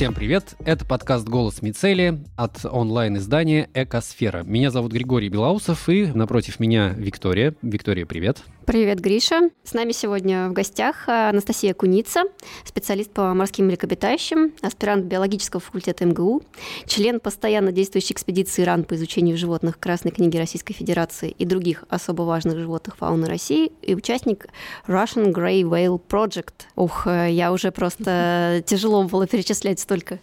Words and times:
Всем 0.00 0.14
привет! 0.14 0.54
Это 0.64 0.86
подкаст 0.86 1.28
«Голос 1.28 1.60
Мицели» 1.60 2.24
от 2.34 2.64
онлайн-издания 2.64 3.68
«Экосфера». 3.74 4.42
Меня 4.44 4.70
зовут 4.70 4.92
Григорий 4.92 5.28
Белоусов, 5.28 5.90
и 5.90 6.06
напротив 6.06 6.58
меня 6.58 6.94
Виктория. 6.96 7.54
Виктория, 7.60 8.06
привет! 8.06 8.42
Привет, 8.66 9.00
Гриша. 9.00 9.50
С 9.64 9.72
нами 9.72 9.92
сегодня 9.92 10.48
в 10.48 10.52
гостях 10.52 11.08
Анастасия 11.08 11.74
Куница, 11.74 12.24
специалист 12.64 13.10
по 13.10 13.34
морским 13.34 13.66
млекопитающим, 13.66 14.52
аспирант 14.62 15.06
биологического 15.06 15.60
факультета 15.60 16.04
МГУ, 16.04 16.42
член 16.86 17.20
постоянно 17.20 17.72
действующей 17.72 18.12
экспедиции 18.12 18.62
РАН 18.62 18.84
по 18.84 18.94
изучению 18.94 19.36
животных 19.36 19.80
Красной 19.80 20.12
книги 20.12 20.36
Российской 20.36 20.74
Федерации 20.74 21.30
и 21.30 21.44
других 21.44 21.84
особо 21.88 22.22
важных 22.22 22.58
животных 22.58 22.96
фауны 22.96 23.26
России 23.26 23.72
и 23.82 23.94
участник 23.94 24.46
Russian 24.86 25.32
Grey 25.32 25.62
Whale 25.62 26.00
Project. 26.08 26.52
Ух, 26.76 27.06
я 27.06 27.52
уже 27.52 27.72
просто 27.72 28.62
тяжело 28.66 29.02
было 29.04 29.26
перечислять 29.26 29.80
столько, 29.80 30.20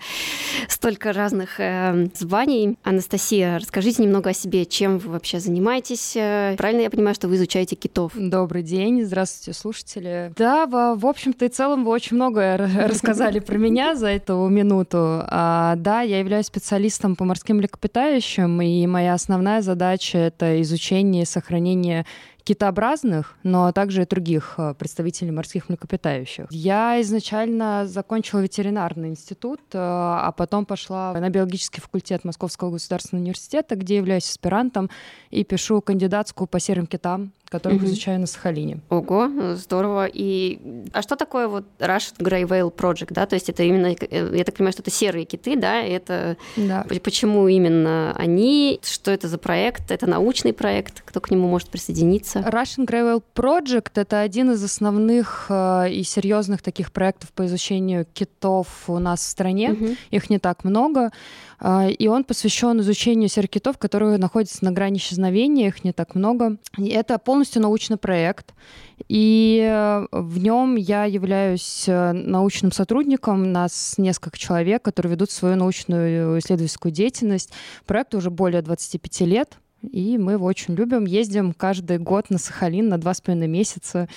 столько 0.70 1.12
разных 1.12 1.60
э, 1.60 2.10
званий. 2.14 2.78
Анастасия, 2.84 3.60
расскажите 3.60 4.04
немного 4.04 4.30
о 4.30 4.34
себе, 4.34 4.66
чем 4.66 5.00
вы 5.00 5.12
вообще 5.12 5.40
занимаетесь. 5.40 6.12
Правильно 6.14 6.82
я 6.82 6.90
понимаю, 6.90 7.16
что 7.16 7.28
вы 7.28 7.36
изучаете 7.36 7.76
китов? 7.76 8.14
Добрый 8.30 8.62
день, 8.62 9.06
здравствуйте, 9.06 9.58
слушатели. 9.58 10.34
Да, 10.36 10.66
в, 10.66 11.00
в 11.00 11.06
общем-то 11.06 11.46
и 11.46 11.50
целом 11.50 11.86
вы 11.86 11.92
очень 11.92 12.18
многое 12.18 12.58
рассказали 12.88 13.40
про 13.40 13.58
меня 13.58 13.96
за 13.96 14.08
эту 14.08 14.46
минуту. 14.50 14.98
А, 15.28 15.76
да, 15.78 16.02
я 16.02 16.20
являюсь 16.20 16.48
специалистом 16.48 17.16
по 17.16 17.24
морским 17.24 17.58
млекопитающим, 17.58 18.62
и 18.62 18.86
моя 18.86 19.14
основная 19.14 19.62
задача— 19.62 20.18
это 20.20 20.62
изучение 20.62 21.24
и 21.24 21.26
сохранение 21.26 22.06
китообразных, 22.44 23.36
но 23.44 23.74
также 23.74 24.04
и 24.04 24.06
других 24.06 24.56
э, 24.58 24.74
представителей 24.74 25.32
морских 25.32 25.68
млекопитающих. 25.68 26.48
Я 26.50 27.02
изначально 27.02 27.86
закончила 27.86 28.40
ветеринарный 28.40 29.10
институт, 29.10 29.60
э, 29.74 29.78
а 29.78 30.32
потом 30.32 30.66
пошла 30.66 31.12
на 31.12 31.30
биологический 31.30 31.82
факультет 31.82 32.24
Московского 32.24 32.72
государственного 32.72 33.24
университета, 33.24 33.76
где 33.76 33.98
являюсь 33.98 34.30
аспирантом 34.30 34.90
и 35.30 35.44
пишу 35.44 35.82
кандидатскую 35.82 36.48
по 36.48 36.62
серым 36.62 36.88
китам 36.88 37.34
которых 37.50 37.78
угу. 37.78 37.88
изучаю 37.88 38.20
на 38.20 38.28
Сахалине. 38.28 38.80
Ого, 38.90 39.56
здорово. 39.56 40.08
И 40.12 40.60
а 40.94 41.02
что 41.02 41.16
такое 41.16 41.48
вот 41.48 41.66
Russian 41.80 42.18
Grey 42.20 42.44
Whale 42.44 42.74
Project, 42.74 43.14
да? 43.14 43.26
То 43.26 43.36
есть 43.36 43.50
это 43.50 43.64
именно, 43.64 43.88
э, 43.88 44.36
я 44.36 44.44
так 44.44 44.56
понимаю, 44.56 44.74
что 44.74 44.82
это 44.82 44.92
серые 44.92 45.26
киты, 45.26 45.56
да? 45.56 45.82
Это 45.82 46.38
да. 46.56 46.86
почему 47.04 47.48
именно 47.48 48.14
они? 48.18 48.80
Что 48.84 49.12
это 49.12 49.28
за 49.28 49.38
проект? 49.38 49.92
Это 49.92 50.08
научный 50.08 50.54
проект? 50.54 51.02
Кто 51.06 51.20
к 51.22 51.32
нему 51.32 51.48
может 51.48 51.70
присоединиться? 51.70 52.40
Russian 52.40 52.86
Grey 52.86 53.04
Whale 53.04 53.24
Project 53.36 53.92
это 53.96 54.20
один 54.20 54.52
из 54.52 54.64
основных 54.64 55.48
э, 55.50 55.92
и 55.92 56.04
серьезных 56.04 56.62
таких 56.62 56.92
проектов 56.92 57.32
по 57.34 57.46
изучению 57.46 58.06
китов 58.14 58.68
у 58.88 59.00
нас 59.00 59.22
в 59.22 59.24
стране. 59.24 59.72
Угу. 59.72 59.96
Их 60.12 60.30
не 60.30 60.40
так 60.40 60.64
много. 60.64 61.12
Э, 61.60 61.90
и 61.90 62.08
он 62.08 62.24
посвящен 62.24 62.80
изучению 62.82 63.30
серых 63.30 63.50
китов, 63.50 63.78
которые 63.78 64.18
находятся 64.18 64.64
на 64.64 64.72
грани 64.72 64.98
исчезновения, 64.98 65.68
их 65.68 65.84
не 65.84 65.94
так 65.94 66.16
много. 66.16 66.58
И 66.78 66.90
это 66.90 67.18
полностью 67.18 67.37
полностью 67.38 67.62
научный 67.62 67.98
проект, 67.98 68.56
и 69.10 69.62
э, 69.64 70.08
в 70.12 70.40
нем 70.40 70.76
я 70.76 71.06
являюсь 71.06 71.84
э, 71.88 72.14
научным 72.14 72.72
сотрудником. 72.72 73.52
Нас 73.52 73.94
несколько 74.00 74.40
человек, 74.40 74.82
которые 74.82 75.12
ведут 75.12 75.30
свою 75.30 75.56
научную 75.56 76.40
исследовательскую 76.40 76.92
деятельность. 76.92 77.52
Проекту 77.86 78.18
уже 78.18 78.32
более 78.32 78.64
25 78.64 79.22
лет. 79.22 79.60
И 79.84 80.18
мы 80.18 80.32
его 80.32 80.48
очень 80.48 80.74
любим. 80.74 81.06
Ездим 81.06 81.54
каждый 81.54 82.00
год 82.00 82.32
на 82.32 82.40
Сахалин 82.40 82.90
на 82.90 82.98
два 82.98 83.14
с 83.14 83.22
половиной 83.22 83.48
месяца 83.48 84.10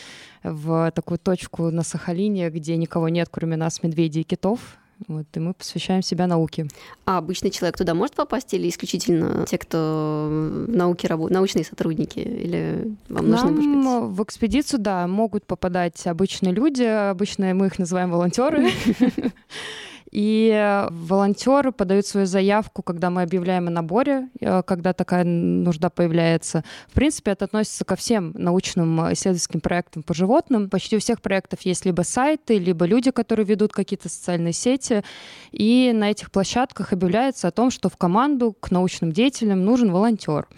в 0.43 0.91
такую 0.93 1.19
точку 1.19 1.71
на 1.71 1.83
Сахалине, 1.83 2.49
где 2.49 2.79
никого 2.79 3.11
нет, 3.11 3.29
кроме 3.31 3.59
нас, 3.59 3.83
медведей 3.83 4.23
и 4.23 4.25
китов. 4.25 4.61
Вот, 5.09 5.27
и 5.35 5.41
мы 5.41 5.55
посвящаем 5.55 6.03
себя 6.03 6.27
науке. 6.27 6.67
А 7.05 7.19
обычный 7.19 7.51
человек 7.51 7.77
туда 7.77 7.95
может 7.95 8.15
попасть 8.15 8.53
или 8.55 8.69
исключительно 8.69 9.47
те, 9.47 9.59
кто 9.59 10.29
в 10.31 10.69
науке 10.69 11.09
работают, 11.09 11.35
научные 11.35 11.65
сотрудники? 11.65 12.19
Или 12.19 12.95
вам 13.09 13.31
нужны, 13.31 13.51
может 13.51 14.11
быть... 14.11 14.19
в 14.19 14.23
экспедицию, 14.23 14.81
да, 14.81 15.07
могут 15.07 15.47
попадать 15.47 16.07
обычные 16.07 16.53
люди. 16.53 16.83
Обычно 16.83 17.55
мы 17.55 17.67
их 17.67 17.79
называем 17.79 18.11
волонтеры. 18.11 18.71
И 20.11 20.87
волонтеры 20.91 21.71
подают 21.71 22.07
свою 22.07 22.27
заявку, 22.27 22.83
когда 22.83 23.11
мы 23.11 23.23
объявляем 23.23 23.69
о 23.69 23.71
наборе, 23.71 24.29
э, 24.41 24.63
когда 24.65 24.93
такая 24.93 25.25
нужда 25.25 25.89
появляется. 25.89 26.65
В 26.89 26.95
принципе, 26.95 27.31
это 27.31 27.45
относится 27.45 27.85
ко 27.85 27.95
всем 27.95 28.33
научным 28.35 29.01
э, 29.03 29.13
исследовательским 29.13 29.61
проектам 29.61 30.03
по 30.03 30.13
животным. 30.13 30.69
Почти 30.69 30.97
у 30.97 31.01
всех 31.01 31.23
проектов 31.23 31.61
есть 31.63 31.85
либо 31.85 32.03
сайты, 32.03 32.59
либо 32.59 32.87
люди, 32.87 33.13
которые 33.13 33.47
ведут 33.47 33.73
какие-то 33.73 34.09
социальные 34.09 34.53
сети. 34.53 35.05
И 35.53 35.93
на 35.95 36.11
этих 36.11 36.33
площадках 36.33 36.93
объявляется 36.93 37.49
о 37.49 37.53
том, 37.53 37.71
что 37.71 37.89
в 37.89 37.97
команду 37.97 38.57
к 38.59 38.71
научным 38.73 39.13
деятелям 39.13 39.65
нужен 39.65 39.93
волонтер. 39.93 40.49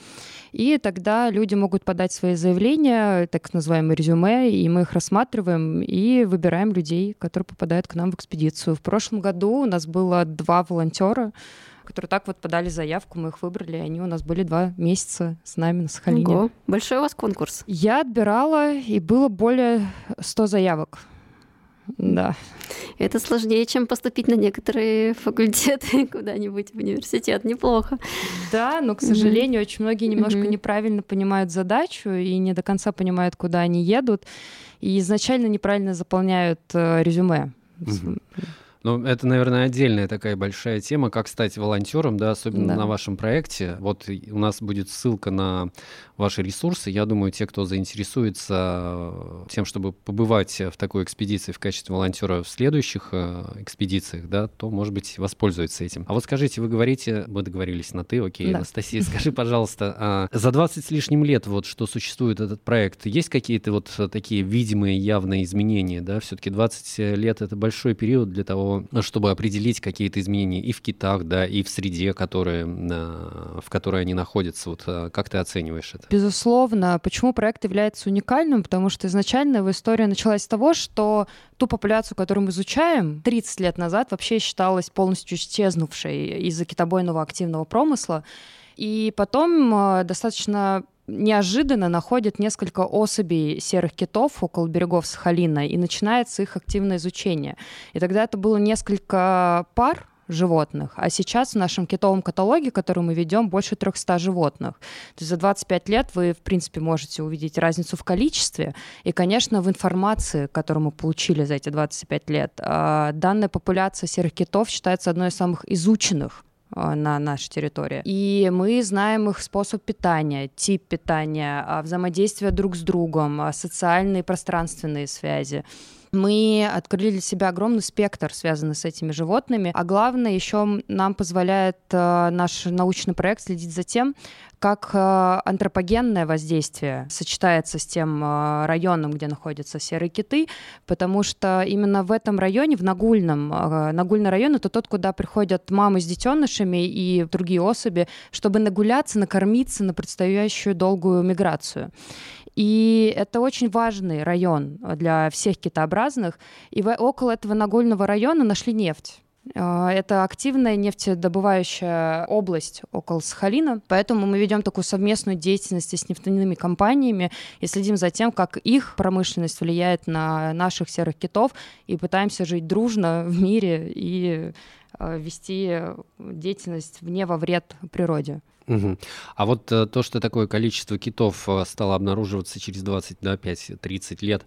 И 0.53 0.79
тогда 0.79 1.31
люди 1.31 1.55
могут 1.55 1.85
подать 1.85 2.13
свои 2.13 2.35
заявления, 2.35 3.27
так 3.27 3.53
называемые 3.55 3.97
резюме, 3.97 4.51
и 4.51 4.69
мы 4.69 4.83
их 4.83 4.93
рассматриваем 4.93 5.83
и 5.83 6.25
выбираем 6.25 6.73
людей, 6.73 7.15
которые 7.19 7.47
попадают 7.47 7.89
к 7.89 7.95
нам 7.95 8.11
в 8.11 8.15
экспедицию. 8.15 8.77
В 8.77 8.83
прошлом 8.83 9.21
году 9.21 9.62
у 9.62 9.67
нас 9.67 9.87
было 9.87 10.27
два 10.27 10.62
волонтера, 10.69 11.33
которые 11.85 12.09
так 12.09 12.27
вот 12.27 12.37
подали 12.37 12.69
заявку, 12.69 13.19
мы 13.19 13.31
их 13.31 13.43
выбрали, 13.43 13.79
и 13.79 13.81
они 13.81 14.01
у 14.01 14.07
нас 14.07 14.23
были 14.23 14.43
два 14.43 14.73
месяца 14.77 15.37
с 15.43 15.57
нами 15.57 15.83
на 15.83 15.89
Сахалине. 15.89 16.27
Ого. 16.27 16.51
Большой 16.67 16.99
у 16.99 17.01
вас 17.01 17.15
конкурс. 17.15 17.65
Я 17.67 18.03
отбирала, 18.03 18.73
и 18.75 19.01
было 19.01 19.29
более 19.29 19.89
100 20.21 20.47
заявок. 20.47 20.99
Да. 21.98 22.37
Это 22.98 23.19
сложнее, 23.19 23.66
чем 23.66 23.87
поступить 23.87 24.28
на 24.28 24.34
некоторые 24.34 25.15
факультеты 25.15 26.06
куда-нибудь 26.12 26.72
в 26.72 26.76
университет. 26.78 27.44
Неплохо. 27.44 27.98
Да, 28.53 28.81
но, 28.81 28.94
к 28.94 29.00
сожалению, 29.00 29.60
mm-hmm. 29.60 29.65
очень 29.65 29.84
многие 29.84 30.06
немножко 30.06 30.38
mm-hmm. 30.38 30.48
неправильно 30.48 31.03
понимают 31.03 31.50
задачу 31.50 32.10
и 32.10 32.38
не 32.38 32.53
до 32.53 32.62
конца 32.62 32.93
понимают, 32.93 33.37
куда 33.37 33.60
они 33.60 33.82
едут. 33.82 34.25
И 34.81 34.98
изначально 34.98 35.47
неправильно 35.47 35.94
заполняют 35.94 36.60
э, 36.72 37.03
резюме. 37.03 37.53
Mm-hmm. 37.81 38.19
Ну, 38.84 39.04
это, 39.04 39.26
наверное, 39.28 39.66
отдельная 39.66 40.09
такая 40.09 40.34
большая 40.34 40.81
тема, 40.81 41.09
как 41.10 41.28
стать 41.28 41.56
волонтером, 41.56 42.16
да, 42.16 42.32
особенно 42.32 42.69
да. 42.69 42.76
на 42.76 42.87
вашем 42.87 43.16
проекте. 43.16 43.76
Вот 43.78 44.09
у 44.09 44.38
нас 44.38 44.60
будет 44.60 44.88
ссылка 44.88 45.31
на 45.31 45.69
ваши 46.22 46.43
ресурсы. 46.43 46.91
Я 46.91 47.05
думаю, 47.05 47.33
те, 47.33 47.47
кто 47.47 47.65
заинтересуется 47.65 49.12
тем, 49.50 49.65
чтобы 49.65 49.93
побывать 49.93 50.60
в 50.60 50.77
такой 50.77 51.03
экспедиции 51.05 51.53
в 51.53 51.59
качестве 51.59 51.94
волонтера 51.94 52.43
в 52.43 52.49
следующих 52.49 53.09
э, 53.12 53.44
экспедициях, 53.56 54.28
да, 54.28 54.47
то, 54.47 54.71
может 54.71 54.94
быть, 54.94 55.19
воспользуются 55.19 55.84
этим. 55.84 56.05
А 56.09 56.15
вот 56.15 56.25
скажите, 56.25 56.61
вы 56.61 56.69
говорите, 56.69 57.25
мы 57.27 57.43
договорились 57.43 57.93
на 57.93 58.05
ты, 58.05 58.21
окей, 58.21 58.50
да. 58.53 58.59
Анастасия, 58.59 59.03
скажи, 59.03 59.32
пожалуйста, 59.32 59.94
а 59.99 60.28
за 60.32 60.53
20 60.53 60.84
с 60.84 60.91
лишним 60.91 61.25
лет, 61.25 61.47
вот 61.47 61.66
что 61.66 61.87
существует 61.87 62.41
этот 62.41 62.62
проект, 62.62 63.06
есть 63.06 63.28
какие-то 63.28 63.72
вот 63.72 63.91
такие 64.11 64.43
видимые, 64.43 64.97
явные 64.97 65.43
изменения, 65.43 66.00
да? 66.00 66.21
Все-таки 66.21 66.50
20 66.50 67.19
лет— 67.19 67.41
это 67.43 67.56
большой 67.56 67.94
период 67.94 68.31
для 68.31 68.44
того, 68.44 68.84
чтобы 69.00 69.31
определить 69.31 69.81
какие-то 69.81 70.21
изменения 70.21 70.61
и 70.61 70.72
в 70.72 70.81
китах, 70.81 71.25
да, 71.25 71.44
и 71.44 71.62
в 71.62 71.69
среде, 71.69 72.15
которые, 72.15 72.65
в 72.65 73.69
которой 73.69 74.03
они 74.03 74.15
находятся. 74.15 74.71
Вот 74.71 74.84
а, 74.87 75.11
как 75.11 75.28
ты 75.28 75.38
оцениваешь 75.38 75.94
это? 75.94 76.06
Безусловно. 76.12 76.99
Почему 77.03 77.33
проект 77.33 77.65
является 77.65 78.11
уникальным? 78.11 78.62
Потому 78.62 78.91
что 78.91 79.06
изначально 79.06 79.59
его 79.59 79.71
история 79.71 80.06
началась 80.06 80.43
с 80.43 80.47
того, 80.47 80.75
что 80.75 81.27
ту 81.56 81.67
популяцию, 81.67 82.19
которую 82.19 82.45
мы 82.45 82.50
изучаем, 82.50 83.23
30 83.23 83.61
лет 83.61 83.78
назад 83.78 84.11
вообще 84.11 84.39
считалась 84.39 84.91
полностью 84.91 85.39
исчезнувшей 85.39 86.49
из-за 86.49 86.67
китобойного 86.67 87.23
активного 87.23 87.65
промысла. 87.65 88.25
И 88.77 89.11
потом 89.17 89.75
а, 89.75 90.05
достаточно 90.05 90.84
неожиданно 91.06 91.89
находят 91.89 92.39
несколько 92.39 92.81
особей 92.84 93.59
серых 93.59 93.94
китов 93.94 94.44
около 94.44 94.67
берегов 94.67 95.06
Сахалина, 95.06 95.67
и 95.67 95.79
начинается 95.79 96.43
их 96.43 96.59
активное 96.59 96.99
изучение. 96.99 97.56
И 97.94 98.00
тогда 98.00 98.25
это 98.25 98.37
было 98.37 98.59
несколько 98.59 99.64
пар 99.75 100.12
животных. 100.32 100.93
А 100.96 101.11
сейчас 101.11 101.52
в 101.52 101.58
нашем 101.58 101.87
китовом 101.87 102.23
каталоге, 102.23 102.70
который 102.70 103.02
мы 103.02 103.14
ведем, 103.14 103.49
больше 103.49 103.76
300 103.76 104.19
животных. 104.19 104.75
То 105.14 105.20
есть 105.20 105.31
за 105.31 105.37
25 105.37 105.88
лет 105.88 106.11
вы, 106.14 106.32
в 106.32 106.38
принципе, 106.38 106.81
можете 106.81 107.23
увидеть 107.23 107.58
разницу 107.58 107.96
в 107.96 108.05
количестве 108.05 108.75
и, 109.05 109.12
конечно, 109.12 109.62
в 109.62 109.69
информации, 109.69 110.46
которую 110.46 110.84
мы 110.84 110.90
получили 110.90 111.44
за 111.44 111.55
эти 111.55 111.69
25 111.69 112.31
лет. 112.31 112.52
А, 112.61 113.12
данная 113.12 113.49
популяция 113.49 114.06
серых 114.06 114.32
китов 114.32 114.69
считается 114.69 115.11
одной 115.11 115.29
из 115.29 115.34
самых 115.34 115.64
изученных 115.70 116.44
а, 116.75 116.94
на 116.94 117.19
нашей 117.19 117.49
территории. 117.49 118.02
И 118.05 118.50
мы 118.52 118.82
знаем 118.82 119.28
их 119.28 119.40
способ 119.40 119.82
питания, 119.82 120.49
тип 120.55 120.88
питания, 120.88 121.64
а, 121.67 121.82
взаимодействие 121.82 122.50
друг 122.50 122.76
с 122.76 122.81
другом, 122.81 123.52
социальные 123.52 124.23
пространственные 124.23 125.06
связи. 125.06 125.64
Мы 126.12 126.70
открыли 126.70 127.11
для 127.11 127.20
себя 127.23 127.49
огромный 127.49 127.81
спектр, 127.81 128.32
связанный 128.35 128.75
с 128.75 128.85
этими 128.85 129.12
животными. 129.12 129.70
А 129.75 129.82
главное, 129.82 130.32
еще 130.32 130.82
нам 130.87 131.14
позволяет 131.14 131.79
э, 131.91 132.29
наш 132.31 132.67
научный 132.67 133.14
проект 133.14 133.43
следить 133.43 133.73
за 133.75 133.82
тем, 133.82 134.14
как 134.59 134.91
э, 134.93 135.41
антропогенное 135.44 136.26
воздействие 136.26 137.09
сочетается 137.11 137.79
с 137.79 137.87
тем 137.87 138.23
э, 138.23 138.67
районом, 138.67 139.11
где 139.12 139.26
находятся 139.26 139.81
серые 139.81 140.11
киты, 140.11 140.49
потому 140.87 141.23
что 141.23 141.62
именно 141.67 142.05
в 142.05 142.12
этом 142.12 142.38
районе, 142.38 142.76
в 142.76 142.85
Нагульном, 142.85 143.53
э, 143.53 143.93
Нагульный 143.93 144.31
район— 144.31 144.55
это 144.56 144.69
тот, 144.69 144.88
куда 144.88 145.12
приходят 145.14 145.70
мамы 145.70 146.00
с 146.00 146.05
детенышами 146.05 146.87
и 146.87 147.25
другие 147.25 147.62
особи, 147.62 148.06
чтобы 148.31 148.59
нагуляться, 148.59 149.19
накормиться 149.19 149.82
на 149.82 149.94
предстоящую 149.94 150.75
долгую 150.75 151.23
миграцию. 151.23 151.91
И 152.54 153.12
это 153.16 153.40
очень 153.40 153.70
важный 153.70 154.22
район 154.22 154.78
для 154.96 155.31
всех 155.31 155.58
китообразных. 155.58 156.38
И 156.70 156.82
около 156.82 157.32
этого 157.32 157.54
Нагульного 157.54 158.06
района 158.06 158.44
нашли 158.44 158.72
нефть. 158.72 159.22
А, 159.54 159.93
это 159.93 160.22
активная 160.22 160.76
нефтедобывающая 160.76 162.26
область 162.26 162.82
около 162.93 163.20
Сахалина, 163.20 163.81
поэтому 163.88 164.26
мы 164.26 164.38
ведем 164.38 164.62
такую 164.62 164.84
совместную 164.84 165.37
деятельность 165.37 165.96
с 165.96 166.08
нефтяными 166.08 166.54
компаниями 166.54 167.32
и 167.60 167.66
следим 167.66 167.96
за 167.96 168.10
тем, 168.10 168.31
как 168.31 168.56
их 168.58 168.94
промышленность 168.96 169.60
влияет 169.60 170.06
на 170.06 170.52
наших 170.52 170.88
серых 170.88 171.16
китов, 171.16 171.52
и 171.87 171.96
пытаемся 171.96 172.44
жить 172.44 172.66
дружно 172.66 173.25
в 173.26 173.40
мире 173.40 173.90
и 173.93 174.52
а, 174.99 175.16
вести 175.16 175.81
деятельность 176.19 176.99
вне 177.00 177.26
во 177.26 177.37
вред 177.37 177.75
природе. 177.90 178.40
Угу. 178.67 178.99
А 179.37 179.47
вот 179.47 179.70
э, 179.73 179.87
то, 179.87 180.03
что 180.03 180.20
такое 180.20 180.47
количество 180.47 180.99
китов 180.99 181.49
э, 181.49 181.64
стало 181.67 181.94
обнаруживаться 181.94 182.61
через 182.61 182.85
25-30 182.85 184.19
лет, 184.25 184.44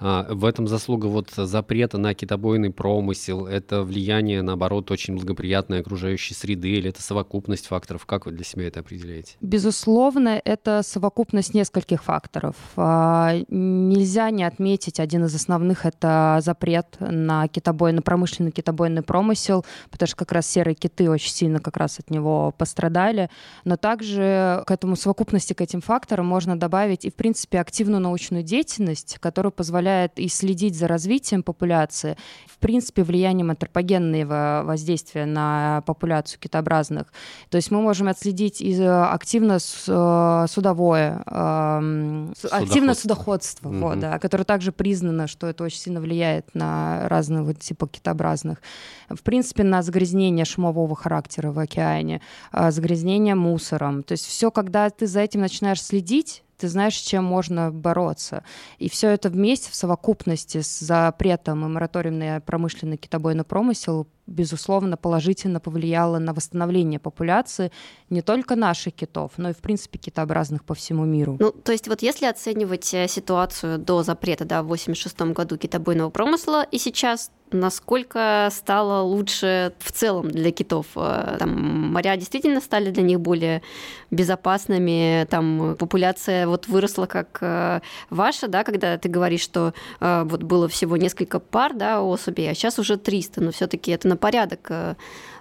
э, 0.00 0.26
в 0.30 0.44
этом 0.44 0.66
заслуга 0.66 1.06
вот 1.06 1.30
запрета 1.30 1.98
на 1.98 2.14
китобойный 2.14 2.70
промысел, 2.70 3.46
это 3.46 3.82
влияние, 3.82 4.42
наоборот, 4.42 4.90
очень 4.90 5.16
благоприятной 5.16 5.80
окружающей 5.80 6.34
среды, 6.34 6.70
или 6.70 6.88
это 6.90 7.02
совокупность 7.02 7.66
факторов? 7.66 8.06
Как 8.06 8.26
вы 8.26 8.32
для 8.32 8.44
себя 8.44 8.66
это 8.68 8.80
определяете? 8.80 9.36
Безусловно, 9.40 10.40
это 10.44 10.82
совокупность 10.82 11.54
нескольких 11.54 12.02
факторов. 12.04 12.56
Э, 12.76 13.44
нельзя 13.48 14.30
не 14.30 14.44
отметить 14.44 15.00
один 15.00 15.24
из 15.24 15.34
основных— 15.34 15.84
это 15.84 16.38
запрет 16.42 16.96
на 17.00 17.48
китобой, 17.48 17.92
на 17.92 18.02
промышленный 18.02 18.50
китобойный 18.50 19.02
промысел, 19.02 19.64
потому 19.90 20.06
что 20.06 20.16
как 20.16 20.32
раз 20.32 20.46
серые 20.46 20.74
киты 20.74 21.10
очень 21.10 21.32
сильно 21.32 21.60
как 21.60 21.76
раз 21.76 21.98
от 21.98 22.10
него 22.10 22.54
пострадали 22.56 23.28
но 23.68 23.76
также 23.76 24.62
к 24.66 24.70
этому 24.70 24.96
совокупности, 24.96 25.52
к 25.52 25.60
этим 25.60 25.82
факторам 25.82 26.24
можно 26.24 26.58
добавить 26.58 27.04
и, 27.04 27.10
в 27.10 27.14
принципе, 27.14 27.60
активную 27.60 28.00
научную 28.00 28.42
деятельность, 28.42 29.18
которая 29.20 29.50
позволяет 29.50 30.18
и 30.18 30.28
следить 30.28 30.74
за 30.74 30.88
развитием 30.88 31.42
популяции, 31.42 32.16
в 32.46 32.56
принципе, 32.56 33.02
влиянием 33.02 33.50
антропогенного 33.50 34.62
воздействия 34.64 35.26
на 35.26 35.82
популяцию 35.84 36.40
китообразных. 36.40 37.12
То 37.50 37.56
есть 37.56 37.70
мы 37.70 37.82
можем 37.82 38.08
отследить 38.08 38.62
и 38.62 38.74
э, 38.74 39.02
активно 39.04 39.58
э, 39.58 40.46
судовое, 40.48 41.22
эм, 41.26 42.32
активно 42.50 42.94
судоходство, 42.94 43.68
mm 43.68 43.78
вот, 43.78 44.00
да, 44.00 44.18
которое 44.18 44.44
также 44.44 44.72
признано, 44.72 45.26
что 45.26 45.46
это 45.46 45.62
очень 45.62 45.78
сильно 45.78 46.00
влияет 46.00 46.54
на 46.54 47.06
разные 47.08 47.42
вот 47.42 47.58
типа 47.58 47.86
китообразных. 47.86 48.62
В 49.10 49.22
принципе, 49.22 49.62
на 49.62 49.82
загрязнение 49.82 50.44
шумового 50.44 50.96
характера 50.96 51.52
в 51.52 51.58
океане, 51.58 52.22
э, 52.52 52.70
загрязнение 52.70 53.34
мусором. 53.58 54.02
То 54.04 54.12
есть 54.12 54.26
все, 54.26 54.50
когда 54.50 54.88
ты 54.88 55.06
за 55.06 55.20
этим 55.20 55.40
начинаешь 55.40 55.82
следить, 55.82 56.44
ты 56.56 56.68
знаешь, 56.68 56.96
с 56.96 57.02
чем 57.02 57.24
можно 57.24 57.70
бороться. 57.70 58.42
И 58.78 58.88
все 58.88 59.10
это 59.10 59.28
вместе 59.28 59.70
в 59.70 59.74
совокупности 59.74 60.60
с 60.60 60.80
запретом 60.80 61.64
и 61.64 61.68
мораторием 61.68 62.18
на 62.18 62.40
промышленный 62.40 62.96
китобойный 62.96 63.44
промысел 63.44 64.06
безусловно, 64.28 64.96
положительно 64.96 65.58
повлияло 65.58 66.18
на 66.18 66.34
восстановление 66.34 67.00
популяции 67.00 67.72
не 68.10 68.22
только 68.22 68.56
наших 68.56 68.94
китов, 68.94 69.32
но 69.36 69.50
и, 69.50 69.52
в 69.52 69.58
принципе, 69.58 69.98
китообразных 69.98 70.64
по 70.64 70.74
всему 70.74 71.04
миру. 71.04 71.36
Ну, 71.40 71.50
то 71.50 71.72
есть 71.72 71.88
вот 71.88 72.02
если 72.02 72.26
оценивать 72.26 72.92
э, 72.94 73.08
ситуацию 73.08 73.78
до 73.78 74.02
запрета, 74.02 74.44
да, 74.44 74.62
в 74.62 74.66
86 74.66 75.20
году 75.32 75.56
китобойного 75.56 76.10
промысла 76.10 76.66
и 76.70 76.78
сейчас, 76.78 77.30
насколько 77.50 78.48
стало 78.52 79.02
лучше 79.02 79.72
в 79.78 79.92
целом 79.92 80.30
для 80.30 80.52
китов? 80.52 80.86
Э, 80.96 81.36
там 81.38 81.90
моря 81.92 82.16
действительно 82.16 82.60
стали 82.60 82.90
для 82.90 83.02
них 83.02 83.20
более 83.20 83.62
безопасными, 84.10 85.26
там 85.30 85.76
популяция 85.78 86.46
вот 86.46 86.68
выросла 86.68 87.06
как 87.06 87.38
э, 87.40 87.80
ваша, 88.10 88.48
да, 88.48 88.64
когда 88.64 88.98
ты 88.98 89.08
говоришь, 89.08 89.40
что 89.40 89.72
вот 90.00 90.42
было 90.42 90.68
всего 90.68 90.96
несколько 90.96 91.40
пар, 91.40 91.74
да, 91.74 92.02
особей, 92.02 92.50
а 92.50 92.54
сейчас 92.54 92.78
уже 92.78 92.96
300, 92.96 93.40
но 93.40 93.52
все 93.52 93.66
таки 93.66 93.90
это 93.90 94.08
на 94.08 94.16
порядок 94.18 94.66
э, 94.70 94.94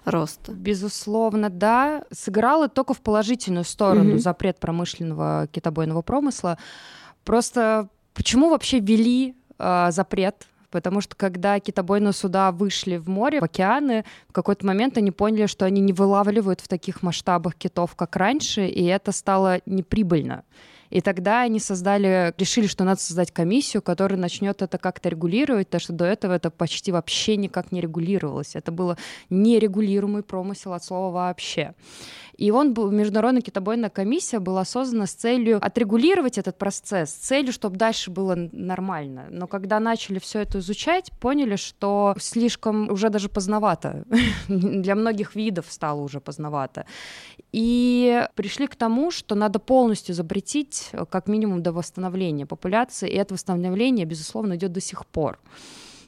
роста. 0.06 0.54
Безусловно, 0.54 1.50
да. 1.50 2.04
Сыграло 2.12 2.70
только 2.70 2.94
в 2.94 3.02
положительную 3.02 3.66
сторону 3.66 4.12
угу. 4.12 4.20
запрет 4.20 4.60
промышленного 4.60 5.48
китобойного 5.52 6.02
промысла. 6.02 6.58
Просто 7.26 7.90
почему 8.14 8.50
вообще 8.50 8.80
ввели 8.80 9.36
э, 9.60 9.88
запрет 9.92 10.48
потому 10.70 11.02
что 11.02 11.16
когда 11.16 11.60
китобойные 11.60 12.14
суда 12.14 12.52
вышли 12.52 12.98
в 12.98 13.10
море, 13.10 13.40
в 13.40 13.44
океаны, 13.44 14.06
в 14.28 14.34
какой-то 14.34 14.66
момент 14.66 14.98
они 14.98 15.12
поняли, 15.12 15.46
что 15.46 15.66
они 15.66 15.82
не 15.82 15.94
вылавливают 15.94 16.62
в 16.62 16.68
таких 16.68 17.04
масштабах 17.04 17.56
китов, 17.56 17.96
как 17.96 18.16
раньше, 18.16 18.68
и 18.68 18.84
это 18.86 19.12
стало 19.12 19.62
неприбыльно. 19.66 20.44
И 20.90 21.02
тогда 21.02 21.42
они 21.42 21.60
создали, 21.60 22.34
решили, 22.38 22.68
что 22.68 22.84
надо 22.84 23.02
создать 23.02 23.32
комиссию, 23.32 23.82
которая 23.82 24.20
начнет 24.20 24.62
это 24.62 24.78
как-то 24.78 25.10
регулировать, 25.10 25.68
потому 25.68 25.82
что 25.82 25.94
до 25.94 26.06
этого 26.06 26.34
это 26.34 26.50
почти 26.50 26.92
вообще 26.92 27.36
никак 27.38 27.72
не 27.72 27.82
регулировалось. 27.82 28.56
Это 28.56 28.72
было 28.72 28.98
нерегулируемый 29.30 30.24
промысел 30.24 30.74
от 30.74 30.84
слова 30.84 31.12
вообще. 31.14 31.74
И 32.38 32.52
он 32.52 32.74
был, 32.74 32.92
Международная 32.92 33.42
китобойная 33.42 33.90
комиссия 33.90 34.40
была 34.40 34.64
создана 34.64 35.08
с 35.08 35.14
целью 35.14 35.58
отрегулировать 35.66 36.38
этот 36.38 36.58
процесс, 36.58 37.10
с 37.10 37.14
целью, 37.14 37.52
чтобы 37.52 37.78
дальше 37.78 38.12
было 38.12 38.36
нормально. 38.52 39.26
Но 39.32 39.48
когда 39.48 39.80
начали 39.80 40.20
все 40.20 40.40
это 40.40 40.60
изучать, 40.60 41.12
поняли, 41.20 41.56
что 41.56 42.16
слишком 42.20 42.92
уже 42.92 43.10
даже 43.10 43.28
поздновато. 43.28 44.06
Для 44.48 44.96
многих 44.96 45.36
видов 45.36 45.66
стало 45.70 46.02
уже 46.02 46.20
поздновато. 46.20 46.86
И 47.52 48.28
пришли 48.36 48.68
к 48.68 48.76
тому, 48.76 49.10
что 49.10 49.34
надо 49.34 49.58
полностью 49.58 50.14
запретить 50.14 50.92
как 51.10 51.28
минимум 51.28 51.64
до 51.64 51.72
восстановления 51.72 52.46
популяции, 52.46 53.10
и 53.10 53.16
это 53.16 53.34
восстановление, 53.34 54.06
безусловно, 54.06 54.56
идет 54.56 54.72
до 54.72 54.82
сих 54.82 55.08
пор. 55.08 55.40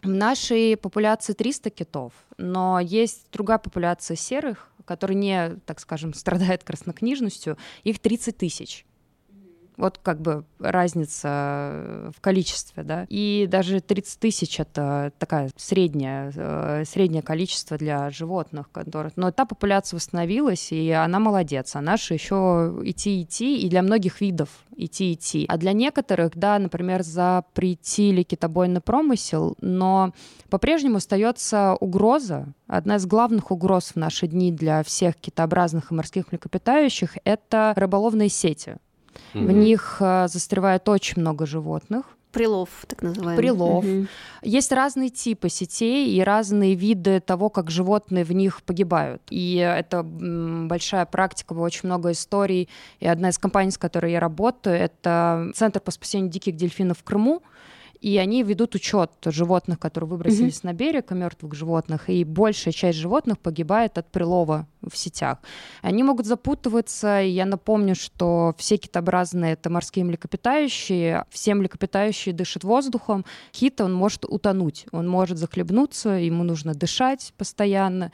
В 0.04 0.08
нашей 0.08 0.78
популяции 0.78 1.34
300 1.34 1.72
китов, 1.72 2.14
но 2.38 2.80
есть 2.80 3.26
другая 3.34 3.58
популяция 3.58 4.16
серых, 4.16 4.70
которые 4.90 5.16
не, 5.16 5.58
так 5.68 5.80
скажем, 5.80 6.16
страдают 6.16 6.64
краснокнижностью, 6.64 7.60
их 7.84 8.00
30 8.00 8.36
тысяч. 8.36 8.88
Вот 9.80 9.98
как 9.98 10.20
бы 10.20 10.44
разница 10.60 12.12
в 12.14 12.20
количестве, 12.20 12.84
да. 12.84 13.06
И 13.08 13.48
даже 13.50 13.80
30 13.80 14.20
тысяч— 14.20 14.60
это 14.60 15.14
такая 15.18 15.50
средняя, 15.56 16.34
э, 16.36 16.84
среднее 16.86 17.22
количество 17.22 17.78
для 17.78 18.10
животных, 18.10 18.70
которых... 18.72 19.14
Но 19.16 19.32
та 19.32 19.46
популяция 19.46 19.96
восстановилась, 19.96 20.74
и 20.74 20.92
она 20.92 21.20
молодец. 21.20 21.78
А 21.78 21.82
наши 21.82 22.14
еще 22.14 22.78
идти-идти, 22.84 23.62
и 23.62 23.70
для 23.70 23.82
многих 23.82 24.20
видов 24.20 24.50
идти-идти. 24.76 25.46
А 25.48 25.56
для 25.56 25.72
некоторых, 25.72 26.32
да, 26.36 26.60
например, 26.60 27.02
запретили 27.04 28.24
китобойный 28.24 28.82
промысел, 28.82 29.56
но 29.62 30.14
по-прежнему 30.50 30.98
остается 30.98 31.76
угроза, 31.80 32.48
одна 32.68 32.98
из 32.98 33.06
главных 33.06 33.50
угроз 33.52 33.92
в 33.92 33.96
наши 33.96 34.28
дни 34.28 34.52
для 34.52 34.84
всех 34.84 35.16
китообразных 35.16 35.92
и 35.92 35.96
морских 35.96 36.32
млекопитающих— 36.34 37.18
это 37.24 37.72
рыболовные 37.78 38.28
сети. 38.28 38.76
Mm-hmm. 39.34 39.46
В 39.46 39.52
них 39.52 39.98
э, 40.00 40.28
застревает 40.28 40.88
очень 40.90 41.22
много 41.22 41.46
животных. 41.46 42.06
Прилов, 42.32 42.70
так 42.88 43.02
называемый. 43.02 43.38
Прилов. 43.38 43.84
Угу. 43.84 44.08
Есть 44.44 44.72
разные 44.72 45.10
типы 45.10 45.50
сетей 45.50 46.16
и 46.16 46.22
разные 46.22 46.76
виды 46.76 47.22
того, 47.22 47.50
как 47.50 47.72
животные 47.72 48.24
в 48.24 48.32
них 48.34 48.62
погибают. 48.62 49.24
И 49.32 49.56
это 49.56 50.04
большая 50.04 51.08
практика, 51.08 51.54
очень 51.54 51.88
много 51.88 52.12
историй. 52.12 52.70
И 53.00 53.08
одна 53.08 53.30
из 53.30 53.40
компаний, 53.40 53.72
с 53.72 53.80
которой 53.80 54.12
я 54.12 54.20
работаю, 54.20 54.76
это 54.76 55.52
Центр 55.56 55.80
по 55.80 55.90
спасению 55.90 56.30
диких 56.30 56.56
дельфинов 56.56 57.00
в 57.00 57.04
Крыму 57.04 57.42
и 58.02 58.18
они 58.18 58.44
ведут 58.44 58.76
учет 58.76 59.12
животных, 59.26 59.80
которые 59.80 60.10
выбросились 60.10 60.60
mm-hmm. 60.60 60.66
на 60.68 60.74
берег, 60.74 61.12
и 61.12 61.16
мертвых 61.16 61.54
животных, 61.54 62.10
и 62.10 62.24
большая 62.24 62.74
часть 62.74 62.98
животных 62.98 63.40
погибает 63.40 63.98
от 63.98 64.10
прилова 64.12 64.68
в 64.82 64.98
сетях. 64.98 65.40
Они 65.82 66.04
могут 66.04 66.26
запутываться, 66.26 67.22
и 67.22 67.30
я 67.30 67.46
напомню, 67.46 67.96
что 67.96 68.56
все 68.58 68.78
китообразные— 68.78 69.54
это 69.54 69.70
морские 69.70 70.06
млекопитающие, 70.06 71.26
все 71.30 71.56
млекопитающие 71.56 72.34
дышат 72.34 72.64
воздухом, 72.64 73.26
кит, 73.52 73.82
он 73.82 73.94
может 73.94 74.26
утонуть, 74.26 74.86
он 74.92 75.08
может 75.08 75.38
захлебнуться, 75.38 76.10
ему 76.12 76.44
нужно 76.44 76.74
дышать 76.74 77.34
постоянно, 77.38 78.12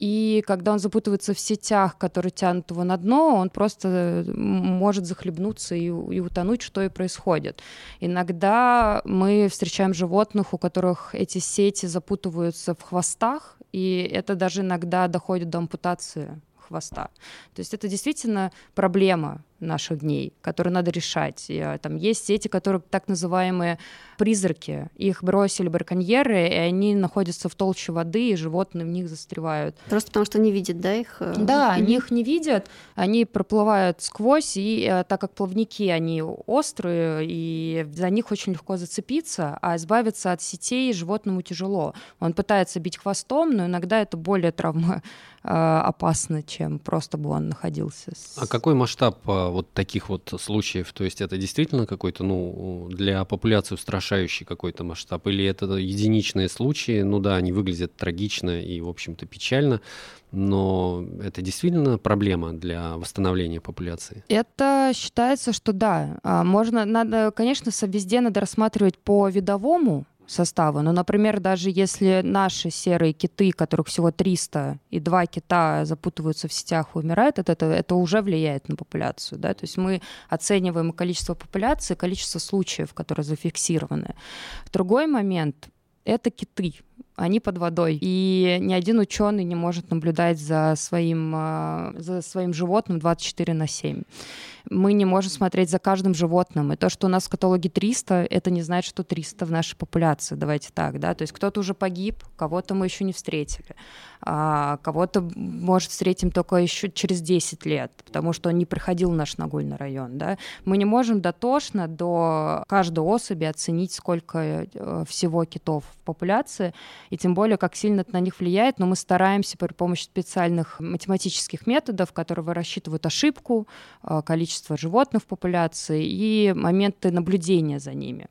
И 0.00 0.42
когда 0.46 0.72
он 0.72 0.78
запутывается 0.78 1.34
в 1.34 1.38
сетях, 1.38 1.98
которые 1.98 2.32
тянут 2.32 2.70
его 2.70 2.84
на 2.84 2.96
дно, 2.96 3.36
он 3.36 3.50
просто 3.50 4.24
может 4.34 5.04
захлебнуться 5.04 5.74
и, 5.74 5.84
и 5.86 6.20
утонуть, 6.20 6.62
что 6.62 6.82
и 6.82 6.88
происходит. 6.88 7.62
Иногда 8.00 9.02
мы 9.04 9.48
встречаем 9.50 9.92
животных, 9.92 10.54
у 10.54 10.58
которых 10.58 11.14
эти 11.14 11.38
сети 11.38 11.84
запутываются 11.84 12.74
в 12.74 12.82
хвостах, 12.82 13.58
и 13.72 14.10
это 14.10 14.34
даже 14.34 14.62
иногда 14.62 15.06
доходит 15.06 15.50
до 15.50 15.58
ампутации 15.58 16.40
хвоста. 16.56 17.10
То 17.54 17.60
есть 17.60 17.74
это 17.74 17.86
действительно 17.86 18.52
проблема 18.74 19.42
наших 19.60 20.00
дней, 20.00 20.32
которые 20.40 20.72
надо 20.72 20.90
решать. 20.90 21.46
А, 21.50 21.78
там 21.78 21.96
есть 21.96 22.26
сети, 22.26 22.48
которые 22.48 22.82
так 22.90 23.08
называемые 23.08 23.78
призраки. 24.20 24.90
Их 24.96 25.24
бросили 25.24 25.68
браконьеры, 25.68 26.46
и 26.46 26.54
они 26.54 26.94
находятся 26.94 27.48
в 27.48 27.54
толще 27.54 27.92
воды, 27.92 28.30
и 28.30 28.36
животные 28.36 28.84
в 28.84 28.88
них 28.88 29.08
застревают. 29.08 29.76
Просто 29.88 30.10
потому 30.10 30.26
что 30.26 30.38
не 30.38 30.52
видят, 30.52 30.80
да, 30.80 30.94
их? 30.94 31.16
Э, 31.20 31.34
да, 31.38 31.72
они 31.72 31.96
их 31.96 32.10
не 32.10 32.22
видят, 32.22 32.68
они 32.94 33.24
проплывают 33.24 34.02
сквозь, 34.02 34.56
и 34.56 34.86
э, 34.90 35.04
так 35.04 35.22
как 35.22 35.30
плавники, 35.32 35.88
они 35.88 36.22
острые, 36.22 37.24
и 37.26 37.86
за 37.94 38.10
них 38.10 38.30
очень 38.30 38.52
легко 38.52 38.76
зацепиться, 38.76 39.58
а 39.62 39.76
избавиться 39.76 40.32
от 40.32 40.42
сетей 40.42 40.92
животному 40.92 41.40
тяжело. 41.42 41.94
Он 42.18 42.34
пытается 42.34 42.78
бить 42.78 42.98
хвостом, 42.98 43.52
но 43.56 43.66
иногда 43.66 44.00
это 44.00 44.18
более 44.18 44.52
травма 44.52 45.02
э, 45.42 45.48
опасно, 45.48 46.42
чем 46.42 46.78
просто 46.78 47.16
бы 47.16 47.30
он 47.30 47.48
находился. 47.48 48.12
А 48.36 48.46
какой 48.46 48.74
масштаб 48.74 49.18
вот 49.50 49.72
таких 49.72 50.08
вот 50.08 50.32
случаев? 50.40 50.92
То 50.92 51.04
есть 51.04 51.20
это 51.20 51.36
действительно 51.36 51.86
какой-то, 51.86 52.24
ну, 52.24 52.88
для 52.90 53.24
популяции 53.24 53.74
устрашающий 53.74 54.46
какой-то 54.46 54.84
масштаб? 54.84 55.26
Или 55.26 55.44
это 55.44 55.66
единичные 55.66 56.48
случаи? 56.48 57.02
Ну 57.02 57.18
да, 57.18 57.36
они 57.36 57.52
выглядят 57.52 57.94
трагично 57.96 58.60
и, 58.60 58.80
в 58.80 58.88
общем-то, 58.88 59.26
печально, 59.26 59.80
но 60.32 61.04
это 61.22 61.42
действительно 61.42 61.98
проблема 61.98 62.52
для 62.52 62.96
восстановления 62.96 63.60
популяции? 63.60 64.24
Это 64.28 64.92
считается, 64.94 65.52
что 65.52 65.72
да. 65.72 66.18
А, 66.22 66.44
можно, 66.44 66.84
надо, 66.84 67.30
конечно, 67.30 67.70
везде 67.82 68.20
надо 68.20 68.40
рассматривать 68.40 68.98
по 68.98 69.28
видовому, 69.28 70.06
состава. 70.30 70.82
Но, 70.82 70.92
например, 70.92 71.40
даже 71.40 71.70
если 71.70 72.22
наши 72.24 72.70
серые 72.70 73.12
киты, 73.12 73.52
которых 73.52 73.88
всего 73.88 74.10
300, 74.10 74.78
и 74.90 75.00
два 75.00 75.26
кита 75.26 75.84
запутываются 75.84 76.48
в 76.48 76.52
сетях 76.52 76.88
и 76.94 76.98
умирают 76.98 77.38
от 77.38 77.50
этого, 77.50 77.72
это 77.72 77.94
уже 77.94 78.22
влияет 78.22 78.68
на 78.68 78.76
популяцию. 78.76 79.38
Да? 79.38 79.54
То 79.54 79.64
есть 79.64 79.76
мы 79.76 80.00
оцениваем 80.28 80.92
количество 80.92 81.34
популяции, 81.34 81.94
количество 81.94 82.38
случаев, 82.38 82.94
которые 82.94 83.24
зафиксированы. 83.24 84.14
Другой 84.72 85.06
момент— 85.06 85.68
это 86.04 86.30
киты 86.30 86.74
они 87.20 87.38
под 87.38 87.58
водой. 87.58 87.98
И 88.00 88.58
ни 88.60 88.72
один 88.72 88.98
ученый 88.98 89.44
не 89.44 89.54
может 89.54 89.90
наблюдать 89.90 90.38
за 90.38 90.74
своим, 90.76 91.32
а, 91.34 91.92
за 91.96 92.22
своим 92.22 92.54
животным 92.54 92.98
24 92.98 93.52
на 93.52 93.68
7 93.68 94.02
мы 94.68 94.92
не 94.92 95.04
можем 95.04 95.30
смотреть 95.30 95.70
за 95.70 95.78
каждым 95.78 96.14
животным. 96.14 96.72
И 96.72 96.76
то, 96.76 96.88
что 96.88 97.06
у 97.06 97.10
нас 97.10 97.26
в 97.26 97.28
каталоге 97.28 97.68
300, 97.68 98.26
это 98.28 98.50
не 98.50 98.62
значит, 98.62 98.90
что 98.90 99.04
300 99.04 99.46
в 99.46 99.50
нашей 99.50 99.76
популяции. 99.76 100.34
Давайте 100.34 100.70
так, 100.72 100.98
да. 100.98 101.14
То 101.14 101.22
есть 101.22 101.32
кто-то 101.32 101.60
уже 101.60 101.74
погиб, 101.74 102.22
кого-то 102.36 102.74
мы 102.74 102.86
еще 102.86 103.04
не 103.04 103.12
встретили. 103.12 103.74
А 104.22 104.76
кого-то, 104.78 105.26
может, 105.34 105.90
встретим 105.90 106.30
только 106.30 106.56
еще 106.56 106.90
через 106.90 107.22
10 107.22 107.64
лет, 107.64 107.92
потому 108.04 108.32
что 108.32 108.50
он 108.50 108.58
не 108.58 108.66
приходил 108.66 109.10
в 109.10 109.14
наш 109.14 109.38
Нагульный 109.38 109.76
район, 109.76 110.18
да. 110.18 110.36
Мы 110.64 110.76
не 110.76 110.84
можем 110.84 111.20
дотошно 111.22 111.88
до 111.88 112.64
каждой 112.68 113.00
особи 113.00 113.44
оценить, 113.44 113.92
сколько 113.92 114.66
э, 114.72 115.04
всего 115.08 115.44
китов 115.44 115.84
в 115.84 116.04
популяции, 116.04 116.74
и 117.08 117.16
тем 117.16 117.34
более, 117.34 117.56
как 117.56 117.74
сильно 117.74 118.00
это 118.02 118.12
на 118.12 118.20
них 118.20 118.38
влияет, 118.40 118.78
но 118.78 118.86
мы 118.86 118.96
стараемся 118.96 119.56
при 119.56 119.72
помощи 119.72 120.04
специальных 120.04 120.80
математических 120.80 121.66
методов, 121.66 122.12
которые 122.12 122.44
рассчитывают 122.52 123.06
ошибку, 123.06 123.66
э, 124.02 124.20
количество 124.24 124.49
количество 124.50 124.76
животных 124.76 125.22
в 125.22 125.26
популяции 125.26 126.04
и 126.04 126.52
моменты 126.52 127.12
наблюдения 127.12 127.78
за 127.78 127.94
ними. 127.94 128.26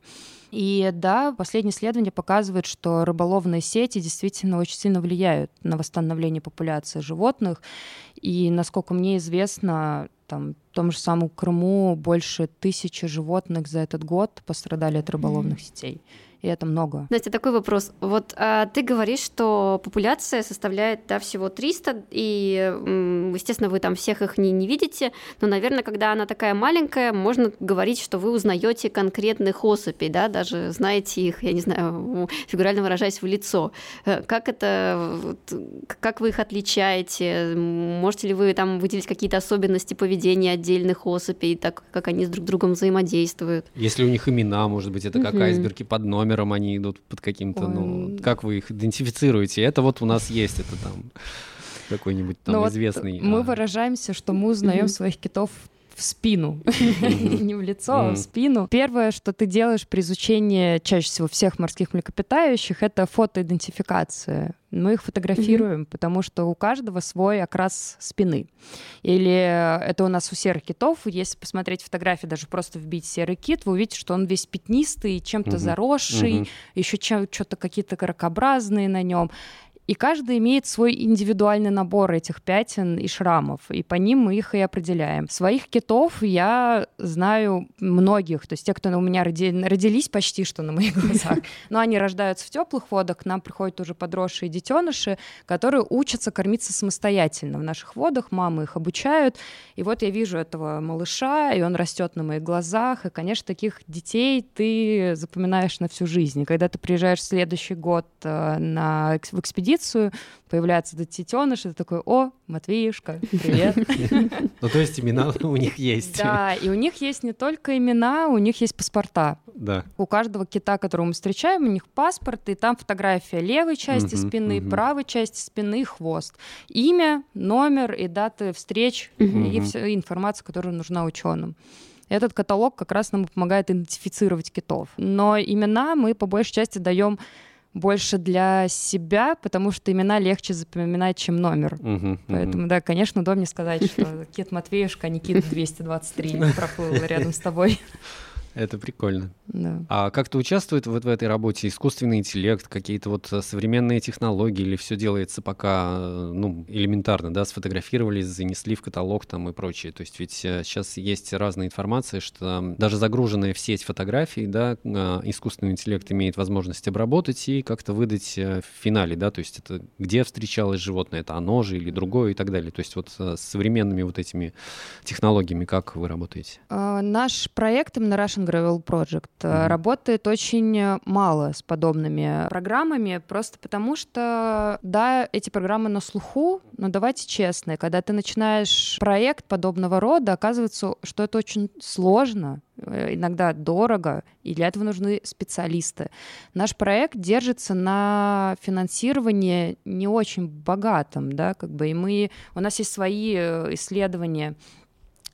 И 0.50 0.90
да, 0.92 1.32
последние 1.32 1.70
исследования 1.70 2.10
показывают, 2.10 2.66
что 2.66 3.04
рыболовные 3.04 3.60
сети 3.60 4.00
действительно 4.00 4.58
очень 4.58 4.76
сильно 4.76 5.00
влияют 5.00 5.50
на 5.62 5.76
восстановление 5.76 6.42
популяции 6.42 7.00
животных. 7.00 7.62
И, 8.22 8.50
насколько 8.50 8.94
мне 8.94 9.16
известно, 9.16 10.08
там, 10.26 10.54
в 10.70 10.74
том 10.74 10.92
же 10.92 10.98
самом 10.98 11.28
Крыму 11.28 11.96
больше 11.96 12.48
тысячи 12.60 13.06
животных 13.06 13.66
за 13.66 13.80
этот 13.80 14.04
год 14.04 14.42
пострадали 14.46 14.98
от 14.98 15.10
рыболовных 15.10 15.60
сетей 15.60 16.00
и 16.42 16.48
это 16.48 16.66
много. 16.66 17.06
Настя, 17.10 17.30
такой 17.30 17.52
вопрос. 17.52 17.92
Вот 18.00 18.34
а, 18.36 18.66
ты 18.66 18.82
говоришь, 18.82 19.20
что 19.20 19.80
популяция 19.84 20.42
составляет 20.42 21.00
да, 21.06 21.18
всего 21.18 21.48
300, 21.48 22.04
и, 22.10 22.74
естественно, 23.34 23.68
вы 23.68 23.78
там 23.78 23.94
всех 23.94 24.22
их 24.22 24.38
не, 24.38 24.50
не 24.50 24.66
видите, 24.66 25.12
но, 25.40 25.48
наверное, 25.48 25.82
когда 25.82 26.12
она 26.12 26.26
такая 26.26 26.54
маленькая, 26.54 27.12
можно 27.12 27.52
говорить, 27.60 28.00
что 28.00 28.18
вы 28.18 28.30
узнаете 28.30 28.88
конкретных 28.88 29.64
особей, 29.64 30.08
да, 30.08 30.28
даже 30.28 30.70
знаете 30.70 31.20
их, 31.20 31.42
я 31.42 31.52
не 31.52 31.60
знаю, 31.60 32.28
фигурально 32.46 32.82
выражаясь, 32.82 33.20
в 33.20 33.26
лицо. 33.26 33.72
Э, 34.06 34.22
как 34.22 34.48
это, 34.48 35.36
как 36.00 36.20
вы 36.20 36.30
их 36.30 36.38
отличаете? 36.38 37.54
Можете 38.10 38.26
ли 38.26 38.34
вы 38.34 38.54
там 38.54 38.80
выделить 38.80 39.06
какие-то 39.06 39.36
особенности 39.36 39.94
поведения 39.94 40.50
отдельных 40.50 41.06
особей, 41.06 41.54
так 41.54 41.84
как 41.92 42.08
они 42.08 42.26
с 42.26 42.28
друг 42.28 42.44
другом 42.44 42.72
взаимодействуют? 42.72 43.66
Если 43.76 44.02
у 44.02 44.08
них 44.08 44.28
имена, 44.28 44.66
может 44.66 44.90
быть, 44.90 45.04
это 45.04 45.18
угу. 45.18 45.26
как 45.26 45.36
айсберги 45.36 45.84
под 45.84 46.04
номер 46.04 46.30
номером 46.30 46.52
они 46.52 46.76
идут 46.76 47.00
под 47.00 47.20
каким-то, 47.20 47.68
ну, 47.68 48.18
как 48.22 48.42
вы 48.42 48.58
их 48.58 48.70
идентифицируете? 48.70 49.62
Это 49.62 49.82
вот 49.82 50.02
у 50.02 50.06
нас 50.06 50.30
есть, 50.30 50.58
это 50.58 50.76
там 50.82 51.10
какой-нибудь 51.88 52.36
там 52.42 52.56
ну, 52.56 52.68
известный. 52.68 53.20
Вот 53.20 53.22
мы 53.22 53.38
а... 53.38 53.42
выражаемся, 53.42 54.12
что 54.12 54.32
мы 54.32 54.48
узнаем 54.48 54.88
своих 54.88 55.16
китов 55.16 55.50
в 56.00 56.02
спину, 56.02 56.62
не 56.80 57.54
в 57.54 57.60
лицо, 57.60 57.94
а 57.94 58.10
в 58.12 58.16
спину. 58.16 58.66
Первое, 58.68 59.10
что 59.10 59.32
ты 59.34 59.44
делаешь 59.44 59.86
при 59.86 60.00
изучении 60.00 60.78
чаще 60.78 61.06
всего 61.06 61.28
всех 61.28 61.58
морских 61.58 61.92
млекопитающих, 61.92 62.82
это 62.82 63.06
фотоидентификация. 63.06 64.54
Мы 64.70 64.94
их 64.94 65.02
фотографируем, 65.02 65.84
потому 65.84 66.22
что 66.22 66.44
у 66.44 66.54
каждого 66.54 67.00
свой 67.00 67.42
окрас 67.42 67.96
спины. 67.98 68.46
Или 69.02 69.30
это 69.30 70.04
у 70.04 70.08
нас 70.08 70.30
у 70.32 70.36
серых 70.36 70.62
китов. 70.62 71.00
Если 71.04 71.36
посмотреть 71.36 71.82
фотографии, 71.82 72.26
даже 72.26 72.46
просто 72.46 72.78
вбить 72.78 73.04
серый 73.04 73.34
кит, 73.36 73.66
вы 73.66 73.72
увидите, 73.72 73.98
что 73.98 74.14
он 74.14 74.26
весь 74.26 74.46
пятнистый, 74.46 75.20
чем-то 75.20 75.58
заросший, 75.58 76.48
еще 76.74 76.96
что-то 77.30 77.56
какие-то 77.56 77.96
ракообразные 78.00 78.88
на 78.88 79.02
нем. 79.02 79.30
И 79.90 79.94
каждый 79.94 80.38
имеет 80.38 80.66
свой 80.66 80.94
индивидуальный 80.94 81.70
набор 81.70 82.12
этих 82.12 82.42
пятен 82.42 82.96
и 82.96 83.08
шрамов, 83.08 83.68
и 83.72 83.82
по 83.82 83.96
ним 83.96 84.18
мы 84.18 84.36
их 84.36 84.54
и 84.54 84.60
определяем. 84.60 85.28
Своих 85.28 85.66
китов 85.66 86.22
я 86.22 86.86
знаю 86.96 87.66
многих, 87.80 88.46
то 88.46 88.52
есть 88.52 88.64
те, 88.64 88.72
кто 88.72 88.88
у 88.90 89.00
меня 89.00 89.24
роди... 89.24 89.50
родились 89.50 90.08
почти 90.08 90.44
что 90.44 90.62
на 90.62 90.70
моих 90.70 90.94
глазах, 90.94 91.38
но 91.70 91.80
они 91.80 91.98
рождаются 91.98 92.46
в 92.46 92.50
теплых 92.50 92.84
водах, 92.92 93.16
к 93.16 93.24
нам 93.24 93.40
приходят 93.40 93.80
уже 93.80 93.96
подросшие 93.96 94.48
детеныши, 94.48 95.18
которые 95.44 95.84
учатся 95.90 96.30
кормиться 96.30 96.72
самостоятельно 96.72 97.58
в 97.58 97.64
наших 97.64 97.96
водах, 97.96 98.30
мамы 98.30 98.62
их 98.62 98.76
обучают, 98.76 99.38
и 99.74 99.82
вот 99.82 100.02
я 100.02 100.10
вижу 100.10 100.38
этого 100.38 100.78
малыша, 100.78 101.52
и 101.52 101.62
он 101.62 101.74
растет 101.74 102.14
на 102.14 102.22
моих 102.22 102.44
глазах, 102.44 103.06
и, 103.06 103.10
конечно, 103.10 103.44
таких 103.44 103.80
детей 103.88 104.42
ты 104.54 105.16
запоминаешь 105.16 105.80
на 105.80 105.88
всю 105.88 106.06
жизнь. 106.06 106.42
И 106.42 106.44
когда 106.44 106.68
ты 106.68 106.78
приезжаешь 106.78 107.18
в 107.18 107.24
следующий 107.24 107.74
год 107.74 108.06
э, 108.22 108.58
на, 108.58 109.18
в 109.32 109.40
экспедицию, 109.40 109.79
экспедицию, 109.80 110.12
появляется 110.48 110.96
этот 110.96 111.10
детеныш, 111.10 111.64
и 111.64 111.68
ты 111.68 111.74
такой, 111.74 112.00
о, 112.04 112.30
Матвеюшка, 112.46 113.20
привет. 113.30 113.76
Ну, 114.60 114.68
то 114.68 114.78
есть 114.78 115.00
имена 115.00 115.32
у 115.42 115.56
них 115.56 115.78
есть. 115.78 116.18
Да, 116.18 116.54
и 116.54 116.68
у 116.68 116.74
них 116.74 117.00
есть 117.00 117.22
не 117.22 117.32
только 117.32 117.76
имена, 117.76 118.28
у 118.28 118.38
них 118.38 118.60
есть 118.60 118.74
паспорта. 118.74 119.38
Да. 119.54 119.84
У 119.96 120.06
каждого 120.06 120.44
кита, 120.44 120.76
которого 120.78 121.06
мы 121.06 121.12
встречаем, 121.12 121.64
у 121.64 121.70
них 121.70 121.88
паспорт, 121.88 122.48
и 122.48 122.54
там 122.54 122.76
фотография 122.76 123.40
левой 123.40 123.76
части 123.76 124.16
спины, 124.16 124.60
правой 124.60 125.04
части 125.04 125.40
спины, 125.40 125.84
хвост. 125.84 126.34
Имя, 126.68 127.22
номер 127.34 127.92
и 127.92 128.08
даты 128.08 128.52
встреч, 128.52 129.10
и 129.18 129.60
вся 129.60 129.92
информация, 129.92 130.44
которая 130.44 130.74
нужна 130.74 131.04
ученым. 131.04 131.56
Этот 132.08 132.32
каталог 132.32 132.74
как 132.74 132.90
раз 132.92 133.12
нам 133.12 133.26
помогает 133.26 133.70
идентифицировать 133.70 134.50
китов. 134.50 134.88
Но 134.96 135.38
имена 135.38 135.94
мы 135.94 136.14
по 136.14 136.26
большей 136.26 136.52
части 136.52 136.78
даем 136.78 137.18
больше 137.74 138.18
для 138.18 138.66
себя, 138.68 139.36
потому 139.36 139.70
что 139.70 139.92
имена 139.92 140.18
легче 140.18 140.54
запоминать, 140.54 141.16
чем 141.16 141.36
номер. 141.36 141.74
Uh-huh, 141.74 142.18
Поэтому, 142.26 142.66
да, 142.66 142.80
конечно, 142.80 143.20
удобнее 143.20 143.46
сказать, 143.46 143.84
что 143.84 144.24
Кит 144.26 144.50
Матвеюшка, 144.50 145.06
а 145.06 145.10
не 145.10 145.20
Кит 145.20 145.48
223 145.48 146.52
проплыл 146.56 146.94
рядом 147.04 147.32
с 147.32 147.38
тобой. 147.38 147.80
Это 148.54 148.78
прикольно. 148.78 149.30
Да. 149.48 149.84
А 149.88 150.10
как-то 150.10 150.38
участвует 150.38 150.86
вот 150.86 151.04
в 151.04 151.08
этой 151.08 151.28
работе 151.28 151.68
искусственный 151.68 152.18
интеллект, 152.18 152.66
какие-то 152.68 153.10
вот 153.10 153.32
э, 153.32 153.42
современные 153.42 154.00
технологии, 154.00 154.62
или 154.62 154.76
все 154.76 154.96
делается 154.96 155.42
пока, 155.42 155.96
э, 155.98 156.32
ну, 156.34 156.64
элементарно, 156.68 157.32
да, 157.32 157.44
сфотографировали, 157.44 158.22
занесли 158.22 158.74
в 158.74 158.82
каталог 158.82 159.26
там 159.26 159.48
и 159.48 159.52
прочее. 159.52 159.92
То 159.92 160.02
есть 160.02 160.18
ведь 160.20 160.32
сейчас 160.32 160.98
э, 160.98 161.00
есть 161.00 161.32
разная 161.32 161.66
информация, 161.66 162.20
что 162.20 162.74
даже 162.78 162.96
загруженные 162.96 163.54
в 163.54 163.58
сеть 163.58 163.84
фотографии, 163.84 164.46
да, 164.46 164.76
искусственный 165.24 165.72
интеллект 165.72 166.10
имеет 166.12 166.36
возможность 166.36 166.86
обработать 166.88 167.48
и 167.48 167.62
как-то 167.62 167.92
выдать 167.92 168.36
в 168.36 168.62
финале, 168.80 169.16
да, 169.16 169.30
то 169.30 169.40
есть 169.40 169.58
это 169.58 169.82
где 169.98 170.24
встречалось 170.24 170.80
животное, 170.80 171.20
это 171.20 171.34
оно 171.34 171.62
же 171.62 171.76
или 171.76 171.90
другое 171.90 172.32
и 172.32 172.34
так 172.34 172.50
далее. 172.50 172.70
То 172.70 172.80
есть 172.80 172.96
вот 172.96 173.10
с 173.10 173.36
современными 173.36 174.02
вот 174.02 174.18
этими 174.18 174.52
технологиями 175.04 175.64
как 175.64 175.96
вы 175.96 176.08
работаете? 176.08 176.60
А, 176.68 177.02
наш 177.02 177.50
проект 177.50 177.96
именно 177.96 178.14
Russian 178.14 178.39
Gravel 178.44 178.82
Project 178.82 179.24
mm-hmm. 179.40 179.66
работает 179.68 180.26
очень 180.26 180.98
мало 181.04 181.52
с 181.52 181.62
подобными 181.62 182.48
программами, 182.48 183.22
просто 183.26 183.58
потому 183.58 183.96
что, 183.96 184.78
да, 184.82 185.28
эти 185.32 185.50
программы 185.50 185.88
на 185.88 186.00
слуху, 186.00 186.62
но 186.76 186.88
давайте 186.88 187.26
честно, 187.26 187.76
когда 187.76 188.02
ты 188.02 188.12
начинаешь 188.12 188.96
проект 188.98 189.44
подобного 189.44 190.00
рода, 190.00 190.32
оказывается, 190.32 190.94
что 191.02 191.22
это 191.22 191.38
очень 191.38 191.70
сложно, 191.80 192.60
э, 192.78 193.14
иногда 193.14 193.52
дорого, 193.52 194.24
и 194.42 194.54
для 194.54 194.68
этого 194.68 194.84
нужны 194.84 195.20
специалисты. 195.24 196.10
Наш 196.54 196.76
проект 196.76 197.16
держится 197.16 197.74
на 197.74 198.56
финансировании 198.60 199.78
не 199.84 200.08
очень 200.08 200.48
богатом, 200.48 201.32
да, 201.32 201.54
как 201.54 201.70
бы, 201.70 201.90
и 201.90 201.94
мы, 201.94 202.30
у 202.54 202.60
нас 202.60 202.78
есть 202.78 202.92
свои 202.92 203.34
э, 203.36 203.74
исследования, 203.74 204.54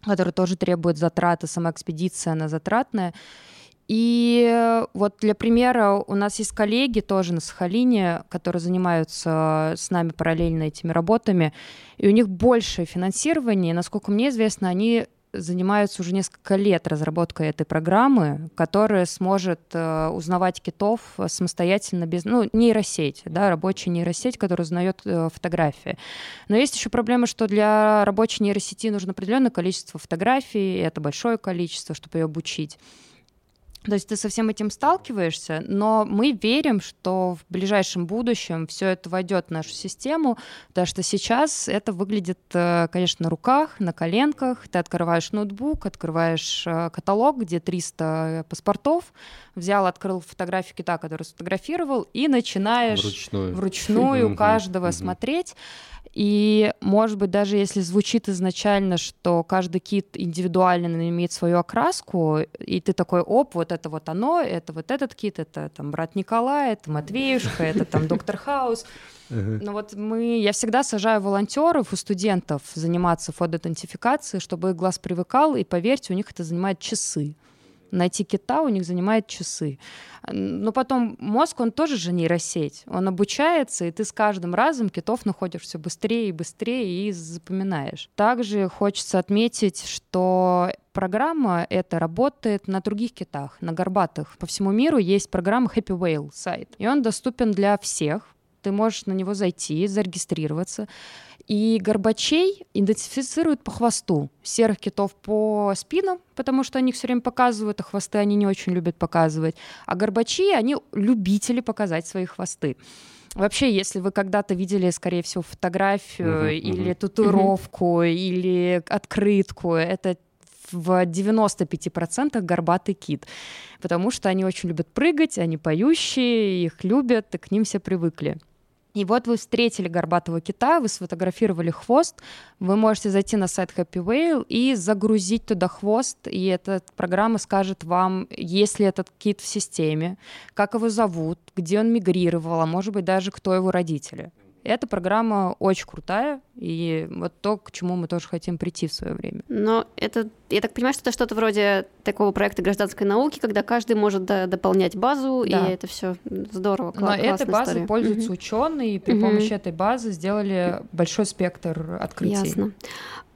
которые 0.07 0.33
тоже 0.33 0.57
требуют 0.57 0.99
затраты, 0.99 1.47
сама 1.47 1.71
экспедиция, 1.71 2.33
она 2.33 2.49
затратная, 2.49 3.13
и 3.89 4.85
вот 4.95 5.17
для 5.21 5.35
примера 5.35 5.93
у 5.93 6.15
нас 6.17 6.39
есть 6.41 6.51
коллеги 6.51 7.01
тоже 7.01 7.33
на 7.33 7.41
Сахалине, 7.41 8.23
которые 8.29 8.61
занимаются 8.61 9.75
с 9.77 9.91
нами 9.91 10.11
параллельно 10.11 10.65
этими 10.65 10.91
работами, 10.91 11.53
и 11.97 12.09
у 12.09 12.11
них 12.11 12.29
большее 12.29 12.87
финансирование, 12.87 13.71
и, 13.71 13.75
насколько 13.75 14.11
мне 14.11 14.31
известно, 14.31 14.69
они 14.69 15.07
занимаются 15.41 16.03
уже 16.03 16.13
несколько 16.13 16.57
лет 16.57 16.87
разработкой 16.87 17.49
этой 17.49 17.65
программы, 17.65 18.49
которая 18.55 19.07
сможет 19.07 19.61
э, 19.73 20.09
узнавать 20.09 20.61
китов 20.61 21.01
самостоятельно 21.27 22.07
без, 22.07 22.25
ну, 22.25 22.49
нейросеть, 22.53 23.23
да, 23.25 23.51
рабочая 23.51 23.91
нейросеть, 23.91 24.39
которая 24.39 24.65
узнает 24.65 25.01
э, 25.05 25.29
фотографии. 25.33 25.99
Но 26.49 26.57
есть 26.57 26.77
еще 26.77 26.91
проблема, 26.91 27.27
что 27.27 27.47
для 27.47 28.05
рабочей 28.05 28.43
нейросети 28.43 28.89
нужно 28.89 29.13
определенное 29.13 29.51
количество 29.51 29.99
фотографий, 29.99 30.77
и 30.77 30.81
это 30.81 31.01
большое 31.01 31.39
количество, 31.39 31.95
чтобы 31.95 32.19
ее 32.19 32.25
обучить. 32.25 32.79
То 33.87 33.95
есть 33.95 34.09
ты 34.09 34.17
со 34.17 34.29
всем 34.29 34.49
этим 34.49 34.71
сталкиваешься, 34.71 35.63
но 35.67 36.05
мы 36.05 36.33
верим, 36.33 36.81
что 36.81 37.37
в 37.37 37.53
ближайшем 37.53 38.07
будущем 38.07 38.67
все 38.67 38.87
это 38.87 39.09
войдет 39.09 39.47
в 39.49 39.51
нашу 39.51 39.71
систему, 39.71 40.39
потому 40.69 40.87
что 40.87 41.03
сейчас 41.03 41.69
это 41.69 41.93
выглядит, 41.93 42.41
э, 42.53 42.89
конечно, 42.91 43.25
на 43.25 43.31
руках, 43.31 43.79
на 43.79 43.93
коленках. 43.93 44.67
Ты 44.69 44.79
открываешь 44.79 45.31
ноутбук, 45.33 45.87
открываешь 45.87 46.67
э, 46.67 46.91
каталог, 46.91 47.39
где 47.39 47.61
300 47.61 48.47
паспортов, 48.49 49.13
взял, 49.55 49.87
открыл 49.87 50.21
фотографию 50.21 50.75
кита, 50.77 50.99
который 50.99 51.23
сфотографировал, 51.23 52.03
и 52.13 52.29
начинаешь 52.29 53.03
вручную, 53.03 53.55
вручную 53.55 54.37
каждого 54.37 54.91
смотреть. 54.91 55.55
И, 56.13 56.73
может 56.81 57.19
быть, 57.19 57.31
даже 57.31 57.57
если 57.57 57.81
звучит 57.81 58.29
изначально, 58.29 58.97
что 58.97 59.43
каждый 59.45 59.81
кит 59.81 60.09
индивидуально 60.15 61.09
имеет 61.09 61.33
свою 61.33 61.59
окраску, 61.59 62.39
и 62.59 62.81
ты 62.81 62.93
такой, 62.93 63.21
оп, 63.21 63.55
вот 63.55 63.73
это 63.73 63.89
вот 63.89 64.09
оно, 64.09 64.41
это 64.41 64.73
вот 64.73 64.91
этот 64.91 65.15
кит, 65.15 65.39
это 65.39 65.71
там 65.75 65.91
брат 65.91 66.15
Николай, 66.15 66.73
это 66.73 66.91
Матвеюшка, 66.91 67.65
это 67.65 67.85
там 67.85 68.09
доктор 68.09 68.37
Хаус. 68.37 68.87
Но 69.29 69.73
вот 69.73 69.95
мы, 69.95 70.39
я 70.39 70.53
всегда 70.53 70.83
сажаю 70.85 71.21
волонтеров 71.21 71.93
у 71.93 71.97
студентов 71.97 72.63
заниматься 72.75 73.33
фотоидентификацией, 73.33 74.41
чтобы 74.41 74.71
их 74.71 74.77
глаз 74.77 74.99
привыкал, 74.99 75.57
и 75.57 75.65
поверьте, 75.65 76.13
у 76.13 76.17
них 76.17 76.31
это 76.31 76.45
занимает 76.45 76.79
часы 76.79 77.35
найти 77.91 78.25
кита 78.25 78.63
у 78.63 78.69
них 78.69 78.85
занимает 78.85 79.27
часы. 79.27 79.79
Но 80.29 80.73
потом 80.73 81.17
мозг, 81.19 81.61
он 81.61 81.73
тоже 81.73 81.97
же 81.97 82.13
нейросеть. 82.13 82.85
Он 82.87 83.09
обучается, 83.09 83.85
и 83.85 83.91
ты 83.91 84.05
с 84.05 84.13
каждым 84.13 84.55
разом 84.55 84.89
китов 84.89 85.25
находишь 85.25 85.63
все 85.63 85.79
быстрее 85.79 86.29
и 86.29 86.33
быстрее 86.33 87.09
и 87.09 87.13
запоминаешь. 87.13 88.11
Также 88.15 88.69
хочется 88.69 89.19
отметить, 89.19 89.85
что 89.87 90.71
программа 90.93 91.67
эта 91.69 91.99
работает 91.99 92.69
на 92.69 92.81
других 92.81 93.13
китах, 93.13 93.59
на 93.61 93.73
горбатых. 93.73 94.37
По 94.39 94.47
всему 94.47 94.73
миру 94.73 94.99
есть 94.99 95.31
программа 95.31 95.71
Happy 95.75 95.97
Whale 95.97 96.31
сайт, 96.33 96.75
и 96.79 96.89
он 96.89 97.03
доступен 97.03 97.53
для 97.53 97.77
всех. 97.79 98.36
Ты 98.67 98.73
можешь 98.73 99.07
на 99.07 99.13
него 99.13 99.33
зайти, 99.35 99.87
зарегистрироваться. 99.87 100.89
И 101.47 101.79
горбачей 101.81 102.67
идентифицируют 102.75 103.63
по 103.63 103.71
хвосту, 103.71 104.29
серых 104.43 104.79
китов 104.79 105.15
по 105.15 105.73
спинам, 105.77 106.19
потому 106.35 106.65
что 106.65 106.79
они 106.79 106.91
все 106.91 107.07
время 107.07 107.21
показывают, 107.21 107.81
а 107.81 107.85
хвосты 107.85 108.19
они 108.19 108.35
не 108.35 108.45
очень 108.45 108.73
любят 108.73 108.97
показывать. 108.97 109.55
А 109.87 109.95
горбачи, 109.95 110.51
они 110.51 110.79
любители 110.93 111.61
показать 111.61 112.09
свои 112.09 112.25
хвосты. 112.25 112.77
Вообще, 113.35 113.73
если 113.73 114.01
вы 114.01 114.11
когда-то 114.11 114.55
видели, 114.55 114.91
скорее 114.91 115.23
всего, 115.23 115.43
фотографию 115.43 116.51
uh-huh, 116.51 116.59
или 116.59 116.91
uh-huh. 116.91 116.95
татуировку 116.97 118.03
uh-huh. 118.03 118.13
или 118.13 118.83
открытку, 118.89 119.75
это 119.75 120.17
в 120.73 121.05
95% 121.05 122.41
горбатый 122.41 122.95
кит, 122.95 123.29
потому 123.81 124.11
что 124.11 124.29
они 124.29 124.45
очень 124.45 124.71
любят 124.71 124.89
прыгать, 124.89 125.39
они 125.39 125.57
поющие, 125.57 126.65
их 126.65 126.83
любят, 126.83 127.33
и 127.33 127.39
к 127.39 127.53
ним 127.53 127.63
все 127.63 127.79
привыкли. 127.79 128.39
И 128.97 129.05
вот 129.05 129.27
вы 129.27 129.37
встретили 129.37 129.89
горбатого 129.89 130.41
кита, 130.41 130.81
вы 130.81 130.89
сфотографировали 130.89 131.71
хвост, 131.71 132.23
вы 132.61 132.77
можете 132.77 133.11
зайти 133.11 133.37
на 133.37 133.47
сайт 133.47 133.75
Happy 133.77 134.03
Whale 134.03 134.47
и 134.49 134.75
загрузить 134.75 135.45
туда 135.45 135.69
хвост, 135.69 136.27
и 136.27 136.47
эта 136.47 136.81
программа 136.97 137.37
скажет 137.37 137.85
вам, 137.85 138.27
есть 138.31 138.79
ли 138.79 138.87
этот 138.87 139.11
кит 139.19 139.43
в 139.43 139.47
системе, 139.47 140.17
как 140.55 140.73
его 140.73 140.89
зовут, 140.89 141.39
где 141.55 141.79
он 141.79 141.93
мигрировал, 141.93 142.63
а 142.63 142.65
может 142.65 142.95
быть 142.95 143.05
даже 143.05 143.31
кто 143.31 143.55
его 143.55 143.71
родители. 143.71 144.33
Эта 144.67 144.87
программа 144.87 145.55
очень 145.59 145.87
крутая, 145.87 146.41
и 146.57 147.07
вот 147.11 147.33
то, 147.41 147.57
к 147.57 147.71
чему 147.71 147.95
мы 147.95 148.09
тоже 148.09 148.27
хотим 148.27 148.59
прийти 148.59 148.89
в 148.89 148.93
свое 148.93 149.15
время. 149.15 149.43
Но 149.49 149.87
это, 149.97 150.29
я 150.51 150.61
так 150.61 150.73
понимаю, 150.73 150.93
что 150.93 151.03
это 151.03 151.13
что-то 151.13 151.35
вроде 151.35 151.87
такого 152.03 152.33
проекта 152.33 152.63
гражданской 152.63 153.07
науки, 153.07 153.39
когда 153.39 153.63
каждый 153.63 153.95
может 153.95 154.25
до, 154.25 154.47
дополнять 154.47 154.97
базу, 154.97 155.45
да. 155.49 155.67
и 155.67 155.73
это 155.73 155.87
все 155.87 156.17
здорово. 156.25 156.93
Но 156.99 157.15
этой 157.15 157.47
базой 157.47 157.73
история. 157.73 157.87
пользуются 157.87 158.27
угу. 158.27 158.35
ученые, 158.35 158.97
и 158.97 158.99
при 158.99 159.15
угу. 159.15 159.27
помощи 159.27 159.53
этой 159.53 159.73
базы 159.73 160.11
сделали 160.11 160.83
большой 160.93 161.27
спектр 161.27 161.99
открытий. 162.01 162.49
Ясно. 162.49 162.73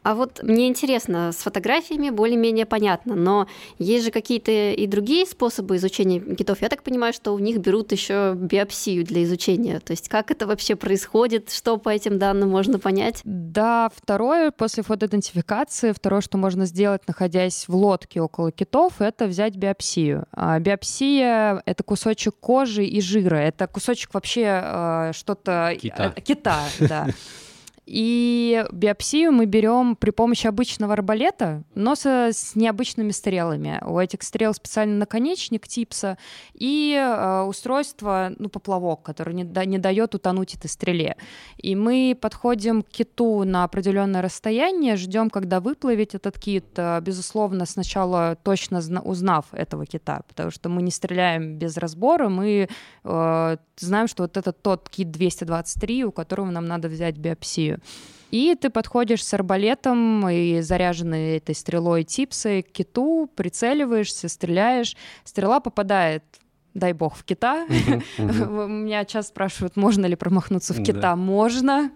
А 0.03 0.15
вот 0.15 0.43
мне 0.43 0.69
интересно, 0.69 1.33
с 1.33 1.37
фотографиями 1.37 2.11
более-менее 2.11 2.67
понятно, 2.67 3.15
но 3.15 3.47
есть 3.79 4.07
же 4.07 4.11
какие-то 4.11 4.51
и 4.51 4.87
другие 4.87 5.27
способы 5.27 5.77
изучения 5.77 6.21
китов. 6.35 6.63
Я 6.63 6.69
так 6.69 6.83
понимаю, 6.83 7.13
что 7.13 7.33
у 7.33 7.39
них 7.39 7.59
берут 7.59 7.93
еще 7.93 8.35
биопсию 8.35 9.05
для 9.05 9.25
изучения. 9.25 9.81
То 9.81 9.93
есть 9.93 10.09
как 10.09 10.31
это 10.31 10.47
вообще 10.47 10.75
происходит, 10.77 11.51
что 11.51 11.77
по 11.77 11.91
этим 11.91 12.19
данным 12.19 12.51
можно 12.51 12.79
понять? 12.79 13.21
Да, 13.25 13.91
второе, 13.95 14.51
после 14.51 14.83
фотоидентификации, 14.83 15.93
второе, 15.93 16.23
что 16.23 16.39
можно 16.39 16.65
сделать, 16.65 17.03
находясь 17.07 17.69
в 17.69 17.75
лодке 17.75 18.21
около 18.21 18.53
китов, 18.53 19.01
это 19.01 19.27
взять 19.27 19.57
биопсию. 19.57 20.27
А 20.33 20.59
биопсия— 20.59 21.63
это 21.67 21.83
кусочек 21.83 22.35
кожи 22.41 22.85
и 22.85 23.01
жира. 23.01 23.37
Это 23.37 23.67
кусочек 23.67 24.15
вообще 24.15 24.61
э, 24.63 25.13
что-то... 25.15 25.77
Кита. 25.81 26.13
Э, 26.17 26.21
кита, 26.21 26.61
да. 26.81 27.09
И 27.93 28.65
биопсию 28.71 29.33
мы 29.33 29.47
берем 29.47 29.97
при 29.97 30.11
помощи 30.11 30.47
обычного 30.47 30.93
арбалета, 30.93 31.65
но 31.75 31.97
со, 31.97 32.29
с 32.33 32.55
необычными 32.55 33.11
стрелами. 33.11 33.83
У 33.85 33.99
этих 33.99 34.23
стрел 34.23 34.55
специальный 34.55 34.97
наконечник 34.97 35.67
типса 35.67 36.17
и 36.55 36.95
э, 36.97 37.41
устройство, 37.43 38.31
ну, 38.39 38.49
поплавок, 38.49 39.03
который 39.03 39.35
не, 39.35 39.43
да, 39.43 39.65
не 39.65 39.79
дает 39.79 40.15
утонуть 40.15 40.55
этой 40.55 40.69
стреле. 40.69 41.17
И 41.57 41.75
мы 41.75 42.17
подходим 42.19 42.83
к 42.83 42.91
киту 42.91 43.43
на 43.43 43.65
определенное 43.65 44.23
расстояние, 44.23 44.95
ждем, 44.95 45.29
когда 45.29 45.59
выплывет 45.59 46.15
этот 46.15 46.39
кит, 46.39 46.67
э, 46.77 47.01
безусловно, 47.01 47.67
сначала 47.67 48.37
точно 48.41 48.79
узнав 49.03 49.47
этого 49.51 49.85
кита, 49.85 50.23
потому 50.29 50.53
что 50.53 50.69
мы 50.69 50.83
не 50.83 50.93
стреляем 50.93 51.59
без 51.59 51.77
разбора, 51.77 52.29
мы 52.29 52.69
э, 53.03 53.57
знаем, 53.77 54.07
что 54.07 54.23
вот 54.23 54.37
это 54.37 54.53
тот 54.53 54.89
кит 54.89 55.11
223, 55.11 56.05
у 56.05 56.13
которого 56.13 56.51
нам 56.51 56.67
надо 56.67 56.87
взять 56.89 57.17
биопсию. 57.17 57.80
И 58.31 58.55
ты 58.55 58.71
подходишь 58.71 59.25
с 59.25 59.35
арбалетом 59.35 60.29
и 60.29 60.61
заряженной 60.61 61.39
этой 61.39 61.55
стрелой 61.55 62.05
типсой 62.05 62.63
к 62.63 62.71
киту, 62.71 63.29
прицеливаешься, 63.35 64.29
стреляешь. 64.29 64.97
Стрела 65.25 65.61
попадает 65.61 66.23
дай 66.75 66.93
бог, 66.93 67.17
в 67.17 67.25
кита. 67.25 67.67
Меня 68.19 69.05
часто 69.05 69.31
спрашивают, 69.31 69.77
можно 69.77 70.07
ли 70.07 70.17
промахнуться 70.17 70.75
в 70.75 70.83
кита. 70.83 71.17
Можно. 71.17 71.91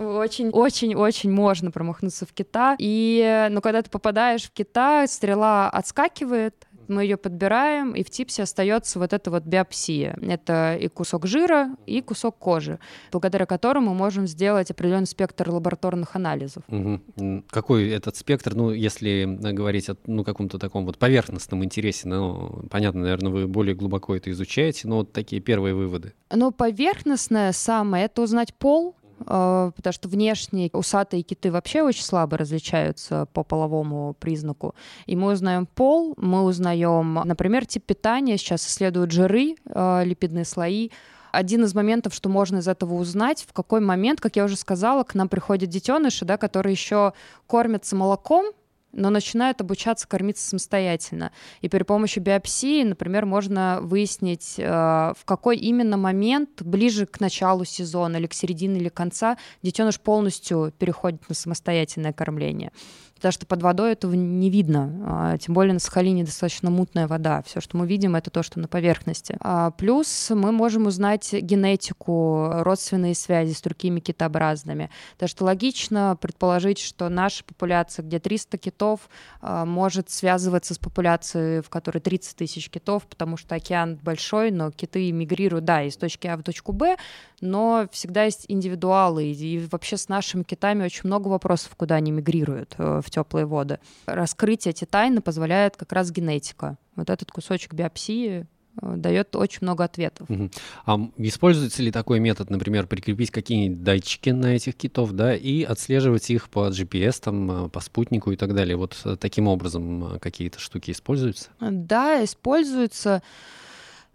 Очень-очень-очень 0.00 1.30
можно 1.32 1.70
промахнуться 1.70 2.26
в 2.26 2.32
кита. 2.32 2.76
И, 2.78 3.48
но 3.50 3.60
когда 3.60 3.82
ты 3.82 3.90
попадаешь 3.90 4.44
в 4.44 4.52
кита, 4.52 5.06
стрела 5.06 5.68
отскакивает, 5.68 6.65
мы 6.88 7.04
ее 7.04 7.16
подбираем, 7.16 7.92
и 7.92 8.02
в 8.02 8.10
типсе 8.10 8.42
остается 8.42 8.98
вот 8.98 9.12
эта 9.12 9.30
вот 9.30 9.44
биопсия. 9.44 10.16
Это 10.20 10.76
и 10.76 10.88
кусок 10.88 11.26
жира, 11.26 11.76
и 11.86 12.00
кусок 12.00 12.38
кожи, 12.38 12.78
благодаря 13.12 13.46
которому 13.46 13.90
мы 13.90 14.06
можем 14.06 14.26
сделать 14.26 14.70
определенный 14.70 15.06
спектр 15.06 15.50
лабораторных 15.50 16.16
анализов. 16.16 16.62
Угу. 16.68 17.44
Какой 17.50 17.88
этот 17.90 18.16
спектр, 18.16 18.54
ну, 18.54 18.70
если 18.70 19.24
говорить 19.52 19.88
о 19.88 19.96
ну, 20.06 20.24
каком-то 20.24 20.58
таком 20.58 20.86
вот 20.86 20.98
поверхностном 20.98 21.64
интересе, 21.64 22.08
ну, 22.08 22.64
понятно, 22.70 23.02
наверное, 23.02 23.32
вы 23.32 23.46
более 23.46 23.74
глубоко 23.74 24.14
это 24.16 24.30
изучаете, 24.30 24.88
но 24.88 24.96
вот 24.96 25.12
такие 25.12 25.40
первые 25.40 25.74
выводы. 25.74 26.14
Ну, 26.32 26.50
поверхностное 26.50 27.52
самое— 27.52 28.04
это 28.06 28.22
узнать 28.22 28.54
пол, 28.54 28.95
потому 29.18 29.92
что 29.92 30.08
внешние 30.08 30.70
усатые 30.72 31.22
киты 31.22 31.50
вообще 31.50 31.82
очень 31.82 32.02
слабо 32.02 32.36
различаются 32.36 33.26
по 33.32 33.42
половому 33.42 34.14
признаку. 34.18 34.74
И 35.06 35.16
мы 35.16 35.32
узнаем 35.32 35.66
пол, 35.66 36.14
мы 36.16 36.42
узнаем, 36.42 37.14
например, 37.24 37.66
тип 37.66 37.84
питания, 37.84 38.36
сейчас 38.38 38.66
исследуют 38.66 39.10
жиры, 39.10 39.56
а, 39.66 40.02
липидные 40.04 40.44
слои, 40.44 40.90
один 41.32 41.64
из 41.64 41.74
моментов, 41.74 42.14
что 42.14 42.28
можно 42.28 42.58
из 42.58 42.68
этого 42.68 42.94
узнать, 42.94 43.44
в 43.46 43.52
какой 43.52 43.80
момент, 43.80 44.20
как 44.20 44.36
я 44.36 44.44
уже 44.44 44.56
сказала, 44.56 45.02
к 45.02 45.14
нам 45.14 45.28
приходят 45.28 45.68
детеныши, 45.68 46.24
да, 46.24 46.38
которые 46.38 46.72
еще 46.72 47.12
кормятся 47.46 47.94
молоком, 47.94 48.52
но 48.96 49.10
начинают 49.10 49.60
обучаться 49.60 50.08
кормиться 50.08 50.48
самостоятельно. 50.48 51.30
И 51.60 51.68
при 51.68 51.82
помощи 51.82 52.18
биопсии, 52.18 52.82
например, 52.82 53.26
можно 53.26 53.78
выяснить, 53.82 54.54
э, 54.58 54.64
в 54.64 55.24
какой 55.24 55.58
именно 55.58 55.96
момент, 55.96 56.62
ближе 56.62 57.06
к 57.06 57.20
началу 57.20 57.64
сезона 57.64 58.16
или 58.16 58.26
к 58.26 58.34
середине 58.34 58.80
или 58.80 58.88
конца, 58.88 59.36
детеныш 59.62 60.00
полностью 60.00 60.72
переходит 60.78 61.28
на 61.28 61.34
самостоятельное 61.34 62.12
кормление 62.12 62.72
потому 63.16 63.32
что 63.32 63.46
под 63.46 63.62
водой 63.62 63.92
этого 63.92 64.14
не 64.14 64.50
видно. 64.50 64.92
А, 65.06 65.38
тем 65.38 65.54
более 65.54 65.72
на 65.72 65.80
Сахалине 65.80 66.24
достаточно 66.24 66.70
мутная 66.70 67.08
вода. 67.08 67.42
Все, 67.46 67.60
что 67.60 67.76
мы 67.76 67.86
видим, 67.86 68.14
это 68.14 68.30
то, 68.30 68.42
что 68.42 68.60
на 68.60 68.68
поверхности. 68.68 69.36
А, 69.40 69.70
плюс 69.72 70.30
мы 70.30 70.52
можем 70.52 70.86
узнать 70.86 71.32
генетику, 71.32 72.48
родственные 72.52 73.14
связи 73.14 73.54
с 73.54 73.62
другими 73.62 74.00
китообразными. 74.00 74.90
Так 75.16 75.28
что 75.30 75.44
логично 75.44 76.16
предположить, 76.20 76.78
что 76.78 77.08
наша 77.08 77.42
популяция, 77.44 78.04
где 78.04 78.18
300 78.20 78.58
китов, 78.58 79.08
а, 79.40 79.64
может 79.64 80.10
связываться 80.10 80.74
с 80.74 80.78
популяцией, 80.78 81.62
в 81.62 81.70
которой 81.70 82.00
30 82.00 82.36
тысяч 82.36 82.68
китов, 82.68 83.06
потому 83.06 83.36
что 83.38 83.54
океан 83.54 83.98
большой, 84.02 84.50
но 84.50 84.70
киты 84.70 85.10
мигрируют, 85.10 85.64
да, 85.64 85.82
из 85.82 85.96
точки 85.96 86.26
А 86.26 86.36
в 86.36 86.42
точку 86.42 86.72
Б, 86.72 86.96
но 87.40 87.88
всегда 87.92 88.24
есть 88.24 88.44
индивидуалы. 88.48 89.24
И 89.24 89.66
вообще 89.70 89.96
с 89.96 90.08
нашими 90.08 90.42
китами 90.42 90.84
очень 90.84 91.02
много 91.04 91.28
вопросов, 91.28 91.74
куда 91.76 91.96
они 91.96 92.10
мигрируют 92.10 92.74
э, 92.78 93.00
в 93.06 93.10
теплые 93.10 93.46
воды. 93.46 93.78
Раскрыть 94.06 94.66
эти 94.66 94.84
тайны 94.84 95.20
позволяет 95.20 95.76
как 95.76 95.92
раз 95.92 96.10
генетика. 96.10 96.76
Вот 96.96 97.10
этот 97.10 97.30
кусочек 97.30 97.74
биопсии 97.74 98.46
э, 98.80 98.94
дает 98.96 99.36
очень 99.36 99.60
много 99.62 99.84
ответов. 99.84 100.28
Угу. 100.28 100.50
А 100.86 100.98
используется 101.18 101.82
ли 101.82 101.92
такой 101.92 102.20
метод, 102.20 102.50
например, 102.50 102.86
прикрепить 102.86 103.30
какие-нибудь 103.30 103.82
датчики 103.82 104.30
на 104.30 104.56
этих 104.56 104.74
китов, 104.74 105.12
да, 105.12 105.34
и 105.34 105.62
отслеживать 105.62 106.28
их 106.30 106.50
по 106.50 106.68
GPS, 106.68 107.20
там, 107.22 107.66
э, 107.66 107.68
по 107.68 107.80
спутнику 107.80 108.32
и 108.32 108.36
так 108.36 108.54
далее? 108.54 108.76
Вот 108.76 108.96
таким 109.20 109.48
образом 109.48 110.18
какие-то 110.20 110.58
штуки 110.58 110.90
используются? 110.90 111.50
Да, 111.60 112.22
используются. 112.24 113.22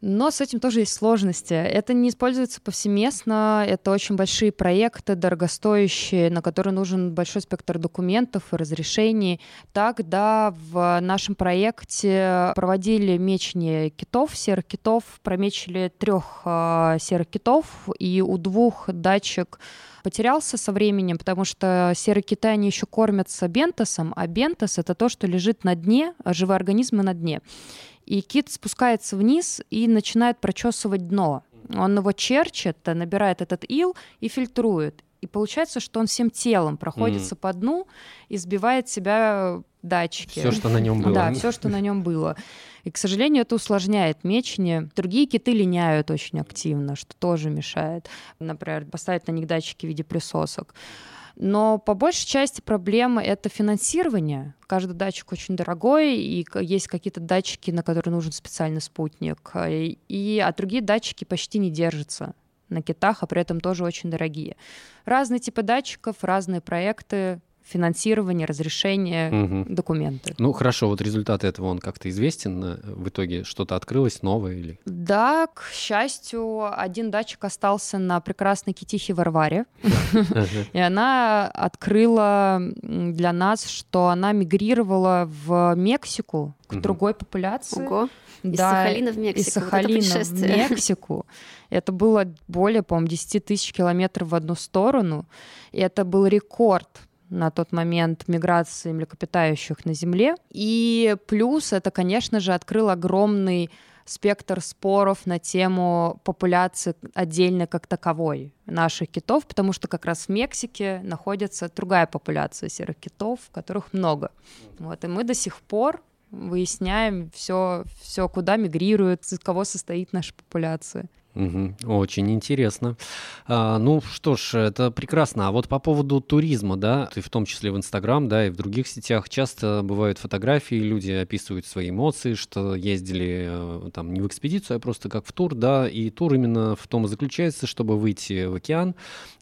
Но 0.01 0.31
с 0.31 0.41
этим 0.41 0.59
тоже 0.59 0.79
есть 0.79 0.93
сложности. 0.93 1.53
Это 1.53 1.93
не 1.93 2.09
используется 2.09 2.59
повсеместно, 2.59 3.63
это 3.67 3.91
очень 3.91 4.15
большие 4.15 4.51
проекты, 4.51 5.13
дорогостоящие, 5.13 6.31
на 6.31 6.41
которые 6.41 6.73
нужен 6.73 7.13
большой 7.13 7.43
спектр 7.43 7.77
документов 7.77 8.51
и 8.51 8.55
разрешений. 8.55 9.39
Так, 9.73 10.07
да, 10.09 10.55
в 10.71 10.99
нашем 11.01 11.35
проекте 11.35 12.51
проводили 12.55 13.17
мечение 13.17 13.91
китов, 13.91 14.35
серых 14.35 14.65
китов, 14.65 15.03
промечили 15.21 15.91
трех 15.95 16.41
э, 16.45 16.97
серых 16.99 17.27
китов, 17.27 17.87
и 17.99 18.21
у 18.21 18.37
двух 18.39 18.85
датчик 18.87 19.59
потерялся 20.03 20.57
со 20.57 20.71
временем, 20.71 21.19
потому 21.19 21.45
что 21.45 21.93
серые 21.95 22.23
киты, 22.23 22.47
они 22.47 22.67
еще 22.67 22.87
кормятся 22.87 23.47
бентосом, 23.47 24.13
а 24.15 24.25
бентос— 24.25 24.77
это 24.79 24.95
то, 24.95 25.09
что 25.09 25.27
лежит 25.27 25.63
на 25.63 25.75
дне, 25.75 26.15
а 26.23 26.33
живые 26.33 26.55
организмы 26.55 27.03
на 27.03 27.13
дне 27.13 27.41
и 28.11 28.19
кит 28.19 28.51
спускается 28.51 29.15
вниз 29.15 29.61
и 29.69 29.87
начинает 29.87 30.37
прочесывать 30.41 31.07
дно. 31.07 31.43
Он 31.73 31.97
его 31.97 32.11
черчит, 32.11 32.75
набирает 32.85 33.41
этот 33.41 33.63
ил 33.69 33.95
и 34.19 34.27
фильтрует. 34.27 35.01
И 35.21 35.27
получается, 35.27 35.79
что 35.79 36.01
он 36.01 36.07
всем 36.07 36.29
телом 36.29 36.75
проходится 36.75 37.35
mm. 37.35 37.37
по 37.37 37.53
дну 37.53 37.87
и 38.27 38.35
сбивает 38.35 38.89
себя 38.89 39.61
датчики. 39.81 40.39
Все, 40.39 40.51
что 40.51 40.67
на 40.67 40.79
нем 40.79 41.01
было. 41.01 41.13
Да, 41.13 41.31
все, 41.31 41.53
что 41.53 41.69
на 41.69 41.79
нем 41.79 42.03
было. 42.03 42.35
И, 42.83 42.91
к 42.91 42.97
сожалению, 42.97 43.43
это 43.43 43.55
усложняет 43.55 44.25
мечение. 44.25 44.89
Другие 44.93 45.25
киты 45.25 45.53
линяют 45.53 46.11
очень 46.11 46.41
активно, 46.41 46.97
что 46.97 47.15
тоже 47.15 47.49
мешает. 47.49 48.09
Например, 48.39 48.83
поставить 48.83 49.25
на 49.27 49.31
них 49.31 49.47
датчики 49.47 49.85
в 49.85 49.89
виде 49.89 50.03
присосок. 50.03 50.75
Но 51.35 51.77
по 51.77 51.93
большей 51.93 52.27
части 52.27 52.61
проблема— 52.61 53.23
это 53.23 53.49
финансирование. 53.49 54.53
Каждый 54.67 54.93
датчик 54.93 55.31
очень 55.31 55.55
дорогой, 55.55 56.15
и 56.15 56.45
есть 56.61 56.87
какие-то 56.87 57.19
датчики, 57.19 57.71
на 57.71 57.83
которые 57.83 58.13
нужен 58.13 58.31
специальный 58.31 58.81
спутник. 58.81 59.51
И, 59.67 60.43
а 60.45 60.53
другие 60.53 60.81
датчики 60.81 61.23
почти 61.23 61.59
не 61.59 61.71
держатся 61.71 62.35
на 62.69 62.81
китах, 62.81 63.21
а 63.21 63.27
при 63.27 63.41
этом 63.41 63.59
тоже 63.59 63.83
очень 63.83 64.09
дорогие. 64.09 64.55
Разные 65.05 65.39
типы 65.39 65.61
датчиков, 65.61 66.23
разные 66.23 66.61
проекты, 66.61 67.41
финансирование, 67.71 68.45
разрешение, 68.45 69.31
угу. 69.31 69.65
документы. 69.73 70.35
Ну 70.37 70.51
хорошо, 70.51 70.87
вот 70.87 71.01
результат 71.01 71.43
этого 71.43 71.67
он 71.67 71.79
как-то 71.79 72.09
известен. 72.09 72.63
Э, 72.63 72.77
в 72.83 73.07
итоге 73.09 73.43
что-то 73.43 73.75
открылось 73.75 74.21
новое 74.21 74.53
или? 74.53 74.79
Да, 74.85 75.47
к 75.53 75.71
счастью, 75.73 76.69
один 76.79 77.11
датчик 77.11 77.43
остался 77.43 77.97
на 77.97 78.19
прекрасной 78.19 78.73
китихе 78.73 79.13
Варваре, 79.13 79.65
и 80.73 80.79
она 80.79 81.47
открыла 81.47 82.61
для 82.81 83.33
нас, 83.33 83.65
что 83.65 84.07
она 84.07 84.31
мигрировала 84.31 85.29
в 85.45 85.73
Мексику 85.75 86.55
к 86.67 86.75
другой 86.75 87.13
популяции. 87.13 87.85
Ого. 87.85 88.09
Из 88.43 88.57
да, 88.57 88.71
Сахалина 88.71 89.11
в 89.11 89.17
Мексику. 89.17 89.47
Из 89.49 89.53
Сахалина 89.53 90.17
вот 90.17 90.27
в 90.27 90.41
Мексику. 90.41 91.25
Это 91.69 91.91
было 91.91 92.25
более, 92.47 92.83
по-моему, 92.83 93.07
10 93.07 93.45
тысяч 93.45 93.71
километров 93.71 94.29
в 94.29 94.35
одну 94.35 94.55
сторону. 94.55 95.25
И 95.71 95.79
это 95.79 96.03
был 96.03 96.25
рекорд 96.25 96.87
на 97.31 97.49
тот 97.49 97.71
момент 97.71 98.27
миграции 98.27 98.91
млекопитающих 98.91 99.85
на 99.85 99.93
Земле. 99.93 100.35
И 100.51 101.15
плюс 101.27 101.73
это, 101.73 101.89
конечно 101.89 102.39
же, 102.39 102.53
открыл 102.53 102.89
огромный 102.89 103.71
спектр 104.05 104.61
споров 104.61 105.25
на 105.25 105.39
тему 105.39 106.19
популяции 106.23 106.95
отдельно 107.13 107.65
как 107.67 107.87
таковой 107.87 108.53
наших 108.65 109.09
китов, 109.09 109.47
потому 109.47 109.73
что 109.73 109.87
как 109.87 110.05
раз 110.05 110.25
в 110.25 110.29
Мексике 110.29 111.01
находится 111.03 111.71
другая 111.73 112.07
популяция 112.07 112.69
серых 112.69 112.97
китов, 112.97 113.39
которых 113.51 113.93
много. 113.93 114.31
Вот, 114.79 115.03
и 115.03 115.07
мы 115.07 115.23
до 115.23 115.33
сих 115.33 115.61
пор 115.61 116.03
выясняем 116.31 117.29
все, 117.33 117.85
все, 118.01 118.27
куда 118.27 118.57
мигрируют, 118.57 119.23
из 119.23 119.39
кого 119.39 119.63
состоит 119.63 120.13
наша 120.13 120.33
популяция. 120.33 121.05
Очень 121.33 122.31
интересно. 122.31 122.97
А, 123.47 123.77
ну 123.77 124.01
что 124.01 124.35
ж, 124.35 124.55
это 124.55 124.91
прекрасно. 124.91 125.47
А 125.47 125.51
вот 125.51 125.69
по 125.69 125.79
поводу 125.79 126.19
туризма, 126.19 126.75
да, 126.75 127.09
и 127.15 127.21
в 127.21 127.29
том 127.29 127.45
числе 127.45 127.71
в 127.71 127.77
Инстаграм, 127.77 128.27
да, 128.27 128.47
и 128.47 128.49
в 128.49 128.57
других 128.57 128.87
сетях 128.87 129.29
часто 129.29 129.81
бывают 129.81 130.17
фотографии, 130.17 130.75
люди 130.75 131.11
описывают 131.11 131.65
свои 131.65 131.89
эмоции, 131.89 132.33
что 132.33 132.75
ездили 132.75 133.47
э, 133.49 133.89
там 133.93 134.13
не 134.13 134.19
в 134.19 134.27
экспедицию, 134.27 134.77
а 134.77 134.79
просто 134.81 135.07
как 135.07 135.25
в 135.25 135.31
тур, 135.31 135.55
да, 135.55 135.87
и 135.87 136.09
тур 136.09 136.33
именно 136.33 136.75
в 136.75 136.85
том 136.87 137.05
и 137.05 137.07
заключается, 137.07 137.65
чтобы 137.65 137.97
выйти 137.97 138.45
в 138.45 138.55
океан 138.55 138.95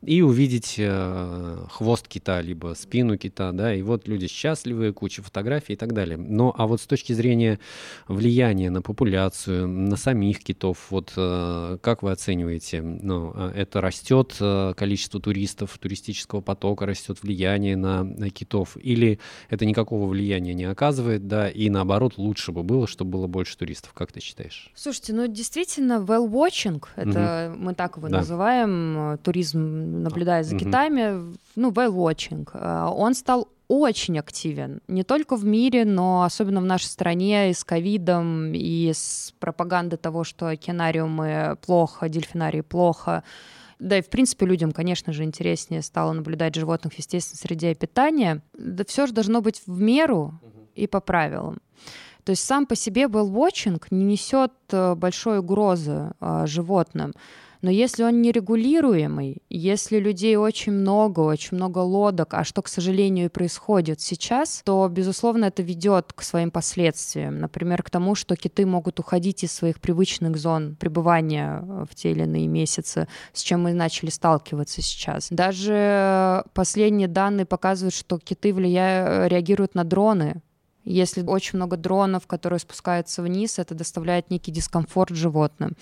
и 0.04 0.22
увидеть 0.22 0.76
э, 0.78 1.66
хвост 1.72 2.08
кита, 2.08 2.42
либо 2.42 2.76
спину 2.76 3.18
кита, 3.18 3.52
да, 3.52 3.74
и 3.74 3.82
вот 3.82 4.08
люди 4.08 4.28
счастливые, 4.28 4.94
куча 4.94 5.24
фотографий 5.24 5.74
и 5.74 5.76
так 5.76 5.94
далее. 5.94 6.18
Но 6.18 6.54
а 6.56 6.68
вот 6.68 6.82
с 6.82 6.86
точки 6.86 7.14
зрения 7.14 7.60
влияния 8.08 8.70
на 8.70 8.84
популяцию, 8.84 9.68
на 9.68 9.98
самих 9.98 10.44
китов, 10.44 10.78
вот 10.92 11.14
э, 11.16 11.79
как 11.82 12.04
вы 12.04 12.12
оцениваете? 12.12 12.82
Ну, 12.82 13.32
а, 13.36 13.52
это 13.54 13.82
растет 13.82 14.36
э, 14.40 14.74
количество 14.76 15.20
туристов, 15.20 15.78
туристического 15.78 16.42
потока, 16.42 16.86
растет 16.86 17.22
влияние 17.22 17.76
на, 17.76 18.04
на 18.04 18.30
китов? 18.30 18.78
Или 18.78 19.20
это 19.50 19.66
никакого 19.66 20.08
влияния 20.08 20.54
не 20.54 20.66
оказывает, 20.66 21.28
да, 21.28 21.50
и 21.50 21.70
наоборот 21.70 22.18
лучше 22.18 22.52
бы 22.52 22.64
было, 22.64 22.88
чтобы 22.88 23.12
было 23.12 23.28
больше 23.28 23.58
туристов? 23.58 23.94
Как 23.94 24.12
ты 24.12 24.20
считаешь? 24.20 24.72
Слушайте, 24.76 25.14
ну 25.14 25.28
действительно, 25.28 25.94
well 25.94 26.30
watching, 26.30 26.84
это 26.96 27.52
угу. 27.52 27.64
мы 27.64 27.74
так 27.74 27.98
его 27.98 28.10
да. 28.10 28.18
называем, 28.18 29.14
э, 29.14 29.18
туризм, 29.18 30.04
наблюдая 30.04 30.44
за 30.44 30.56
угу. 30.56 30.66
китами, 30.66 31.36
ну, 31.56 31.72
well 31.72 31.94
watching. 31.94 32.48
Э, 32.54 32.86
он 32.92 33.14
стал 33.14 33.48
очень 33.70 34.18
активен, 34.18 34.82
не 34.88 35.04
только 35.04 35.38
в 35.38 35.46
мире, 35.46 35.86
но 35.86 36.24
особенно 36.24 36.60
в 36.60 36.66
нашей 36.66 36.88
стране 36.88 37.52
и 37.52 37.54
с 37.54 37.64
ковидом, 37.64 38.52
и 38.54 38.92
с 38.92 39.34
пропагандой 39.40 39.98
того, 39.98 40.24
что 40.24 40.48
океанариумы 40.48 41.56
плохо, 41.66 42.10
дельфинарии 42.10 42.62
плохо. 42.62 43.24
Да 43.78 44.00
и, 44.00 44.02
в 44.02 44.10
принципе, 44.10 44.48
людям, 44.48 44.72
конечно 44.72 45.14
же, 45.14 45.24
интереснее 45.24 45.84
стало 45.84 46.14
наблюдать 46.14 46.56
животных 46.56 46.94
в 46.94 46.98
естественной 46.98 47.38
среде 47.38 47.72
и 47.72 47.76
питания. 47.76 48.42
Да 48.54 48.84
все 48.86 49.06
же 49.06 49.14
должно 49.14 49.42
быть 49.42 49.62
в 49.68 49.80
меру 49.80 50.34
и 50.74 50.88
по 50.88 51.00
правилам. 51.00 51.60
То 52.24 52.32
есть 52.32 52.44
сам 52.44 52.66
по 52.66 52.76
себе 52.76 53.04
whale-watching 53.04 53.82
не 53.92 54.04
несет 54.04 54.52
э, 54.72 54.96
большой 54.96 55.40
угрозы 55.40 56.12
э, 56.20 56.44
животным. 56.48 57.14
Но 57.62 57.70
если 57.70 58.04
он 58.04 58.22
нерегулируемый, 58.22 59.42
если 59.50 60.00
людей 60.00 60.38
очень 60.38 60.72
много, 60.72 61.20
очень 61.20 61.58
много 61.58 61.80
лодок, 61.80 62.34
а 62.34 62.44
что, 62.44 62.62
к 62.62 62.70
сожалению, 62.70 63.26
и 63.26 63.30
происходит 63.30 64.00
сейчас, 64.00 64.62
то, 64.64 64.88
безусловно, 64.88 65.46
это 65.46 65.62
ведет 65.62 66.14
к 66.14 66.22
своим 66.22 66.52
последствиям. 66.52 67.40
Например, 67.40 67.84
к 67.84 67.90
тому, 67.90 68.16
что 68.16 68.36
киты 68.36 68.66
могут 68.66 69.00
уходить 69.00 69.44
из 69.44 69.52
своих 69.52 69.82
привычных 69.82 70.38
зон 70.38 70.78
пребывания 70.78 71.62
э, 71.62 71.86
в 71.90 71.96
те 71.96 72.12
или 72.12 72.24
иные 72.24 72.48
месяцы, 72.48 73.08
с 73.34 73.42
чем 73.42 73.64
мы 73.64 73.74
начали 73.74 74.10
сталкиваться 74.10 74.82
сейчас. 74.82 75.28
Даже 75.30 76.44
последние 76.54 77.10
данные 77.10 77.46
показывают, 77.46 77.94
что 77.94 78.20
киты 78.20 78.54
влияют, 78.54 79.32
реагируют 79.32 79.76
на 79.76 79.84
дроны, 79.84 80.42
если 80.86 81.22
очень 81.22 81.58
много 81.58 81.78
дронов, 81.78 82.26
которые 82.26 82.60
спускаются 82.60 83.22
вниз, 83.22 83.60
это 83.60 83.76
доставляет 83.76 84.32
некий 84.32 84.52
дискомфорт 84.52 85.16
животным. 85.16 85.76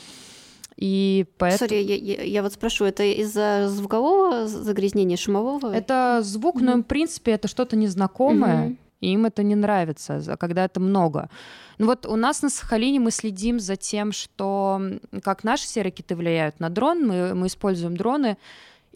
И 0.78 1.26
поэтому... 1.38 1.70
Сори, 1.70 1.82
я, 1.82 1.96
я, 1.96 2.24
я 2.24 2.44
вот 2.44 2.54
спрошу, 2.54 2.86
это 2.86 3.04
из-за 3.04 3.68
звукового 3.68 4.48
загрязнения, 4.48 5.18
шумового? 5.18 5.74
Это 5.74 6.22
звук, 6.24 6.58
mm-hmm. 6.58 6.76
но, 6.76 6.78
в 6.78 6.84
принципе, 6.84 7.32
это 7.32 7.48
что-то 7.48 7.76
незнакомое, 7.76 8.70
mm-hmm. 8.70 8.78
и 9.02 9.13
им 9.13 9.26
это 9.26 9.42
не 9.42 9.56
нравится, 9.56 10.38
когда 10.40 10.66
это 10.66 10.80
много. 10.80 11.30
Ну 11.80 11.88
вот 11.88 12.06
у 12.06 12.16
нас 12.16 12.44
на 12.44 12.50
Сахалине 12.50 13.00
мы 13.00 13.10
следим 13.10 13.60
за 13.60 13.76
тем, 13.76 14.12
что 14.12 14.80
как 15.24 15.44
наши 15.44 15.68
серые 15.68 15.92
киты 15.92 16.16
влияют 16.16 16.60
на 16.60 16.70
дрон, 16.70 17.08
мы, 17.08 17.34
мы 17.34 17.48
используем 17.48 17.98
дроны, 17.98 18.38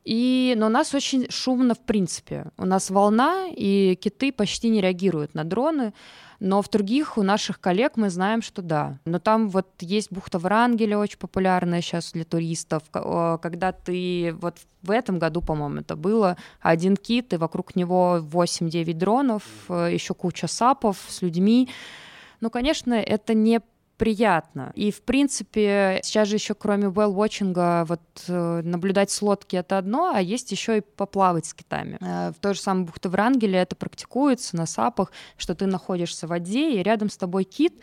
и, 0.03 0.55
но 0.57 0.67
у 0.67 0.69
нас 0.69 0.93
очень 0.95 1.29
шумно 1.29 1.75
в 1.75 1.79
принципе. 1.79 2.45
У 2.57 2.65
нас 2.65 2.89
волна, 2.89 3.47
и 3.55 3.95
киты 3.95 4.31
почти 4.31 4.69
не 4.69 4.81
реагируют 4.81 5.35
на 5.35 5.43
дроны. 5.43 5.93
Но 6.39 6.63
в 6.63 6.69
других 6.71 7.19
у 7.19 7.21
наших 7.21 7.59
коллег 7.59 7.97
мы 7.97 8.09
знаем, 8.09 8.41
что 8.41 8.63
да. 8.63 8.97
Но 9.05 9.19
там 9.19 9.47
вот 9.49 9.67
есть 9.79 10.11
бухта 10.11 10.39
Врангеля, 10.39 10.97
очень 10.97 11.19
популярная 11.19 11.81
сейчас 11.81 12.13
для 12.13 12.25
туристов. 12.25 12.81
Когда 12.91 13.71
ты 13.71 14.35
вот 14.41 14.57
в 14.81 14.89
этом 14.89 15.19
году, 15.19 15.41
по-моему, 15.41 15.81
это 15.81 15.95
было, 15.95 16.37
один 16.59 16.97
кит, 16.97 17.33
и 17.33 17.37
вокруг 17.37 17.75
него 17.75 18.19
8-9 18.21 18.93
дронов, 18.93 19.43
э, 19.69 19.89
еще 19.93 20.15
куча 20.15 20.47
сапов 20.47 20.97
с 21.07 21.21
людьми. 21.21 21.69
Ну, 22.39 22.49
конечно, 22.49 22.95
это 22.95 23.35
не 23.35 23.61
приятно. 24.01 24.71
И, 24.73 24.89
в 24.89 25.03
принципе, 25.03 25.99
сейчас 26.01 26.27
же 26.27 26.35
еще 26.35 26.55
кроме 26.55 26.87
whale-watching, 26.87 27.85
вот 27.85 28.01
э, 28.27 28.61
наблюдать 28.63 29.11
с 29.11 29.21
лодки— 29.21 29.55
это 29.57 29.77
одно, 29.77 30.11
а 30.15 30.19
есть 30.19 30.51
еще 30.51 30.79
и 30.79 30.81
поплавать 30.81 31.45
с 31.45 31.53
китами. 31.53 31.99
Э, 32.01 32.31
в 32.31 32.39
той 32.39 32.55
же 32.55 32.61
самой 32.61 32.85
бухте 32.85 33.09
Врангеля 33.09 33.61
это 33.61 33.75
практикуется 33.75 34.55
на 34.55 34.65
сапах, 34.65 35.11
что 35.37 35.53
ты 35.53 35.67
находишься 35.67 36.25
в 36.25 36.31
воде, 36.31 36.79
и 36.79 36.81
рядом 36.81 37.11
с 37.11 37.17
тобой 37.17 37.43
кит, 37.43 37.75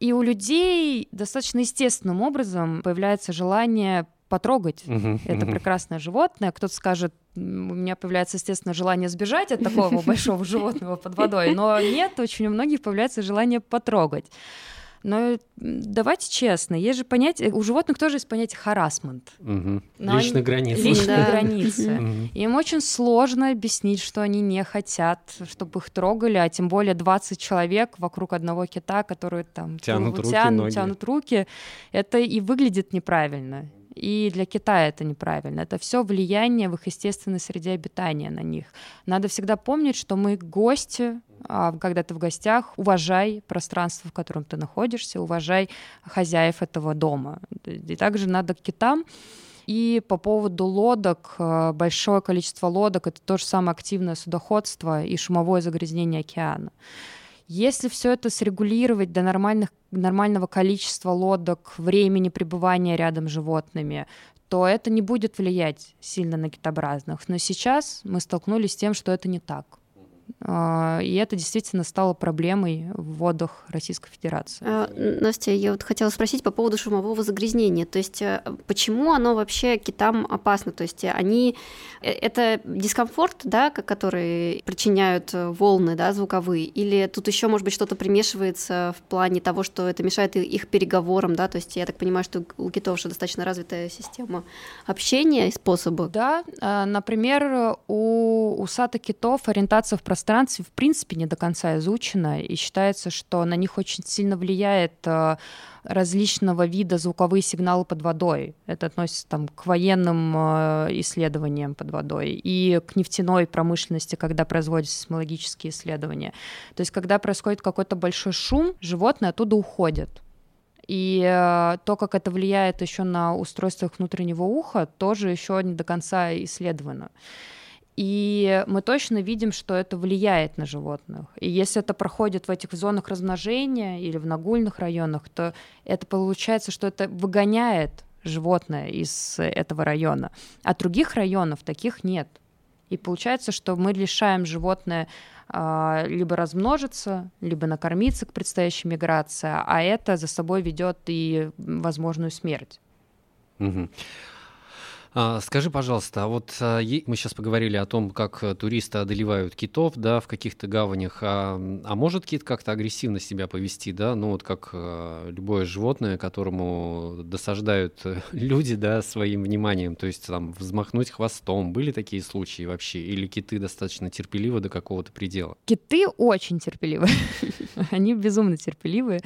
и 0.00 0.12
у 0.12 0.22
людей 0.22 1.06
достаточно 1.12 1.60
естественным 1.60 2.20
образом 2.20 2.82
появляется 2.82 3.32
желание 3.32 4.08
потрогать 4.28 4.82
uh-huh, 4.86 5.20
это 5.24 5.46
uh-huh. 5.46 5.50
прекрасное 5.52 6.00
животное. 6.00 6.50
Кто-то 6.50 6.74
скажет, 6.74 7.14
у 7.36 7.40
меня 7.40 7.94
появляется, 7.94 8.38
естественно, 8.38 8.74
желание 8.74 9.08
сбежать 9.08 9.52
от 9.52 9.62
такого 9.62 10.02
большого 10.06 10.44
животного 10.44 10.96
под 10.96 11.14
водой, 11.14 11.54
но 11.54 11.80
нет, 11.80 12.18
очень 12.18 12.48
у 12.48 12.50
многих 12.50 12.82
появляется 12.82 13.22
желание 13.22 13.60
потрогать. 13.60 14.26
Но 15.02 15.36
давайте 15.56 16.30
честно, 16.30 16.74
есть 16.74 16.98
же 16.98 17.04
понятие, 17.04 17.52
у 17.52 17.62
животных 17.62 17.98
тоже 17.98 18.16
есть 18.16 18.28
понятие 18.28 18.58
харасмент. 18.58 19.32
Угу. 19.40 19.82
Личные 19.98 20.30
они, 20.30 20.42
границы. 20.42 20.82
Личные 20.82 21.16
да. 21.16 21.30
границы. 21.30 22.30
Им 22.34 22.54
очень 22.54 22.80
сложно 22.80 23.50
объяснить, 23.50 24.00
что 24.00 24.22
они 24.22 24.40
не 24.40 24.62
хотят, 24.64 25.20
чтобы 25.48 25.80
их 25.80 25.90
трогали, 25.90 26.36
а 26.36 26.48
тем 26.48 26.68
более 26.68 26.94
20 26.94 27.38
человек 27.38 27.98
вокруг 27.98 28.32
одного 28.32 28.66
кита, 28.66 29.02
которые 29.02 29.44
там 29.44 29.78
тянут, 29.78 30.18
руки, 30.18 30.30
тянут, 30.30 30.62
ноги. 30.62 30.74
тянут 30.74 31.04
руки. 31.04 31.46
Это 31.92 32.18
и 32.18 32.40
выглядит 32.40 32.92
неправильно. 32.92 33.68
И 33.94 34.30
для 34.32 34.46
Китая 34.46 34.88
это 34.88 35.04
неправильно. 35.04 35.60
Это 35.60 35.78
все 35.78 36.02
влияние 36.02 36.68
в 36.68 36.74
их 36.74 36.86
естественной 36.86 37.40
среде 37.40 37.72
обитания 37.72 38.30
на 38.30 38.40
них. 38.40 38.66
Надо 39.06 39.28
всегда 39.28 39.56
помнить, 39.56 39.96
что 39.96 40.16
мы 40.16 40.36
гости, 40.36 41.20
а 41.48 41.72
когда 41.72 42.02
ты 42.02 42.14
в 42.14 42.18
гостях, 42.18 42.72
уважай 42.76 43.42
пространство, 43.46 44.10
в 44.10 44.12
котором 44.12 44.44
ты 44.44 44.56
находишься, 44.56 45.20
уважай 45.20 45.68
хозяев 46.02 46.62
этого 46.62 46.94
дома. 46.94 47.40
И 47.64 47.96
также 47.96 48.28
надо 48.28 48.54
к 48.54 48.60
китам 48.60 49.04
и 49.66 50.02
по 50.06 50.16
поводу 50.16 50.64
лодок, 50.64 51.36
э, 51.38 51.72
большое 51.72 52.20
количество 52.20 52.66
лодок— 52.66 53.06
это 53.08 53.20
то 53.20 53.38
же 53.38 53.44
самое 53.44 53.72
активное 53.72 54.14
судоходство 54.14 55.04
и 55.04 55.16
шумовое 55.16 55.60
загрязнение 55.60 56.20
океана. 56.20 56.72
Если 57.54 57.90
все 57.90 58.12
это 58.12 58.30
срегулировать 58.30 59.12
до 59.12 59.20
нормальных, 59.20 59.68
нормального 59.90 60.46
количества 60.46 61.10
лодок, 61.10 61.74
времени 61.76 62.30
пребывания 62.30 62.96
рядом 62.96 63.28
с 63.28 63.30
животными, 63.30 64.06
то 64.48 64.66
это 64.66 64.88
не 64.88 65.02
будет 65.02 65.36
влиять 65.36 65.94
сильно 66.00 66.38
на 66.38 66.48
китообразных. 66.48 67.28
Но 67.28 67.36
сейчас 67.36 68.00
мы 68.04 68.20
столкнулись 68.20 68.72
с 68.72 68.76
тем, 68.76 68.94
что 68.94 69.12
это 69.12 69.28
не 69.28 69.38
так. 69.38 69.66
А, 70.44 71.00
и 71.02 71.14
это 71.14 71.36
действительно 71.36 71.84
стало 71.84 72.14
проблемой 72.14 72.86
в 72.94 73.18
водах 73.18 73.64
Российской 73.68 74.10
Федерации. 74.10 74.64
А, 74.66 74.90
Настя, 75.20 75.52
я 75.52 75.72
вот 75.72 75.82
хотела 75.82 76.10
спросить 76.10 76.42
по 76.42 76.50
поводу 76.50 76.76
шумового 76.76 77.22
загрязнения. 77.22 77.86
То 77.86 77.98
есть 77.98 78.22
э, 78.22 78.42
почему 78.66 79.12
оно 79.12 79.34
вообще 79.34 79.76
китам 79.76 80.26
опасно? 80.28 80.72
То 80.72 80.82
есть 80.82 81.04
они... 81.04 81.56
Э, 82.00 82.10
это 82.10 82.60
дискомфорт, 82.64 83.42
да, 83.44 83.70
который 83.70 84.62
причиняют 84.64 85.32
э, 85.32 85.48
волны 85.48 85.94
да, 85.94 86.12
звуковые? 86.12 86.64
Или 86.64 87.06
тут 87.06 87.28
еще, 87.28 87.46
может 87.46 87.64
быть, 87.64 87.74
что-то 87.74 87.94
примешивается 87.94 88.94
в 88.98 89.02
плане 89.02 89.40
того, 89.40 89.62
что 89.62 89.88
это 89.88 90.02
мешает 90.02 90.34
их 90.36 90.66
переговорам? 90.68 91.36
Да? 91.36 91.46
То 91.48 91.56
есть 91.56 91.76
я 91.76 91.86
так 91.86 91.96
понимаю, 91.96 92.24
что 92.24 92.44
у 92.56 92.70
китов 92.70 92.98
же 92.98 93.08
достаточно 93.08 93.44
развитая 93.44 93.88
система 93.88 94.44
общения 94.86 95.48
и 95.48 95.52
способы. 95.52 96.08
Да, 96.08 96.42
например, 96.60 97.76
у 97.86 98.60
усатых 98.60 99.02
китов 99.02 99.42
ориентация 99.46 99.96
в 99.96 100.02
пространстве 100.02 100.31
в 100.62 100.70
принципе 100.72 101.16
не 101.16 101.26
до 101.26 101.36
конца 101.36 101.76
изучена, 101.78 102.40
и 102.40 102.54
считается, 102.54 103.10
что 103.10 103.44
на 103.44 103.54
них 103.54 103.78
очень 103.78 104.04
сильно 104.04 104.36
влияет 104.36 104.94
э, 105.04 105.36
различного 105.84 106.66
вида 106.66 106.98
звуковые 106.98 107.42
сигналы 107.42 107.84
под 107.84 108.02
водой. 108.02 108.54
Это 108.66 108.86
относится 108.86 109.26
там, 109.28 109.48
к 109.48 109.66
военным 109.66 110.34
э, 110.36 110.88
исследованиям 111.00 111.74
под 111.74 111.90
водой 111.90 112.30
и 112.30 112.80
к 112.86 112.96
нефтяной 112.96 113.46
промышленности, 113.46 114.16
когда 114.16 114.44
производятся 114.44 114.96
сейсмологические 114.96 115.70
исследования. 115.70 116.32
То 116.74 116.80
есть, 116.80 116.90
когда 116.90 117.18
происходит 117.18 117.62
какой-то 117.62 117.96
большой 117.96 118.32
шум, 118.32 118.74
животные 118.80 119.30
оттуда 119.30 119.56
уходят. 119.56 120.22
И 120.86 121.22
э, 121.24 121.78
то, 121.84 121.96
как 121.96 122.14
это 122.14 122.30
влияет 122.30 122.82
еще 122.82 123.04
на 123.04 123.36
устройство 123.36 123.86
их 123.86 123.98
внутреннего 123.98 124.42
уха, 124.42 124.86
тоже 124.86 125.30
еще 125.30 125.60
не 125.62 125.74
до 125.74 125.84
конца 125.84 126.34
исследовано. 126.34 127.10
И 128.04 128.64
мы 128.66 128.82
точно 128.82 129.22
видим, 129.22 129.52
что 129.52 129.74
это 129.74 129.96
влияет 129.96 130.58
на 130.58 130.66
животных. 130.66 131.26
И 131.38 131.48
если 131.48 131.80
это 131.80 131.94
проходит 131.94 132.48
в 132.48 132.50
этих 132.50 132.72
зонах 132.72 133.06
размножения 133.06 134.00
или 134.00 134.18
в 134.18 134.26
нагульных 134.26 134.80
районах, 134.80 135.28
то 135.28 135.54
это 135.84 136.04
получается, 136.04 136.72
что 136.72 136.88
это 136.88 137.06
выгоняет 137.06 138.04
животное 138.24 138.88
из 138.88 139.36
этого 139.38 139.84
района. 139.84 140.32
А 140.64 140.74
других 140.74 141.14
районов 141.14 141.62
таких 141.62 142.02
нет. 142.02 142.26
И 142.90 142.96
получается, 142.96 143.52
что 143.52 143.76
мы 143.76 143.92
лишаем 143.92 144.46
животное 144.46 145.06
а, 145.48 146.04
либо 146.08 146.34
размножиться, 146.34 147.30
либо 147.40 147.68
накормиться 147.68 148.26
к 148.26 148.32
предстоящей 148.32 148.88
миграции, 148.88 149.48
а 149.52 149.80
это 149.80 150.16
за 150.16 150.26
собой 150.26 150.60
ведет 150.62 150.98
и 151.06 151.50
возможную 151.56 152.32
смерть. 152.32 152.80
Угу. 153.60 153.88
А, 155.14 155.40
скажи, 155.40 155.70
пожалуйста, 155.70 156.24
а 156.24 156.26
вот 156.26 156.56
а, 156.60 156.80
мы 157.06 157.16
сейчас 157.16 157.34
поговорили 157.34 157.76
о 157.76 157.84
том, 157.84 158.10
как 158.10 158.42
э, 158.42 158.54
туристы 158.54 158.96
одолевают 158.98 159.54
китов, 159.54 159.92
да, 159.96 160.20
в 160.20 160.26
каких-то 160.26 160.66
гаванях, 160.66 161.18
а, 161.20 161.56
а 161.84 161.94
может 161.94 162.24
кит 162.24 162.44
как-то 162.44 162.72
агрессивно 162.72 163.20
себя 163.20 163.46
повести, 163.46 163.92
да, 163.92 164.14
ну 164.14 164.30
вот 164.30 164.42
как 164.42 164.70
любое 164.72 165.66
животное, 165.66 166.16
которому 166.16 167.20
досаждают 167.24 168.00
э, 168.04 168.20
люди, 168.32 168.74
да, 168.74 169.02
своим 169.02 169.42
вниманием, 169.42 169.96
то 169.96 170.06
есть 170.06 170.26
там 170.26 170.52
взмахнуть 170.52 171.10
хвостом, 171.10 171.74
были 171.74 171.92
такие 171.92 172.22
случаи 172.22 172.62
вообще, 172.62 173.00
или 173.00 173.26
киты 173.26 173.58
достаточно 173.58 174.10
терпеливы 174.10 174.60
до 174.60 174.70
какого-то 174.70 175.12
предела? 175.12 175.58
Киты 175.66 176.06
очень 176.16 176.58
терпеливы, 176.58 177.08
они 177.90 178.14
безумно 178.14 178.56
терпеливые. 178.56 179.20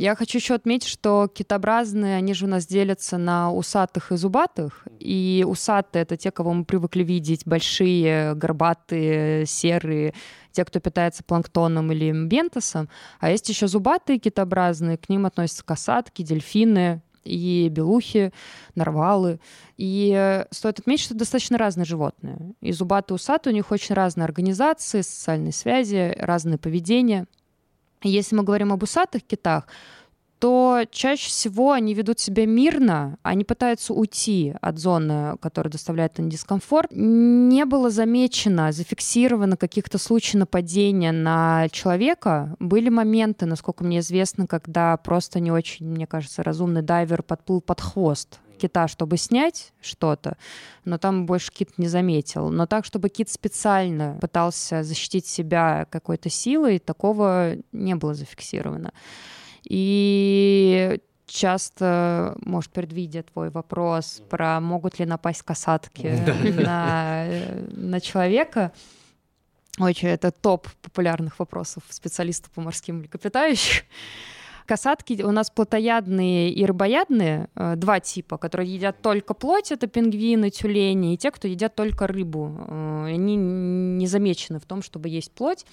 Я 0.00 0.14
хочу 0.16 0.38
еще 0.38 0.54
отметить, 0.54 0.88
что 0.88 1.28
китообразные, 1.28 2.16
они 2.16 2.32
же 2.32 2.46
у 2.46 2.48
нас 2.48 2.66
делятся 2.66 3.18
на 3.18 3.52
усатых 3.52 4.12
и 4.12 4.16
зубатых. 4.16 4.88
И 4.98 5.44
усатые— 5.46 6.02
это 6.04 6.16
те, 6.16 6.30
кого 6.30 6.54
мы 6.54 6.64
привыкли 6.64 7.04
видеть, 7.04 7.46
большие, 7.46 8.34
горбатые, 8.34 9.44
серые, 9.44 10.14
те, 10.52 10.64
кто 10.64 10.80
питается 10.80 11.22
планктоном 11.22 11.92
или 11.92 12.12
бентосом. 12.12 12.88
А 13.18 13.30
есть 13.30 13.46
еще 13.50 13.66
зубатые 13.66 14.18
китообразные, 14.18 14.96
к 14.96 15.10
ним 15.10 15.26
относятся 15.26 15.66
касатки, 15.66 16.22
дельфины, 16.22 17.02
и 17.22 17.68
белухи, 17.70 18.32
нарвалы. 18.74 19.38
И 19.76 20.46
стоит 20.50 20.78
отметить, 20.78 21.04
что 21.04 21.14
достаточно 21.14 21.58
разные 21.58 21.84
животные. 21.84 22.54
И 22.62 22.72
зубатые, 22.72 23.16
усатые, 23.16 23.52
у 23.52 23.54
них 23.54 23.70
очень 23.70 23.94
разные 23.94 24.24
организации, 24.24 25.02
социальные 25.02 25.52
связи, 25.52 26.16
разное 26.18 26.56
поведение— 26.56 27.26
Если 28.02 28.34
мы 28.34 28.42
говорим 28.42 28.72
об 28.72 28.82
усатых 28.82 29.22
китах, 29.22 29.66
то 30.40 30.84
чаще 30.90 31.28
всего 31.28 31.72
они 31.72 31.92
ведут 31.92 32.18
себя 32.18 32.46
мирно, 32.46 33.18
они 33.22 33.44
пытаются 33.44 33.92
уйти 33.92 34.54
от 34.62 34.78
зоны, 34.78 35.36
которая 35.38 35.70
доставляет 35.70 36.18
им 36.18 36.30
дискомфорт. 36.30 36.90
Не 36.92 37.66
было 37.66 37.90
замечено, 37.90 38.72
зафиксировано 38.72 39.58
каких-то 39.58 39.98
случаев 39.98 40.40
нападения 40.40 41.12
на 41.12 41.68
человека. 41.70 42.56
Были 42.58 42.88
моменты, 42.88 43.44
насколько 43.44 43.84
мне 43.84 43.98
известно, 43.98 44.46
когда 44.46 44.96
просто 44.96 45.40
не 45.40 45.52
очень, 45.52 45.86
мне 45.86 46.06
кажется, 46.06 46.42
разумный 46.42 46.82
дайвер 46.82 47.22
подплыл 47.22 47.60
под 47.60 47.80
хвост 47.82 48.40
кита, 48.60 48.88
чтобы 48.88 49.16
снять 49.16 49.72
что-то, 49.80 50.36
но 50.84 50.98
там 50.98 51.26
больше 51.26 51.52
кит 51.52 51.78
не 51.78 51.88
заметил. 51.88 52.50
Но 52.50 52.66
так, 52.66 52.84
чтобы 52.84 53.08
кит 53.08 53.30
специально 53.30 54.18
пытался 54.20 54.82
защитить 54.82 55.26
себя 55.26 55.86
какой-то 55.90 56.28
силой, 56.28 56.78
такого 56.78 57.54
не 57.72 57.94
было 57.94 58.14
зафиксировано. 58.14 58.92
И 59.64 61.00
часто, 61.26 62.36
может, 62.44 62.72
предвидя 62.72 63.22
твой 63.22 63.50
вопрос 63.50 64.22
про 64.28 64.60
могут 64.60 64.98
ли 64.98 65.06
напасть 65.06 65.42
касатки 65.42 66.18
на, 66.64 67.26
на 67.70 68.00
человека, 68.00 68.72
очень 69.78 70.08
это 70.08 70.30
топ 70.30 70.68
популярных 70.82 71.38
вопросов 71.38 71.82
специалистов 71.88 72.50
по 72.52 72.60
морским 72.60 72.98
млекопитающим. 72.98 73.84
Касатки 74.66 75.22
у 75.22 75.30
нас 75.30 75.50
плотоядные 75.50 76.50
и 76.50 76.64
рыбоядные, 76.64 77.48
э, 77.54 77.74
два 77.76 78.00
типа, 78.00 78.38
которые 78.38 78.72
едят 78.72 79.02
только 79.02 79.34
плоть, 79.34 79.72
это 79.72 79.86
пингвины, 79.86 80.50
тюлени, 80.50 81.14
и 81.14 81.16
те, 81.16 81.30
кто 81.30 81.48
едят 81.48 81.74
только 81.74 82.06
рыбу. 82.06 82.56
Э, 82.68 83.04
они 83.08 83.36
не 83.36 84.06
замечены 84.06 84.58
в 84.58 84.64
том, 84.66 84.82
чтобы 84.82 85.08
есть 85.08 85.32
плоть. 85.32 85.64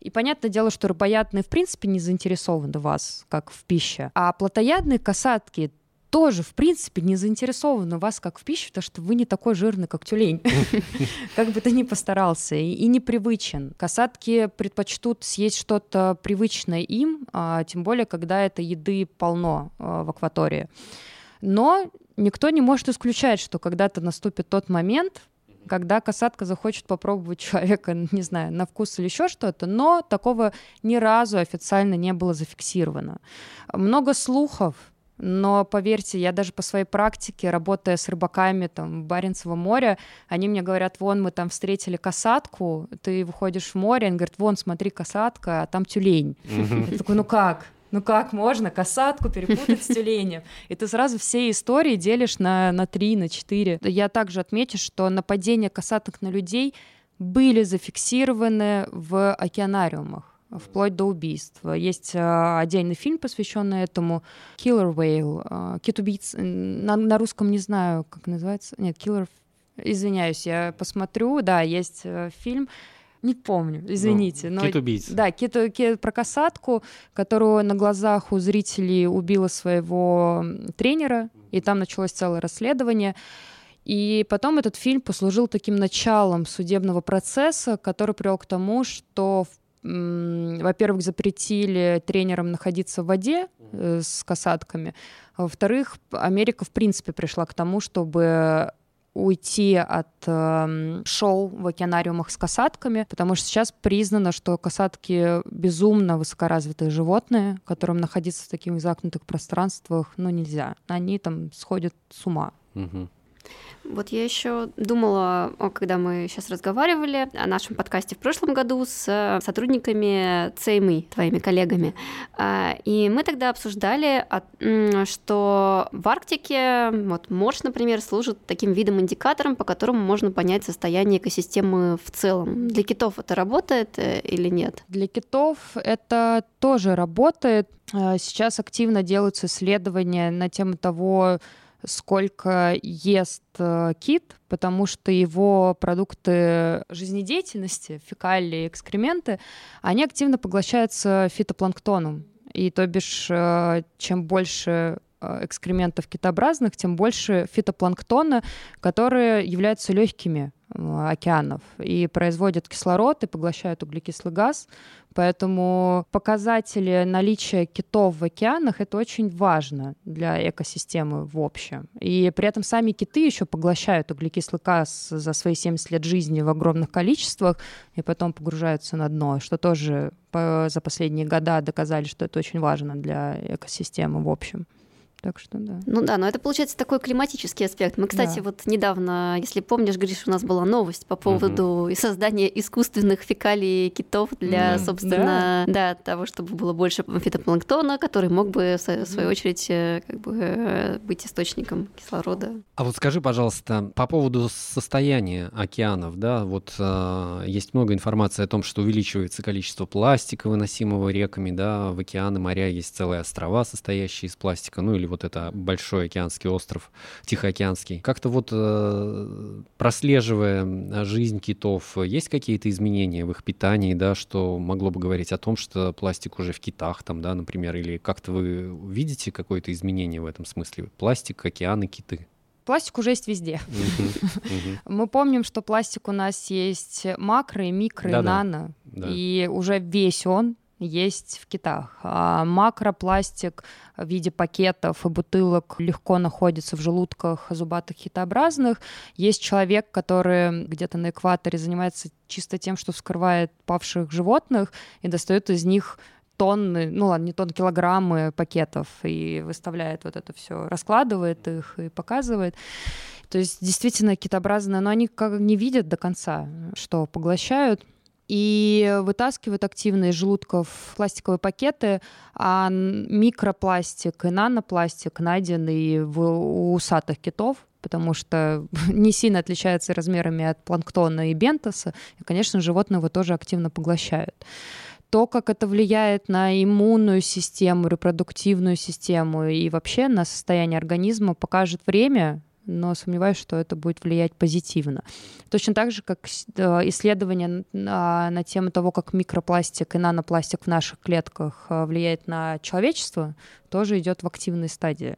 И 0.00 0.10
понятное 0.10 0.48
дело, 0.48 0.70
что 0.70 0.88
рыбоядные 0.88 1.42
в 1.42 1.48
принципе 1.48 1.88
не 1.88 1.98
заинтересованы 1.98 2.78
в 2.78 2.82
вас, 2.82 3.26
как 3.28 3.50
в 3.50 3.64
пище. 3.64 4.12
А 4.14 4.32
плотоядные 4.32 4.98
касатки 4.98 5.72
тоже, 6.10 6.42
в 6.42 6.54
принципе, 6.54 7.02
не 7.02 7.16
заинтересованы 7.16 7.96
в 7.98 8.00
вас 8.00 8.20
как 8.20 8.38
в 8.38 8.44
пище, 8.44 8.68
потому 8.68 8.82
что 8.82 9.02
вы 9.02 9.14
не 9.14 9.24
такой 9.24 9.54
жирный, 9.54 9.86
как 9.86 10.04
тюлень. 10.04 10.42
Как 11.36 11.48
бы 11.50 11.60
ты 11.60 11.70
ни 11.70 11.82
постарался. 11.82 12.54
И 12.56 12.86
непривычен. 12.86 13.72
Касатки 13.76 14.48
предпочтут 14.56 15.24
съесть 15.24 15.58
что-то 15.58 16.16
привычное 16.22 16.80
им, 16.80 17.26
а, 17.32 17.64
тем 17.64 17.82
более, 17.82 18.06
когда 18.06 18.44
это 18.44 18.62
еды 18.62 19.06
полно 19.06 19.70
а, 19.78 20.04
в 20.04 20.10
акватории. 20.10 20.68
Но 21.40 21.90
никто 22.16 22.50
не 22.50 22.60
может 22.60 22.88
исключать, 22.88 23.40
что 23.40 23.58
когда-то 23.58 24.00
наступит 24.00 24.48
тот 24.48 24.68
момент, 24.68 25.22
когда 25.68 26.00
касатка 26.00 26.44
захочет 26.44 26.86
попробовать 26.86 27.38
человека, 27.38 27.94
не 28.10 28.22
знаю, 28.22 28.52
на 28.52 28.66
вкус 28.66 28.98
или 28.98 29.06
еще 29.06 29.28
что-то, 29.28 29.66
но 29.66 30.02
такого 30.02 30.52
ни 30.82 30.96
разу 30.96 31.38
официально 31.38 31.94
не 31.94 32.12
было 32.12 32.34
зафиксировано. 32.34 33.20
Много 33.72 34.14
слухов, 34.14 34.74
но 35.18 35.64
поверьте, 35.64 36.18
я 36.18 36.32
даже 36.32 36.52
по 36.52 36.62
своей 36.62 36.84
практике, 36.84 37.50
работая 37.50 37.96
с 37.96 38.08
рыбаками 38.08 38.68
там 38.68 39.02
в 39.02 39.04
Баренцево 39.04 39.54
море, 39.54 39.98
они 40.28 40.48
мне 40.48 40.62
говорят, 40.62 41.00
вон 41.00 41.22
мы 41.22 41.30
там 41.30 41.48
встретили 41.48 41.96
касатку, 41.96 42.88
ты 43.02 43.24
выходишь 43.24 43.72
в 43.72 43.74
море, 43.74 44.08
он 44.08 44.16
говорит, 44.16 44.34
вон 44.38 44.56
смотри 44.56 44.90
касатка, 44.90 45.62
а 45.62 45.66
там 45.66 45.84
тюлень. 45.84 46.36
Я 46.90 46.98
такой, 46.98 47.16
ну 47.16 47.24
как? 47.24 47.66
Ну 47.90 48.02
как 48.02 48.32
можно 48.32 48.70
касатку 48.70 49.30
перепутать 49.30 49.82
с 49.82 49.86
тюленем? 49.86 50.42
И 50.68 50.74
ты 50.74 50.86
сразу 50.86 51.18
все 51.18 51.50
истории 51.50 51.96
делишь 51.96 52.38
на, 52.38 52.70
на 52.72 52.86
три, 52.86 53.16
на 53.16 53.28
четыре. 53.28 53.78
Я 53.82 54.08
также 54.08 54.40
отмечу, 54.40 54.78
что 54.78 55.08
нападения 55.08 55.70
касаток 55.70 56.20
на 56.20 56.28
людей 56.28 56.74
были 57.18 57.62
зафиксированы 57.62 58.86
в 58.92 59.34
океанариумах 59.34 60.27
вплоть 60.50 60.96
до 60.96 61.04
убийства. 61.04 61.72
Есть 61.72 62.14
э, 62.14 62.58
отдельный 62.58 62.94
фильм, 62.94 63.18
посвященный 63.18 63.82
этому 63.82 64.22
Killer 64.56 64.94
Whale, 64.94 65.76
э, 65.76 65.78
кит-убийц. 65.80 66.34
На, 66.38 66.96
на 66.96 67.18
русском 67.18 67.50
не 67.50 67.58
знаю, 67.58 68.04
как 68.04 68.26
называется. 68.26 68.74
Нет, 68.78 68.96
Killer... 68.96 69.28
Извиняюсь, 69.76 70.46
я 70.46 70.74
посмотрю. 70.76 71.40
Да, 71.42 71.60
есть 71.60 72.00
э, 72.04 72.30
фильм 72.38 72.68
не 73.22 73.34
помню, 73.34 73.84
извините. 73.88 74.48
Ну, 74.48 74.60
кит-убийца. 74.60 75.14
Да, 75.14 75.30
кит, 75.32 75.56
кит, 75.74 76.00
про 76.00 76.12
касатку, 76.12 76.84
которую 77.12 77.64
на 77.64 77.74
глазах 77.74 78.30
у 78.32 78.38
зрителей 78.38 79.08
убила 79.08 79.48
своего 79.48 80.44
тренера, 80.76 81.28
и 81.50 81.60
там 81.60 81.80
началось 81.80 82.12
целое 82.12 82.40
расследование. 82.40 83.16
И 83.84 84.24
потом 84.28 84.58
этот 84.58 84.76
фильм 84.76 85.00
послужил 85.00 85.48
таким 85.48 85.76
началом 85.76 86.46
судебного 86.46 87.00
процесса, 87.00 87.76
который 87.76 88.14
привел 88.14 88.38
к 88.38 88.46
тому, 88.46 88.84
что 88.84 89.46
во-первых, 89.88 91.02
запретили 91.02 92.02
тренерам 92.06 92.50
находиться 92.50 93.02
в 93.02 93.06
воде 93.06 93.48
э, 93.72 94.00
с 94.02 94.22
касатками, 94.24 94.94
а 95.34 95.42
во-вторых, 95.42 95.98
Америка 96.12 96.64
в 96.64 96.70
принципе 96.70 97.12
пришла 97.12 97.46
к 97.46 97.54
тому, 97.54 97.80
чтобы 97.80 98.72
уйти 99.14 99.74
от 99.74 100.08
э, 100.26 101.02
шоу 101.04 101.48
в 101.48 101.66
океанариумах 101.66 102.30
с 102.30 102.36
касатками, 102.36 103.06
потому 103.08 103.34
что 103.34 103.46
сейчас 103.46 103.72
признано, 103.72 104.32
что 104.32 104.56
касатки 104.58 105.42
безумно 105.50 106.18
высокоразвитые 106.18 106.90
животные, 106.90 107.58
которым 107.64 107.96
находиться 107.98 108.44
в 108.44 108.48
таких 108.48 108.80
загнутых 108.80 109.26
пространствах, 109.26 110.12
ну, 110.16 110.30
нельзя. 110.30 110.76
Они 110.86 111.18
там 111.18 111.52
сходят 111.52 111.94
с 112.10 112.26
ума. 112.26 112.52
Угу. 112.74 113.08
Вот 113.84 114.08
я 114.08 114.24
еще 114.24 114.68
думала, 114.76 115.52
когда 115.72 115.96
мы 115.98 116.26
сейчас 116.28 116.50
разговаривали 116.50 117.28
о 117.34 117.46
нашем 117.46 117.74
подкасте 117.74 118.16
в 118.16 118.18
прошлом 118.18 118.52
году 118.52 118.84
с 118.84 119.40
сотрудниками 119.42 120.52
ЦМИ, 120.56 121.08
твоими 121.10 121.38
коллегами, 121.38 121.94
а, 122.36 122.76
и 122.84 123.08
мы 123.08 123.22
тогда 123.22 123.50
обсуждали, 123.50 124.26
что 125.06 125.88
в 125.92 126.08
Арктике 126.08 126.90
вот 126.90 127.30
морж, 127.30 127.62
например, 127.62 128.00
служит 128.00 128.38
таким 128.46 128.72
видом 128.72 129.00
индикатором, 129.00 129.56
по 129.56 129.64
которому 129.64 130.00
можно 130.00 130.30
понять 130.30 130.64
состояние 130.64 131.18
экосистемы 131.18 131.98
в 132.04 132.10
целом. 132.10 132.68
Для 132.68 132.82
китов 132.82 133.18
это 133.18 133.34
работает 133.34 133.98
э, 133.98 134.20
или 134.20 134.48
нет? 134.48 134.82
Для 134.88 135.06
китов 135.06 135.58
это 135.74 136.44
тоже 136.58 136.94
работает. 136.94 137.68
А, 137.92 138.18
сейчас 138.18 138.60
активно 138.60 139.02
делаются 139.02 139.46
исследования 139.46 140.30
на 140.30 140.48
тему 140.48 140.76
того, 140.76 141.38
сколько 141.84 142.76
ест 142.82 143.42
э, 143.58 143.92
кит, 144.00 144.36
потому 144.48 144.86
что 144.86 145.12
его 145.12 145.74
продукты 145.74 146.84
жизнедеятельности, 146.88 148.00
фекалии, 148.06 148.66
экскременты, 148.66 149.38
они 149.82 150.04
активно 150.04 150.38
поглощаются 150.38 151.28
фитопланктоном. 151.32 152.24
И 152.52 152.70
то 152.70 152.86
бишь, 152.86 153.28
э, 153.30 153.82
чем 153.98 154.24
больше 154.24 154.98
э, 155.20 155.44
экскрементов 155.44 156.08
китообразных, 156.08 156.76
тем 156.76 156.96
больше 156.96 157.46
фитопланктона, 157.52 158.42
которые 158.80 159.44
являются 159.44 159.92
легкими 159.92 160.52
океанов 160.78 161.60
и 161.78 162.06
производят 162.06 162.68
кислород 162.68 163.24
и 163.24 163.26
поглощают 163.26 163.82
углекислый 163.82 164.32
газ. 164.32 164.68
Поэтому 165.14 166.06
показатели 166.12 167.02
наличия 167.04 167.66
китов 167.66 168.16
в 168.16 168.24
океанах 168.24 168.80
это 168.80 168.98
очень 168.98 169.28
важно 169.28 169.94
для 170.04 170.48
экосистемы 170.48 171.24
в 171.24 171.38
общем. 171.38 171.88
И 171.98 172.30
при 172.36 172.46
этом 172.46 172.62
сами 172.62 172.92
киты 172.92 173.26
еще 173.26 173.44
поглощают 173.44 174.12
углекислый 174.12 174.60
газ 174.64 175.08
за 175.10 175.32
свои 175.32 175.54
70 175.54 175.90
лет 175.90 176.04
жизни 176.04 176.42
в 176.42 176.48
огромных 176.48 176.90
количествах 176.90 177.58
и 177.94 178.02
потом 178.02 178.32
погружаются 178.32 178.96
на 178.96 179.08
дно, 179.08 179.40
что 179.40 179.58
тоже 179.58 180.12
за 180.32 180.80
последние 180.82 181.26
года 181.26 181.60
доказали, 181.62 182.04
что 182.04 182.26
это 182.26 182.38
очень 182.38 182.60
важно 182.60 182.94
для 182.94 183.36
экосистемы 183.54 184.22
в 184.22 184.28
общем. 184.28 184.66
Так 185.20 185.40
что 185.40 185.58
да. 185.58 185.80
Ну 185.86 186.02
да, 186.02 186.16
но 186.16 186.28
это 186.28 186.38
получается 186.38 186.76
такой 186.76 187.00
климатический 187.00 187.66
аспект. 187.66 187.98
Мы, 187.98 188.06
кстати, 188.06 188.36
да. 188.36 188.42
вот 188.42 188.62
недавно, 188.66 189.36
если 189.40 189.60
помнишь, 189.60 189.96
Гриш, 189.96 190.22
у 190.26 190.30
нас 190.30 190.44
была 190.44 190.64
новость 190.64 191.06
по 191.06 191.16
поводу 191.16 191.64
угу. 191.64 191.94
создания 191.96 192.46
искусственных 192.60 193.22
фекалий 193.22 193.90
китов 193.90 194.30
для, 194.38 194.76
mm, 194.76 194.84
собственно, 194.84 195.64
да. 195.66 195.94
да, 195.94 195.94
того, 195.96 196.24
чтобы 196.24 196.54
было 196.54 196.72
больше 196.72 197.02
фитопланктона, 197.02 197.98
который 197.98 198.30
мог 198.30 198.50
бы, 198.50 198.76
в 198.78 199.06
свою 199.06 199.28
очередь, 199.28 199.66
э, 199.68 200.02
как 200.06 200.20
бы 200.20 200.36
э, 200.38 200.98
быть 201.00 201.26
источником 201.26 201.88
кислорода. 201.96 202.52
А 202.76 202.84
вот 202.84 202.94
скажи, 202.94 203.20
пожалуйста, 203.20 203.90
по 203.96 204.06
поводу 204.06 204.48
состояния 204.48 205.50
океанов, 205.52 206.16
да, 206.16 206.44
вот 206.44 206.72
э, 206.78 207.42
есть 207.46 207.74
много 207.74 207.92
информации 207.92 208.44
о 208.44 208.46
том, 208.46 208.62
что 208.62 208.82
увеличивается 208.82 209.42
количество 209.42 209.84
пластика, 209.84 210.48
выносимого 210.48 211.08
реками, 211.08 211.50
да, 211.50 211.90
в 211.90 211.98
океаны, 211.98 212.38
моря 212.38 212.68
есть 212.68 212.94
целые 212.94 213.22
острова, 213.22 213.64
состоящие 213.64 214.28
из 214.28 214.36
пластика, 214.36 214.80
ну 214.80 214.94
или 214.94 215.07
вот 215.08 215.24
это 215.24 215.50
большой 215.52 216.06
океанский 216.06 216.48
остров, 216.48 216.90
Тихоокеанский. 217.24 218.00
Как-то 218.00 218.28
вот 218.28 218.50
э, 218.52 219.62
прослеживая 219.76 221.04
жизнь 221.04 221.40
китов, 221.40 221.96
есть 221.96 222.28
какие-то 222.28 222.70
изменения 222.70 223.24
в 223.24 223.30
их 223.30 223.42
питании, 223.42 223.94
да, 223.94 224.14
что 224.14 224.58
могло 224.58 224.90
бы 224.90 225.00
говорить 225.00 225.32
о 225.32 225.38
том, 225.38 225.56
что 225.56 225.92
пластик 225.92 226.38
уже 226.38 226.52
в 226.52 226.60
китах 226.60 227.02
там, 227.02 227.22
да, 227.22 227.34
например, 227.34 227.76
или 227.76 227.98
как-то 227.98 228.32
вы 228.32 228.76
видите 228.92 229.32
какое-то 229.32 229.72
изменение 229.72 230.20
в 230.20 230.26
этом 230.26 230.44
смысле? 230.44 230.90
Пластик, 230.96 231.44
океаны, 231.44 231.86
киты? 231.86 232.26
Пластик 232.64 232.98
уже 232.98 233.10
есть 233.10 233.26
везде. 233.26 233.60
Мы 234.84 235.06
помним, 235.06 235.42
что 235.42 235.62
пластик 235.62 236.06
у 236.08 236.12
нас 236.12 236.50
есть 236.50 237.06
макро 237.16 237.62
микро 237.62 238.10
и 238.10 238.22
нано. 238.22 238.72
И 238.94 239.48
уже 239.50 239.78
весь 239.78 240.26
он 240.26 240.56
есть 240.78 241.38
в 241.42 241.46
китах. 241.46 241.98
А 242.02 242.44
макропластик 242.44 243.64
в 243.96 244.06
виде 244.06 244.30
пакетов 244.30 245.04
и 245.04 245.08
бутылок 245.08 245.76
легко 245.78 246.18
находится 246.18 246.76
в 246.76 246.80
желудках 246.80 247.46
зубатых 247.50 247.96
китообразных. 247.96 248.80
Есть 249.16 249.42
человек, 249.42 249.90
который 249.90 250.64
где-то 250.64 250.98
на 250.98 251.10
экваторе 251.10 251.58
занимается 251.58 252.10
чисто 252.26 252.58
тем, 252.58 252.76
что 252.76 252.92
вскрывает 252.92 253.52
павших 253.66 254.12
животных 254.12 254.72
и 255.02 255.08
достает 255.08 255.50
из 255.50 255.64
них 255.64 255.98
тонны, 256.36 256.88
ну 256.90 257.08
ладно, 257.08 257.26
не 257.26 257.32
тонны, 257.32 257.52
килограммы 257.52 258.32
пакетов 258.32 258.86
и 259.02 259.42
выставляет 259.44 260.04
вот 260.04 260.16
это 260.16 260.32
все, 260.32 260.68
раскладывает 260.68 261.46
их 261.48 261.78
и 261.78 261.88
показывает. 261.88 262.54
То 263.28 263.38
есть 263.38 263.58
действительно 263.60 264.16
китообразные, 264.16 264.80
но 264.80 264.90
они 264.90 265.08
как 265.08 265.40
не 265.40 265.56
видят 265.56 265.88
до 265.88 265.96
конца, 265.96 266.48
что 266.74 267.06
поглощают 267.06 267.84
и 268.28 268.98
вытаскивают 269.00 269.64
активно 269.64 270.10
из 270.10 270.14
желудков 270.14 270.68
пластиковые 270.96 271.38
пакеты, 271.38 272.00
а 272.34 272.68
микропластик 272.70 274.24
и 274.26 274.30
нанопластик 274.30 275.18
найдены 275.20 276.04
в, 276.04 276.20
у 276.20 276.74
усатых 276.74 277.18
китов, 277.18 277.56
потому 277.80 278.12
что 278.14 278.66
не 278.88 279.12
сильно 279.12 279.38
отличается 279.38 279.94
размерами 279.94 280.44
от 280.44 280.62
планктона 280.62 281.30
и 281.30 281.34
бентоса, 281.34 281.94
и, 282.20 282.24
конечно, 282.24 282.60
животные 282.60 282.98
его 282.98 283.08
тоже 283.08 283.34
активно 283.34 283.70
поглощают. 283.70 284.34
То, 285.10 285.26
как 285.26 285.48
это 285.48 285.66
влияет 285.66 286.28
на 286.28 286.62
иммунную 286.62 287.22
систему, 287.22 287.88
репродуктивную 287.88 288.76
систему 288.76 289.46
и 289.46 289.70
вообще 289.70 290.06
на 290.06 290.26
состояние 290.26 290.76
организма, 290.76 291.32
покажет 291.32 291.80
время, 291.86 292.42
но 292.68 292.94
сомневаюсь, 292.94 293.36
что 293.38 293.56
это 293.56 293.74
будет 293.74 294.04
влиять 294.04 294.34
позитивно. 294.34 295.02
Точно 295.50 295.74
так 295.74 295.90
же, 295.90 296.02
как 296.02 296.26
исследования 296.26 297.64
на, 297.72 298.30
на 298.30 298.44
тему 298.44 298.70
того, 298.70 298.92
как 298.92 299.12
микропластик 299.12 299.94
и 299.94 299.98
нанопластик 299.98 300.64
в 300.64 300.66
наших 300.66 301.00
клетках 301.00 301.66
э, 301.70 301.84
влияет 301.86 302.26
на 302.26 302.58
человечество, 302.60 303.34
тоже 303.70 303.98
идет 303.98 304.22
в 304.22 304.26
активной 304.26 304.68
стадии. 304.68 305.16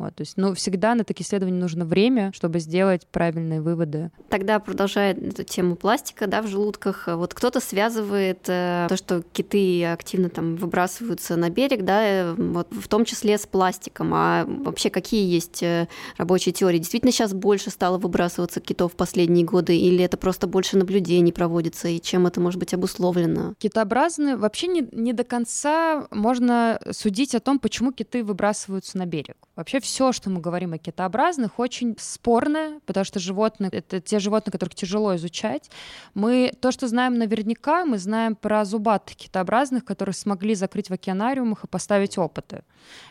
Вот, 0.00 0.14
то 0.14 0.22
есть, 0.22 0.38
ну, 0.38 0.54
всегда 0.54 0.94
на 0.94 1.04
такие 1.04 1.26
исследования 1.26 1.58
нужно 1.58 1.84
время, 1.84 2.32
чтобы 2.34 2.58
сделать 2.58 3.06
правильные 3.06 3.60
выводы. 3.60 4.10
Тогда, 4.30 4.58
продолжая 4.58 5.12
эту 5.12 5.44
тему 5.44 5.76
пластика, 5.76 6.26
да, 6.26 6.40
в 6.40 6.46
желудках, 6.46 7.06
вот 7.06 7.34
кто-то 7.34 7.60
связывает 7.60 8.48
э, 8.48 8.86
то, 8.88 8.96
что 8.96 9.22
киты 9.34 9.84
активно 9.84 10.30
там 10.30 10.56
выбрасываются 10.56 11.36
на 11.36 11.50
берег, 11.50 11.84
да, 11.84 12.02
э, 12.02 12.32
вот, 12.32 12.68
в 12.70 12.88
том 12.88 13.04
числе 13.04 13.36
с 13.36 13.44
пластиком. 13.44 14.12
А 14.14 14.46
вообще 14.46 14.88
какие 14.88 15.30
есть 15.30 15.62
э, 15.62 15.86
рабочие 16.16 16.54
теории? 16.54 16.78
Действительно 16.78 17.12
сейчас 17.12 17.34
больше 17.34 17.68
стало 17.68 17.98
выбрасываться 17.98 18.60
китов 18.60 18.94
в 18.94 18.96
последние 18.96 19.44
годы, 19.44 19.76
или 19.76 20.02
это 20.02 20.16
просто 20.16 20.46
больше 20.46 20.78
наблюдений 20.78 21.32
проводится, 21.32 21.88
и 21.88 22.00
чем 22.00 22.26
это 22.26 22.40
может 22.40 22.58
быть 22.58 22.72
обусловлено? 22.72 23.52
Китообразные 23.58 24.36
вообще 24.36 24.68
не, 24.68 24.88
не 24.92 25.12
до 25.12 25.24
конца 25.24 26.06
можно 26.10 26.80
судить 26.90 27.34
о 27.34 27.40
том, 27.40 27.58
почему 27.58 27.92
киты 27.92 28.24
выбрасываются 28.24 28.96
на 28.96 29.04
берег. 29.04 29.36
Вообще 29.56 29.78
все, 29.90 30.12
что 30.12 30.30
мы 30.30 30.40
говорим 30.40 30.72
о 30.72 30.78
китообразных, 30.78 31.58
очень 31.58 31.96
спорное, 31.98 32.78
потому 32.86 33.04
что 33.04 33.18
животные— 33.18 33.70
это 33.72 34.00
те 34.00 34.20
животные, 34.20 34.52
которых 34.52 34.76
тяжело 34.76 35.16
изучать. 35.16 35.68
Мы 36.14 36.52
то, 36.60 36.70
что 36.70 36.86
знаем 36.86 37.18
наверняка, 37.18 37.84
мы 37.84 37.98
знаем 37.98 38.36
про 38.36 38.64
зубатых 38.64 39.16
китообразных, 39.16 39.84
которые 39.84 40.14
смогли 40.14 40.54
закрыть 40.54 40.90
в 40.90 40.92
океанариумах 40.92 41.64
и 41.64 41.66
поставить 41.66 42.18
опыты. 42.18 42.62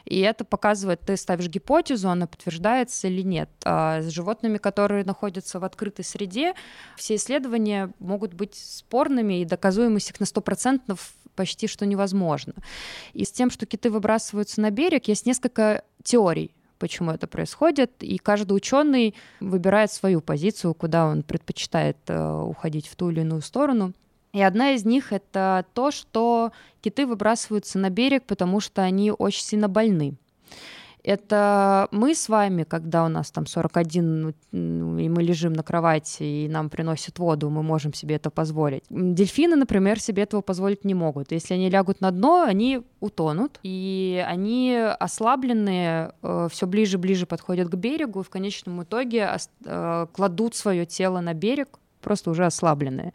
И 0.06 0.20
это 0.20 0.46
показывает, 0.46 1.02
ты 1.02 1.18
ставишь 1.18 1.50
гипотезу, 1.50 2.10
она 2.10 2.28
подтверждается 2.28 3.10
или 3.10 3.24
нет. 3.24 3.50
А 3.66 4.02
с 4.02 4.08
животными, 4.08 4.58
которые 4.58 5.04
находятся 5.04 5.60
в 5.60 5.66
открытой 5.66 6.06
среде, 6.06 6.54
все 6.96 7.16
исследования 7.16 7.92
могут 8.00 8.34
быть 8.34 8.56
спорными, 8.56 9.42
и 9.42 9.46
доказуемость 9.46 10.12
их 10.12 10.22
на 10.22 10.24
100% 10.24 10.98
почти 11.36 11.68
что 11.68 11.86
невозможно. 11.86 12.54
И 13.12 13.26
с 13.26 13.32
тем, 13.34 13.50
что 13.50 13.66
киты 13.66 13.90
выбрасываются 13.90 14.62
на 14.62 14.72
берег, 14.72 15.10
есть 15.10 15.26
несколько 15.26 15.84
теорий 16.04 16.56
почему 16.80 17.12
это 17.12 17.28
происходит, 17.28 17.92
и 18.00 18.18
каждый 18.18 18.54
ученый 18.54 19.14
выбирает 19.40 19.92
свою 19.92 20.22
позицию, 20.22 20.74
куда 20.74 21.06
он 21.06 21.22
предпочитает 21.22 21.98
э, 22.08 22.42
уходить 22.42 22.88
в 22.88 22.96
ту 22.96 23.12
или 23.12 23.22
иную 23.22 23.42
сторону. 23.42 23.94
И 24.32 24.42
одна 24.42 24.72
из 24.72 24.86
них 24.86 25.12
это 25.12 25.66
то, 25.74 25.92
что 25.92 26.52
киты 26.82 27.06
выбрасываются 27.06 27.80
на 27.80 27.90
берег, 27.90 28.24
потому 28.26 28.60
что 28.60 28.82
они 28.82 29.12
очень 29.12 29.44
сильно 29.44 29.68
больны. 29.68 30.16
Это 31.04 31.88
мы 31.92 32.14
с 32.14 32.30
вами, 32.30 32.64
когда 32.64 33.06
у 33.06 33.08
нас 33.08 33.32
там 33.32 33.46
41, 33.46 34.34
ну, 34.52 34.98
и 34.98 35.10
мы 35.10 35.24
лежим 35.24 35.54
на 35.54 35.64
кровати, 35.64 36.24
и 36.24 36.48
нам 36.50 36.70
приносят 36.70 37.20
воду, 37.20 37.50
мы 37.50 37.64
можем 37.64 37.94
себе 37.94 38.16
это 38.16 38.30
позволить. 38.30 38.84
Дельфины, 38.90 39.56
например, 39.56 40.00
себе 40.00 40.24
этого 40.24 40.42
позволить 40.42 40.86
не 40.86 40.94
могут. 40.94 41.32
Если 41.32 41.54
они 41.54 41.70
лягут 41.70 42.02
на 42.02 42.12
дно, 42.12 42.44
они 42.44 42.82
утонут, 43.00 43.60
и 43.64 44.24
они 44.28 44.76
ослабленные 45.00 46.14
э, 46.22 46.48
все 46.52 46.68
ближе 46.68 46.98
и 46.98 47.00
ближе 47.00 47.26
подходят 47.26 47.70
к 47.70 47.76
берегу, 47.76 48.22
и 48.22 48.24
в 48.24 48.30
конечном 48.30 48.84
итоге 48.84 49.38
э, 49.66 50.08
кладут 50.12 50.56
свое 50.56 50.86
тело 50.86 51.22
на 51.22 51.34
берег, 51.34 51.80
просто 52.02 52.32
уже 52.32 52.46
ослабленные. 52.46 53.14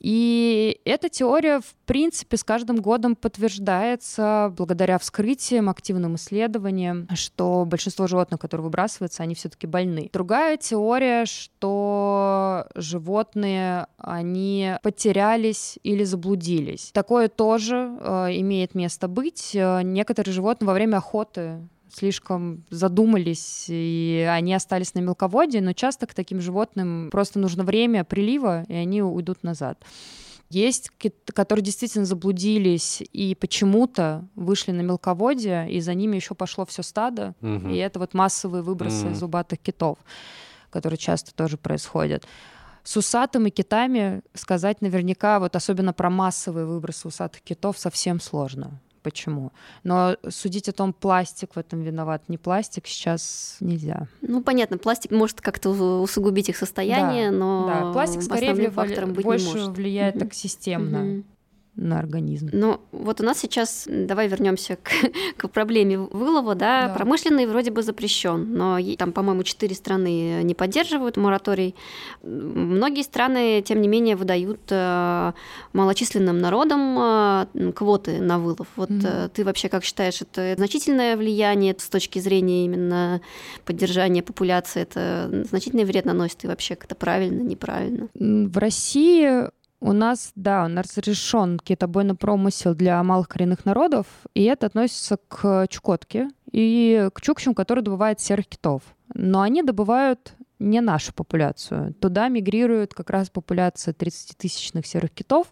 И 0.00 0.80
эта 0.84 1.08
теория, 1.08 1.60
в 1.60 1.74
принципе, 1.86 2.36
с 2.36 2.44
каждым 2.44 2.76
годом 2.76 3.16
подтверждается 3.16 4.52
благодаря 4.56 4.98
вскрытиям, 4.98 5.68
активным 5.68 6.16
исследованиям, 6.16 7.08
что 7.14 7.64
большинство 7.64 8.06
животных, 8.06 8.40
которые 8.40 8.64
выбрасываются, 8.64 9.22
они 9.22 9.34
все-таки 9.34 9.66
больны. 9.66 10.10
Другая 10.12 10.56
теория, 10.56 11.24
что 11.24 12.66
животные, 12.74 13.86
они 13.98 14.74
потерялись 14.82 15.78
или 15.82 16.04
заблудились. 16.04 16.90
Такое 16.92 17.28
тоже 17.28 17.96
э, 18.00 18.26
имеет 18.38 18.74
место 18.74 19.08
быть. 19.08 19.54
Э, 19.54 19.82
некоторые 19.82 20.34
животные 20.34 20.66
во 20.66 20.74
время 20.74 20.98
охоты 20.98 21.60
слишком 21.96 22.64
задумались, 22.68 23.66
и 23.68 24.26
они 24.30 24.54
остались 24.54 24.94
на 24.94 24.98
мелководье, 24.98 25.62
но 25.62 25.72
часто 25.72 26.06
к 26.06 26.14
таким 26.14 26.40
животным 26.40 27.08
просто 27.10 27.38
нужно 27.38 27.64
время 27.64 28.04
прилива, 28.04 28.64
и 28.64 28.74
они 28.74 29.02
уйдут 29.02 29.42
назад. 29.42 29.82
Есть, 30.50 30.90
которые 31.34 31.64
действительно 31.64 32.04
заблудились 32.04 33.02
и 33.12 33.34
почему-то 33.34 34.28
вышли 34.36 34.72
на 34.72 34.82
мелководье, 34.82 35.70
и 35.70 35.80
за 35.80 35.94
ними 35.94 36.16
еще 36.16 36.34
пошло 36.34 36.66
все 36.66 36.82
стадо. 36.82 37.34
Угу. 37.40 37.70
И 37.70 37.76
это 37.76 37.98
вот 37.98 38.14
массовые 38.14 38.62
выбросы 38.62 39.06
угу. 39.06 39.14
зубатых 39.14 39.58
китов, 39.58 39.98
которые 40.70 40.98
часто 40.98 41.34
тоже 41.34 41.56
происходят. 41.56 42.26
С 42.84 42.96
усатым 42.96 43.46
и 43.46 43.50
китами 43.50 44.22
сказать 44.34 44.82
наверняка, 44.82 45.40
вот 45.40 45.56
особенно 45.56 45.92
про 45.92 46.10
массовые 46.10 46.66
выбросы 46.66 47.08
усатых 47.08 47.40
китов, 47.40 47.78
совсем 47.78 48.20
сложно 48.20 48.80
почему. 49.06 49.52
Но 49.84 50.16
судить 50.28 50.68
о 50.68 50.72
том, 50.72 50.92
пластик 50.92 51.54
в 51.54 51.58
этом 51.60 51.80
виноват, 51.80 52.24
не 52.26 52.38
пластик, 52.38 52.88
сейчас 52.88 53.56
нельзя. 53.60 54.08
Ну, 54.20 54.42
понятно, 54.42 54.78
пластик 54.78 55.12
может 55.12 55.40
как-то 55.40 55.70
усугубить 55.70 56.48
их 56.48 56.56
состояние, 56.56 57.30
да, 57.30 57.36
но 57.36 57.66
да. 57.68 57.92
пластик 57.92 58.22
скорее 58.22 58.68
фактором 58.72 59.12
быть 59.12 59.24
больше 59.24 59.46
не 59.46 59.52
может. 59.52 59.76
влияет 59.76 60.18
так 60.18 60.34
системно 60.34 61.22
на 61.76 61.98
организм. 61.98 62.48
Ну, 62.52 62.80
вот 62.92 63.20
у 63.20 63.24
нас 63.24 63.38
сейчас, 63.38 63.86
давай 63.86 64.28
вернемся 64.28 64.76
к, 64.76 64.90
к 65.36 65.48
проблеме 65.48 65.98
вылова, 65.98 66.54
да? 66.54 66.88
да, 66.88 66.94
промышленный 66.94 67.46
вроде 67.46 67.70
бы 67.70 67.82
запрещен, 67.82 68.54
но 68.54 68.78
там, 68.96 69.12
по-моему, 69.12 69.42
четыре 69.42 69.74
страны 69.74 70.42
не 70.42 70.54
поддерживают 70.54 71.16
мораторий. 71.16 71.74
Многие 72.22 73.02
страны, 73.02 73.62
тем 73.62 73.80
не 73.80 73.88
менее, 73.88 74.16
выдают 74.16 74.60
э, 74.70 75.32
малочисленным 75.72 76.38
народам 76.38 76.96
э, 76.98 77.72
квоты 77.74 78.20
на 78.20 78.38
вылов. 78.38 78.68
Вот 78.76 78.90
mm-hmm. 78.90 79.30
ты 79.30 79.44
вообще 79.44 79.68
как 79.68 79.84
считаешь, 79.84 80.22
это 80.22 80.54
значительное 80.56 81.16
влияние 81.16 81.74
с 81.78 81.88
точки 81.88 82.18
зрения 82.18 82.64
именно 82.64 83.20
поддержания 83.64 84.22
популяции? 84.22 84.82
Это 84.82 85.44
значительный 85.48 85.84
вред 85.84 86.06
наносит 86.06 86.44
и 86.44 86.46
вообще 86.46 86.74
как-то 86.74 86.94
правильно, 86.94 87.42
неправильно? 87.42 88.08
В 88.14 88.56
России 88.58 89.50
у 89.80 89.92
нас, 89.92 90.32
да, 90.34 90.64
у 90.64 90.68
нас 90.68 90.96
разрешен 90.96 91.58
китобойный 91.58 92.14
промысел 92.14 92.74
для 92.74 93.02
малых 93.02 93.28
коренных 93.28 93.64
народов, 93.64 94.06
и 94.34 94.44
это 94.44 94.66
относится 94.66 95.18
к 95.28 95.66
Чукотке 95.68 96.30
и 96.50 97.08
к 97.12 97.20
чукчам, 97.20 97.54
которые 97.54 97.84
добывают 97.84 98.20
серых 98.20 98.46
китов. 98.46 98.82
Но 99.14 99.42
они 99.42 99.62
добывают 99.62 100.34
не 100.58 100.80
нашу 100.80 101.12
популяцию. 101.12 101.94
Туда 101.94 102.28
мигрирует 102.28 102.94
как 102.94 103.10
раз 103.10 103.28
популяция 103.28 103.92
30-тысячных 103.92 104.86
серых 104.86 105.10
китов. 105.10 105.48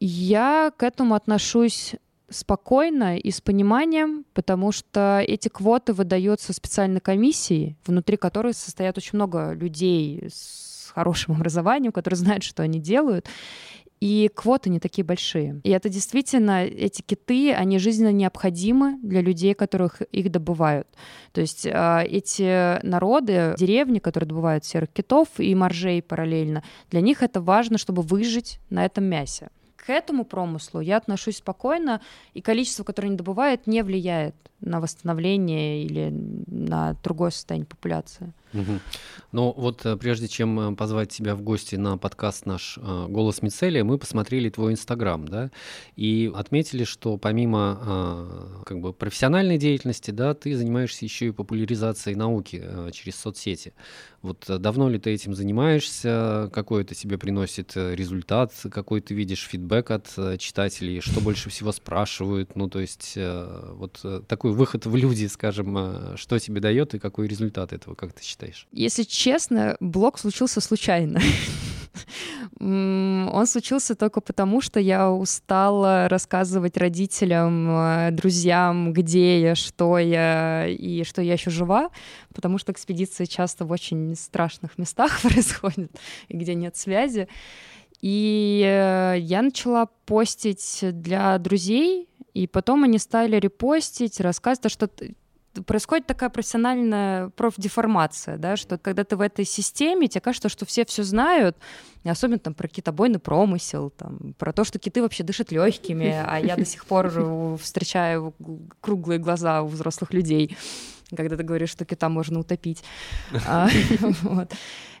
Я 0.00 0.72
к 0.76 0.82
этому 0.82 1.14
отношусь 1.14 1.94
спокойно 2.28 3.18
и 3.18 3.30
с 3.30 3.40
пониманием, 3.40 4.24
потому 4.34 4.72
что 4.72 5.22
эти 5.26 5.48
квоты 5.48 5.92
выдаются 5.92 6.52
специальной 6.52 7.00
комиссией, 7.00 7.76
внутри 7.86 8.16
которой 8.16 8.54
состоят 8.54 8.98
очень 8.98 9.12
много 9.14 9.52
людей 9.52 10.28
с 10.28 10.90
хорошим 10.94 11.34
образованием, 11.36 11.92
которые 11.92 12.18
знают, 12.18 12.42
что 12.42 12.62
они 12.62 12.80
делают. 12.80 13.26
И 13.98 14.30
квоты 14.34 14.68
не 14.68 14.78
такие 14.78 15.04
большие. 15.04 15.58
И 15.64 15.70
это 15.70 15.88
действительно, 15.88 16.64
эти 16.64 17.00
киты, 17.00 17.54
они 17.54 17.78
жизненно 17.78 18.12
необходимы 18.12 18.98
для 19.02 19.22
людей, 19.22 19.54
которых 19.54 20.02
их 20.02 20.30
добывают. 20.30 20.86
То 21.32 21.40
есть 21.40 21.64
э, 21.64 22.04
эти 22.04 22.84
народы, 22.84 23.54
деревни, 23.56 23.98
которые 23.98 24.28
добывают 24.28 24.66
серых 24.66 24.90
китов 24.90 25.28
и 25.38 25.54
моржей 25.54 26.02
параллельно, 26.02 26.62
для 26.90 27.00
них 27.00 27.22
это 27.22 27.40
важно, 27.40 27.78
чтобы 27.78 28.02
выжить 28.02 28.60
на 28.68 28.84
этом 28.84 29.04
мясе 29.04 29.48
к 29.86 29.90
этому 29.90 30.24
промыслу 30.24 30.80
я 30.80 30.96
отношусь 30.96 31.36
спокойно, 31.36 32.00
и 32.34 32.40
количество, 32.40 32.82
которое 32.82 33.08
они 33.08 33.16
добывают, 33.16 33.68
не 33.68 33.84
влияет 33.84 34.34
на 34.60 34.80
восстановление 34.80 35.84
или 35.84 36.10
на 36.46 36.94
другое 37.04 37.30
состояние 37.30 37.66
популяции. 37.66 38.32
Угу. 38.54 38.80
Ну 39.32 39.52
вот 39.56 39.84
э, 39.84 39.96
прежде 39.96 40.28
чем 40.28 40.58
э, 40.58 40.76
позвать 40.76 41.10
тебя 41.10 41.34
в 41.34 41.42
гости 41.42 41.76
на 41.76 41.98
подкаст 41.98 42.46
наш 42.46 42.78
э, 42.78 43.06
«Голос 43.08 43.42
Мицелия», 43.42 43.84
мы 43.84 43.98
посмотрели 43.98 44.48
твой 44.48 44.72
Инстаграм, 44.72 45.28
да, 45.28 45.50
и 45.94 46.32
отметили, 46.34 46.84
что 46.84 47.18
помимо 47.18 48.62
как 48.64 48.80
бы 48.80 48.92
профессиональной 48.92 49.58
деятельности, 49.58 50.10
да, 50.10 50.32
ты 50.32 50.56
занимаешься 50.56 51.04
еще 51.04 51.26
и 51.26 51.30
популяризацией 51.32 52.16
науки 52.16 52.62
через 52.92 53.16
соцсети. 53.16 53.74
Вот 54.22 54.44
давно 54.48 54.88
ли 54.88 54.98
ты 54.98 55.10
этим 55.10 55.34
занимаешься? 55.34 56.50
Какой 56.52 56.82
это 56.82 56.94
тебе 56.94 57.18
приносит 57.18 57.76
результат? 57.76 58.52
Какой 58.70 59.00
ты 59.00 59.14
видишь 59.14 59.46
фидбэк 59.46 59.75
от 59.90 60.38
читателей? 60.38 61.00
Что 61.00 61.20
больше 61.20 61.50
всего 61.50 61.72
спрашивают? 61.72 62.56
Ну, 62.56 62.68
то 62.68 62.80
есть 62.80 63.16
вот 63.16 64.04
такой 64.28 64.52
выход 64.52 64.86
в 64.86 64.96
люди, 64.96 65.26
скажем, 65.26 66.16
что 66.16 66.38
тебе 66.38 66.60
дает 66.60 66.94
и 66.94 66.98
какой 66.98 67.28
результат 67.28 67.72
этого, 67.72 67.94
как 67.94 68.12
ты 68.12 68.22
считаешь? 68.22 68.66
Если 68.72 69.02
честно, 69.02 69.76
блог 69.80 70.18
случился 70.18 70.60
случайно. 70.60 71.20
Он 72.60 73.46
случился 73.46 73.94
только 73.94 74.20
потому, 74.20 74.60
что 74.60 74.80
я 74.80 75.10
устала 75.10 76.08
рассказывать 76.08 76.76
родителям, 76.76 77.68
э, 77.70 78.10
друзьям, 78.12 78.92
где 78.92 79.40
я, 79.40 79.54
что 79.54 79.98
я 79.98 80.66
и 80.66 81.04
что 81.04 81.22
я 81.22 81.34
еще 81.34 81.50
жива, 81.50 81.90
потому 82.34 82.58
что 82.58 82.72
экспедиции 82.72 83.24
часто 83.24 83.64
в 83.64 83.70
очень 83.70 84.14
страшных 84.16 84.78
местах 84.78 85.20
происходят, 85.22 85.90
где 86.28 86.54
нет 86.54 86.76
связи. 86.76 87.28
И 88.00 88.62
э, 88.64 89.16
я 89.18 89.42
начала 89.42 89.86
постить 90.04 90.80
для 90.82 91.38
друзей, 91.38 92.08
и 92.34 92.46
потом 92.46 92.84
они 92.84 92.98
стали 92.98 93.36
репостить, 93.36 94.20
рассказывать, 94.20 94.70
что 94.70 94.88
происходит 95.62 96.06
такая 96.06 96.28
профессиональная 96.28 97.30
профдеформация, 97.30 98.36
да, 98.36 98.56
что 98.56 98.78
когда 98.78 99.04
ты 99.04 99.16
в 99.16 99.20
этой 99.20 99.44
системе, 99.44 100.08
тебе 100.08 100.20
кажется, 100.20 100.48
что 100.48 100.66
все 100.66 100.84
все 100.84 101.02
знают, 101.02 101.56
особенно 102.04 102.38
там 102.38 102.54
про 102.54 102.68
китобойный 102.68 103.18
промысел, 103.18 103.90
там, 103.90 104.34
про 104.38 104.52
то, 104.52 104.64
что 104.64 104.78
киты 104.78 105.02
вообще 105.02 105.22
дышат 105.22 105.50
легкими, 105.52 106.22
а 106.26 106.38
я 106.38 106.56
до 106.56 106.64
сих 106.64 106.84
пор 106.84 107.56
встречаю 107.62 108.34
круглые 108.80 109.18
глаза 109.18 109.62
у 109.62 109.66
взрослых 109.66 110.12
людей, 110.12 110.56
когда 111.14 111.36
ты 111.36 111.42
говоришь, 111.42 111.70
что 111.70 111.84
кита 111.84 112.08
можно 112.08 112.40
утопить. 112.40 112.82
А, 113.46 113.68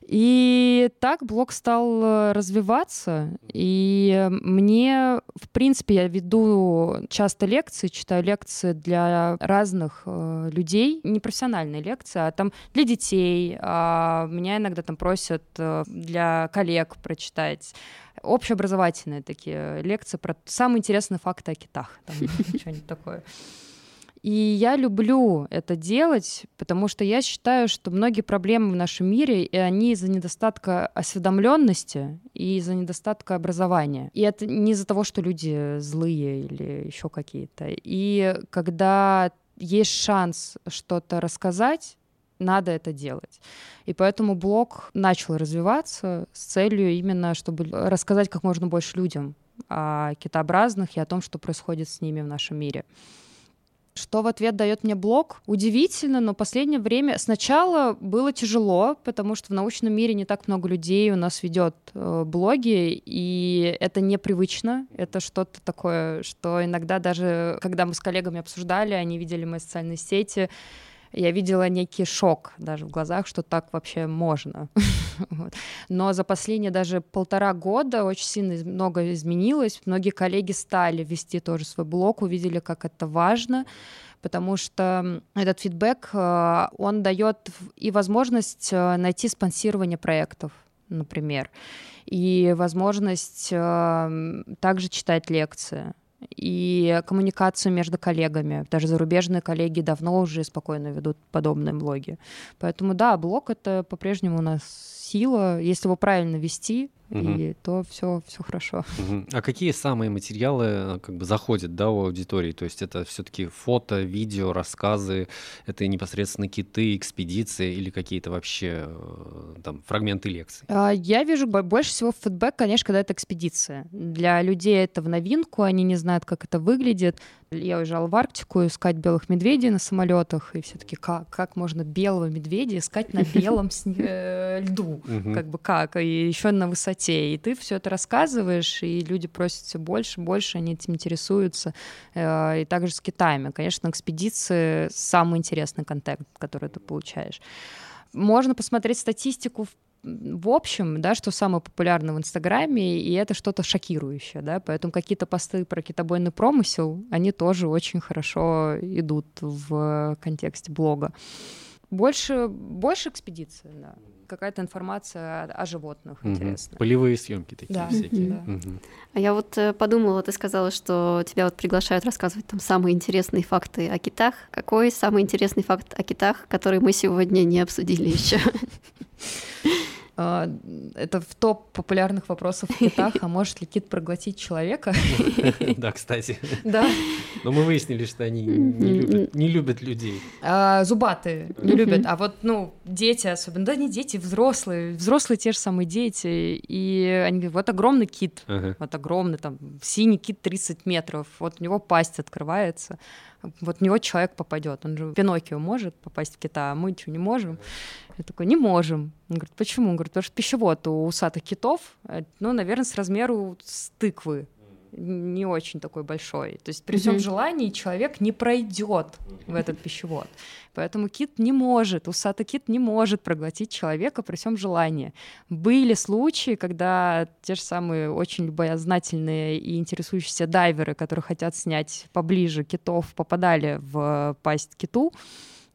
И 0.08 0.88
так 1.00 1.24
блог 1.24 1.50
стал 1.50 2.00
э, 2.02 2.32
развиваться, 2.32 3.36
и 3.52 4.28
мне, 4.30 5.20
в 5.34 5.48
принципе, 5.48 5.94
я 5.96 6.06
веду 6.06 6.98
часто 7.08 7.44
лекции, 7.46 7.88
читаю 7.88 8.22
лекции 8.22 8.72
для 8.72 9.36
разных 9.40 10.02
э, 10.06 10.50
людей, 10.52 11.00
не 11.02 11.18
профессиональные 11.18 11.82
лекции, 11.82 12.20
а 12.20 12.30
там 12.30 12.52
для 12.72 12.84
детей, 12.84 13.58
а 13.60 14.28
меня 14.30 14.58
иногда 14.58 14.82
там 14.82 14.96
просят 14.96 15.42
э, 15.58 15.82
для 15.88 16.50
коллег 16.52 16.96
прочитать. 17.02 17.74
Общеобразовательные 18.22 19.22
такие 19.22 19.82
лекции 19.82 20.18
про 20.18 20.36
самые 20.44 20.78
интересные 20.78 21.18
факты 21.18 21.50
о 21.50 21.54
китах, 21.56 21.98
там 22.06 22.14
что-нибудь 22.60 22.86
такое. 22.86 23.24
И 24.26 24.32
я 24.32 24.74
люблю 24.74 25.46
это 25.50 25.76
делать, 25.76 26.46
потому 26.56 26.88
что 26.88 27.04
я 27.04 27.22
считаю, 27.22 27.68
что 27.68 27.92
многие 27.92 28.22
проблемы 28.22 28.72
в 28.72 28.74
нашем 28.74 29.06
мире, 29.06 29.44
и 29.44 29.56
они 29.56 29.92
из-за 29.92 30.10
недостатка 30.10 30.88
осведомленности 30.88 32.18
и 32.34 32.56
из-за 32.56 32.74
недостатка 32.74 33.36
образования. 33.36 34.10
И 34.14 34.22
это 34.22 34.44
не 34.44 34.72
из-за 34.72 34.84
того, 34.84 35.04
что 35.04 35.20
люди 35.20 35.78
злые 35.78 36.40
или 36.40 36.86
еще 36.88 37.08
какие-то. 37.08 37.66
И 37.68 38.36
когда 38.50 39.30
есть 39.58 39.92
шанс 39.92 40.56
что-то 40.66 41.20
рассказать, 41.20 41.96
надо 42.40 42.72
это 42.72 42.92
делать. 42.92 43.40
И 43.84 43.94
поэтому 43.94 44.34
блог 44.34 44.90
начал 44.92 45.36
развиваться 45.36 46.26
с 46.32 46.46
целью 46.46 46.90
именно, 46.90 47.34
чтобы 47.34 47.68
рассказать 47.70 48.28
как 48.28 48.42
можно 48.42 48.66
больше 48.66 48.96
людям 48.96 49.36
о 49.68 50.16
китообразных 50.16 50.96
и 50.96 51.00
о 51.00 51.06
том, 51.06 51.22
что 51.22 51.38
происходит 51.38 51.88
с 51.88 52.00
ними 52.00 52.22
в 52.22 52.26
нашем 52.26 52.56
мире. 52.56 52.84
Что 53.96 54.20
в 54.20 54.26
ответ 54.26 54.56
дает 54.56 54.84
мне 54.84 54.94
блог? 54.94 55.40
Удивительно, 55.46 56.20
но 56.20 56.34
последнее 56.34 56.78
время 56.78 57.18
сначала 57.18 57.96
было 57.98 58.30
тяжело, 58.30 58.96
потому 59.04 59.34
что 59.34 59.48
в 59.48 59.50
научном 59.50 59.94
мире 59.94 60.12
не 60.12 60.26
так 60.26 60.46
много 60.48 60.68
людей 60.68 61.10
у 61.10 61.16
нас 61.16 61.42
ведет 61.42 61.74
э, 61.94 62.24
блоги, 62.26 63.02
и 63.06 63.76
это 63.80 64.02
непривычно. 64.02 64.86
Это 64.94 65.20
что-то 65.20 65.62
такое, 65.62 66.22
что 66.22 66.62
иногда 66.62 66.98
даже, 66.98 67.58
когда 67.62 67.86
мы 67.86 67.94
с 67.94 68.00
коллегами 68.00 68.38
обсуждали, 68.38 68.92
они 68.92 69.16
видели 69.16 69.46
мои 69.46 69.60
социальные 69.60 69.96
сети, 69.96 70.50
я 71.12 71.30
видела 71.30 71.68
некий 71.68 72.04
шок 72.04 72.52
даже 72.58 72.86
в 72.86 72.90
глазах, 72.90 73.26
что 73.26 73.42
так 73.42 73.72
вообще 73.72 74.06
можно. 74.06 74.68
Но 75.88 76.12
за 76.12 76.24
последние 76.24 76.70
даже 76.70 77.00
полтора 77.00 77.52
года 77.54 78.04
очень 78.04 78.26
сильно 78.26 78.54
много 78.64 79.12
изменилось. 79.12 79.80
Многие 79.86 80.10
коллеги 80.10 80.52
стали 80.52 81.04
вести 81.04 81.40
тоже 81.40 81.64
свой 81.64 81.86
блог, 81.86 82.22
увидели, 82.22 82.58
как 82.58 82.84
это 82.84 83.06
важно 83.06 83.64
потому 84.22 84.56
что 84.56 85.22
этот 85.36 85.60
фидбэк, 85.60 86.10
э, 86.12 86.66
он 86.78 87.04
дает 87.04 87.48
и 87.76 87.92
возможность 87.92 88.70
э, 88.72 88.96
найти 88.96 89.28
спонсирование 89.28 89.98
проектов, 89.98 90.50
например, 90.88 91.48
и 92.06 92.52
возможность 92.56 93.50
э, 93.52 94.42
также 94.58 94.88
читать 94.88 95.30
лекции 95.30 95.94
и 96.30 97.02
коммуникацию 97.06 97.72
между 97.72 97.98
коллегами. 97.98 98.66
Даже 98.70 98.86
зарубежные 98.86 99.40
коллеги 99.40 99.80
давно 99.80 100.20
уже 100.20 100.44
спокойно 100.44 100.88
ведут 100.88 101.16
подобные 101.30 101.74
блоги. 101.74 102.18
Поэтому 102.58 102.94
да, 102.94 103.16
блог 103.16 103.50
это 103.50 103.84
по-прежнему 103.88 104.38
у 104.38 104.42
нас 104.42 104.62
сила, 104.98 105.60
если 105.60 105.88
его 105.88 105.96
правильно 105.96 106.36
вести, 106.36 106.90
угу. 107.10 107.30
и 107.30 107.54
то 107.54 107.82
все, 107.88 108.22
все 108.26 108.42
хорошо. 108.42 108.84
Угу. 108.96 109.26
А 109.32 109.42
какие 109.42 109.72
самые 109.72 110.10
материалы 110.10 110.64
э, 110.66 110.98
как 111.00 111.16
бы 111.16 111.24
заходят 111.24 111.74
да, 111.74 111.90
у 111.90 112.06
аудитории? 112.06 112.52
То 112.52 112.64
есть 112.64 112.82
это 112.82 113.04
все-таки 113.04 113.46
фото, 113.46 114.00
видео, 114.00 114.52
рассказы, 114.52 115.28
это 115.66 115.86
непосредственно 115.86 116.48
киты, 116.48 116.96
экспедиции 116.96 117.74
или 117.74 117.90
какие-то 117.90 118.30
вообще 118.30 118.86
э, 118.88 119.54
там 119.62 119.82
фрагменты 119.86 120.28
лекций? 120.28 120.66
А, 120.68 120.90
я 120.90 121.24
вижу 121.24 121.46
больше 121.46 121.90
всего 121.90 122.12
фидбэк, 122.12 122.56
конечно, 122.56 122.86
когда 122.86 123.00
это 123.00 123.12
экспедиция. 123.12 123.86
Для 123.92 124.42
людей 124.42 124.82
это 124.82 125.02
в 125.02 125.08
новинку, 125.08 125.62
они 125.62 125.84
не 125.84 125.96
знают, 125.96 126.24
как 126.24 126.44
это 126.44 126.58
выглядит. 126.58 127.20
Я 127.50 127.78
уезжала 127.78 128.08
в 128.08 128.16
Арктику 128.16 128.66
искать 128.66 128.96
белых 128.96 129.28
медведей 129.28 129.70
на 129.70 129.78
самолетах, 129.78 130.56
и 130.56 130.62
все-таки 130.62 130.96
как, 130.96 131.30
как 131.30 131.54
можно 131.54 131.84
белого 131.84 132.28
медведя 132.28 132.78
искать 132.78 133.14
на 133.14 133.22
белом 133.22 133.70
э, 133.84 134.60
льду? 134.62 135.00
Как 135.32 135.46
бы 135.46 135.58
как? 135.58 135.96
И 135.96 136.26
еще 136.26 136.50
на 136.50 136.66
высоте. 136.66 136.95
И 137.10 137.38
ты 137.38 137.54
все 137.54 137.76
это 137.76 137.90
рассказываешь, 137.90 138.82
и 138.82 139.00
люди 139.00 139.28
просят 139.28 139.64
все 139.64 139.78
больше, 139.78 140.20
больше, 140.20 140.58
они 140.58 140.74
этим 140.74 140.94
интересуются. 140.94 141.74
Э, 142.14 142.62
и 142.62 142.64
также 142.64 142.94
с 142.94 143.00
Китаями. 143.00 143.50
Конечно, 143.50 143.88
экспедиции— 143.88 144.88
самый 144.90 145.38
интересный 145.38 145.84
контент, 145.84 146.26
который 146.38 146.68
ты 146.68 146.80
получаешь. 146.80 147.40
Можно 148.12 148.54
посмотреть 148.54 148.98
статистику 148.98 149.64
в 149.64 149.70
в 150.06 150.50
общем, 150.50 151.00
да, 151.00 151.16
что 151.16 151.32
самое 151.32 151.60
популярное 151.60 152.14
в 152.14 152.18
Инстаграме, 152.18 153.00
и 153.00 153.12
это 153.14 153.34
что-то 153.34 153.64
шокирующее, 153.64 154.40
да, 154.40 154.60
поэтому 154.60 154.92
какие-то 154.92 155.26
посты 155.26 155.64
про 155.64 155.82
китобойный 155.82 156.30
промысел, 156.30 157.04
они 157.10 157.32
тоже 157.32 157.66
очень 157.66 158.00
хорошо 158.00 158.76
идут 158.80 159.26
в 159.40 160.16
контексте 160.20 160.70
блога. 160.70 161.12
Больше, 161.90 162.48
больше 162.48 163.10
экспедиции, 163.10 163.70
да. 163.74 163.94
Какая-то 164.26 164.60
информация 164.60 165.44
о, 165.44 165.62
о 165.62 165.66
животных 165.66 166.18
угу. 166.20 166.30
интересная. 166.30 166.78
Полевые 166.78 167.16
съемки 167.16 167.54
такие 167.54 167.74
да. 167.74 167.88
всякие. 167.88 168.30
Да. 168.30 168.52
Угу. 168.52 168.78
А 169.14 169.20
я 169.20 169.32
вот 169.32 169.56
э, 169.56 169.72
подумала, 169.72 170.20
ты 170.22 170.32
сказала, 170.32 170.72
что 170.72 171.22
тебя 171.24 171.44
вот 171.44 171.56
приглашают 171.56 172.04
рассказывать 172.04 172.46
там 172.46 172.58
самые 172.58 172.94
интересные 172.94 173.44
факты 173.44 173.88
о 173.88 173.98
китах. 173.98 174.34
Какой 174.50 174.90
самый 174.90 175.22
интересный 175.22 175.62
факт 175.62 175.94
о 175.96 176.02
китах, 176.02 176.46
который 176.48 176.80
мы 176.80 176.92
сегодня 176.92 177.44
не 177.44 177.60
обсудили 177.60 178.08
еще? 178.08 178.40
А, 180.18 180.48
это 180.94 181.20
в 181.20 181.34
топ 181.34 181.72
популярных 181.72 182.28
вопросов 182.30 182.70
в 182.70 182.78
китах, 182.78 183.14
а 183.20 183.28
может 183.28 183.60
ли 183.60 183.66
кит 183.66 183.88
проглотить 183.88 184.38
человека? 184.38 184.94
Да, 185.76 185.92
кстати. 185.92 186.38
Да. 186.64 186.86
Но 187.44 187.52
мы 187.52 187.64
выяснили, 187.64 188.04
что 188.06 188.24
они 188.24 188.42
не 188.46 189.48
любят, 189.48 189.82
людей. 189.82 190.20
А, 190.42 190.84
зубатые 190.84 191.50
не 191.60 191.72
любят, 191.72 192.06
а 192.06 192.16
вот, 192.16 192.36
ну, 192.42 192.74
дети 192.84 193.26
особенно, 193.26 193.64
да 193.66 193.76
не 193.76 193.90
дети, 193.90 194.16
взрослые, 194.16 194.94
взрослые 194.94 195.36
те 195.36 195.52
же 195.52 195.58
самые 195.58 195.86
дети, 195.86 196.26
и 196.26 197.24
они 197.26 197.38
говорят, 197.38 197.54
вот 197.54 197.68
огромный 197.68 198.06
кит, 198.06 198.44
вот 198.46 198.94
огромный, 198.94 199.38
там, 199.38 199.58
синий 199.82 200.18
кит 200.18 200.40
30 200.40 200.86
метров, 200.86 201.26
вот 201.38 201.56
у 201.60 201.64
него 201.64 201.78
пасть 201.78 202.18
открывается, 202.18 202.98
вот 203.60 203.78
в 203.78 203.80
него 203.80 203.98
человек 203.98 204.34
попадет. 204.34 204.84
Он 204.84 204.96
же 204.96 205.12
Пиноккио 205.12 205.58
может 205.58 205.94
попасть 205.96 206.36
в 206.36 206.38
кита, 206.38 206.72
а 206.72 206.74
мы 206.74 206.94
что, 206.96 207.10
не 207.10 207.18
можем? 207.18 207.58
Я 208.18 208.24
такой, 208.24 208.46
не 208.46 208.56
можем. 208.56 209.12
Он 209.28 209.36
говорит, 209.36 209.54
почему? 209.56 209.90
Он 209.90 209.96
говорит, 209.96 210.12
потому 210.12 210.22
что 210.22 210.34
пищевод 210.34 210.86
у 210.86 211.04
усатых 211.06 211.42
китов, 211.42 211.80
э, 212.08 212.22
ну, 212.40 212.52
наверное, 212.52 212.84
с 212.84 212.94
размеру 212.94 213.56
с 213.62 213.90
тыквы. 213.98 214.46
Не 214.96 215.46
очень 215.46 215.80
такой 215.80 216.02
большой. 216.02 216.58
То 216.64 216.70
есть 216.70 216.84
при 216.84 216.96
всем 216.96 217.18
желании 217.18 217.70
человек 217.70 218.20
не 218.20 218.32
пройдет 218.32 219.08
в 219.46 219.54
этот 219.54 219.78
пищевод. 219.78 220.26
Поэтому 220.74 221.08
кит 221.08 221.38
не 221.38 221.52
может, 221.52 222.08
усатый 222.08 222.44
кит 222.44 222.68
не 222.68 222.78
может 222.78 223.22
проглотить 223.22 223.70
человека 223.70 224.22
при 224.22 224.36
всем 224.36 224.56
желании. 224.56 225.12
Были 225.48 225.94
случаи, 225.94 226.54
когда 226.54 227.28
те 227.42 227.54
же 227.54 227.62
самые 227.62 228.10
очень 228.10 228.46
любознательные 228.46 229.58
и 229.58 229.78
интересующиеся 229.78 230.46
дайверы, 230.46 230.94
которые 230.94 231.22
хотят 231.22 231.56
снять 231.56 232.06
поближе 232.12 232.64
китов, 232.64 233.14
попадали 233.14 233.78
в 233.80 234.36
пасть 234.42 234.76
киту, 234.76 235.12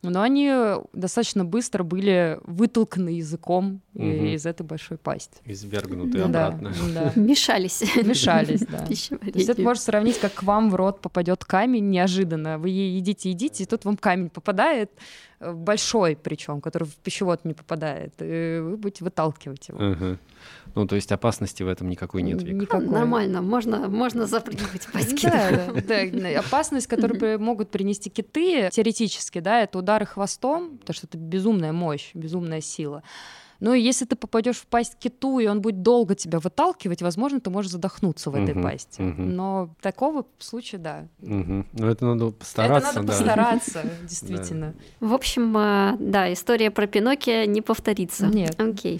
но 0.01 0.21
они 0.21 0.51
достаточно 0.93 1.45
быстро 1.45 1.83
были 1.83 2.39
вытолканы 2.43 3.09
языком 3.09 3.81
угу. 3.93 4.05
из 4.05 4.45
этой 4.45 4.63
большой 4.63 4.97
пасти. 4.97 5.37
Извергнуты 5.45 6.25
да, 6.27 6.47
обратно. 6.47 6.73
Да. 6.93 7.13
Мешались. 7.15 7.81
Мешались, 8.03 8.61
да. 8.61 8.79
То 8.85 8.89
есть 8.89 9.49
это 9.49 9.61
можно 9.61 9.81
сравнить, 9.81 10.19
как 10.19 10.33
к 10.33 10.43
вам 10.43 10.69
в 10.69 10.75
рот 10.75 11.01
попадет 11.01 11.45
камень 11.45 11.89
неожиданно. 11.89 12.57
Вы 12.57 12.69
едите, 12.69 13.29
едите, 13.29 13.63
и 13.63 13.65
тут 13.65 13.85
вам 13.85 13.97
камень 13.97 14.29
попадает, 14.29 14.91
э, 14.91 15.01
большой 15.41 16.15
причем, 16.15 16.61
который 16.61 16.85
в 16.85 16.95
пищевод 16.95 17.45
не 17.45 17.53
попадает, 17.53 18.13
и 18.19 18.59
вы 18.61 18.77
будете 18.77 19.03
выталкивать 19.03 19.69
его. 19.69 19.91
Угу. 19.91 20.17
Ну, 20.75 20.87
то 20.87 20.95
есть 20.95 21.11
опасности 21.11 21.63
в 21.63 21.67
этом 21.67 21.89
никакой 21.89 22.21
нет, 22.21 22.41
Вика? 22.41 22.55
Никакой. 22.55 22.87
Нормально, 22.87 23.41
можно, 23.41 23.89
можно 23.89 24.25
запрыгивать 24.25 24.87
по 24.87 24.99
да, 25.01 26.05
да, 26.11 26.39
опасность, 26.39 26.87
которую 26.87 27.39
могут 27.39 27.69
принести 27.71 28.09
киты, 28.09 28.69
теоретически, 28.71 29.39
да, 29.39 29.61
это 29.61 29.79
удары 29.79 30.05
хвостом, 30.05 30.77
потому 30.77 30.95
что 30.95 31.07
это 31.07 31.17
безумная 31.17 31.73
мощь, 31.73 32.11
безумная 32.13 32.61
сила. 32.61 33.03
Ну 33.61 33.73
и 33.73 33.79
если 33.79 34.05
ты 34.05 34.15
попадешь 34.15 34.57
в 34.57 34.65
пасть 34.65 34.97
киту, 34.99 35.39
и 35.39 35.45
он 35.45 35.61
будет 35.61 35.83
долго 35.83 36.15
тебя 36.15 36.39
выталкивать, 36.39 37.01
возможно, 37.01 37.39
ты 37.39 37.49
можешь 37.51 37.71
задохнуться 37.71 38.31
в 38.31 38.35
этой 38.35 38.55
uh-huh, 38.55 38.63
пасти. 38.63 39.01
Uh-huh. 39.01 39.23
Но 39.23 39.69
такого 39.81 40.25
случая, 40.39 40.79
да. 40.79 41.07
Uh-huh. 41.21 41.65
Но 41.73 41.89
это 41.89 42.05
надо 42.05 42.31
постараться. 42.31 42.89
Это 42.89 43.01
надо 43.01 43.07
да. 43.07 43.13
постараться, 43.13 43.81
действительно. 44.01 44.73
В 44.99 45.13
общем, 45.13 45.55
а, 45.55 45.95
да, 45.99 46.33
история 46.33 46.71
про 46.71 46.87
Пиноккио 46.87 47.45
не 47.45 47.61
повторится. 47.61 48.25
Нет. 48.25 48.59
Окей. 48.59 48.99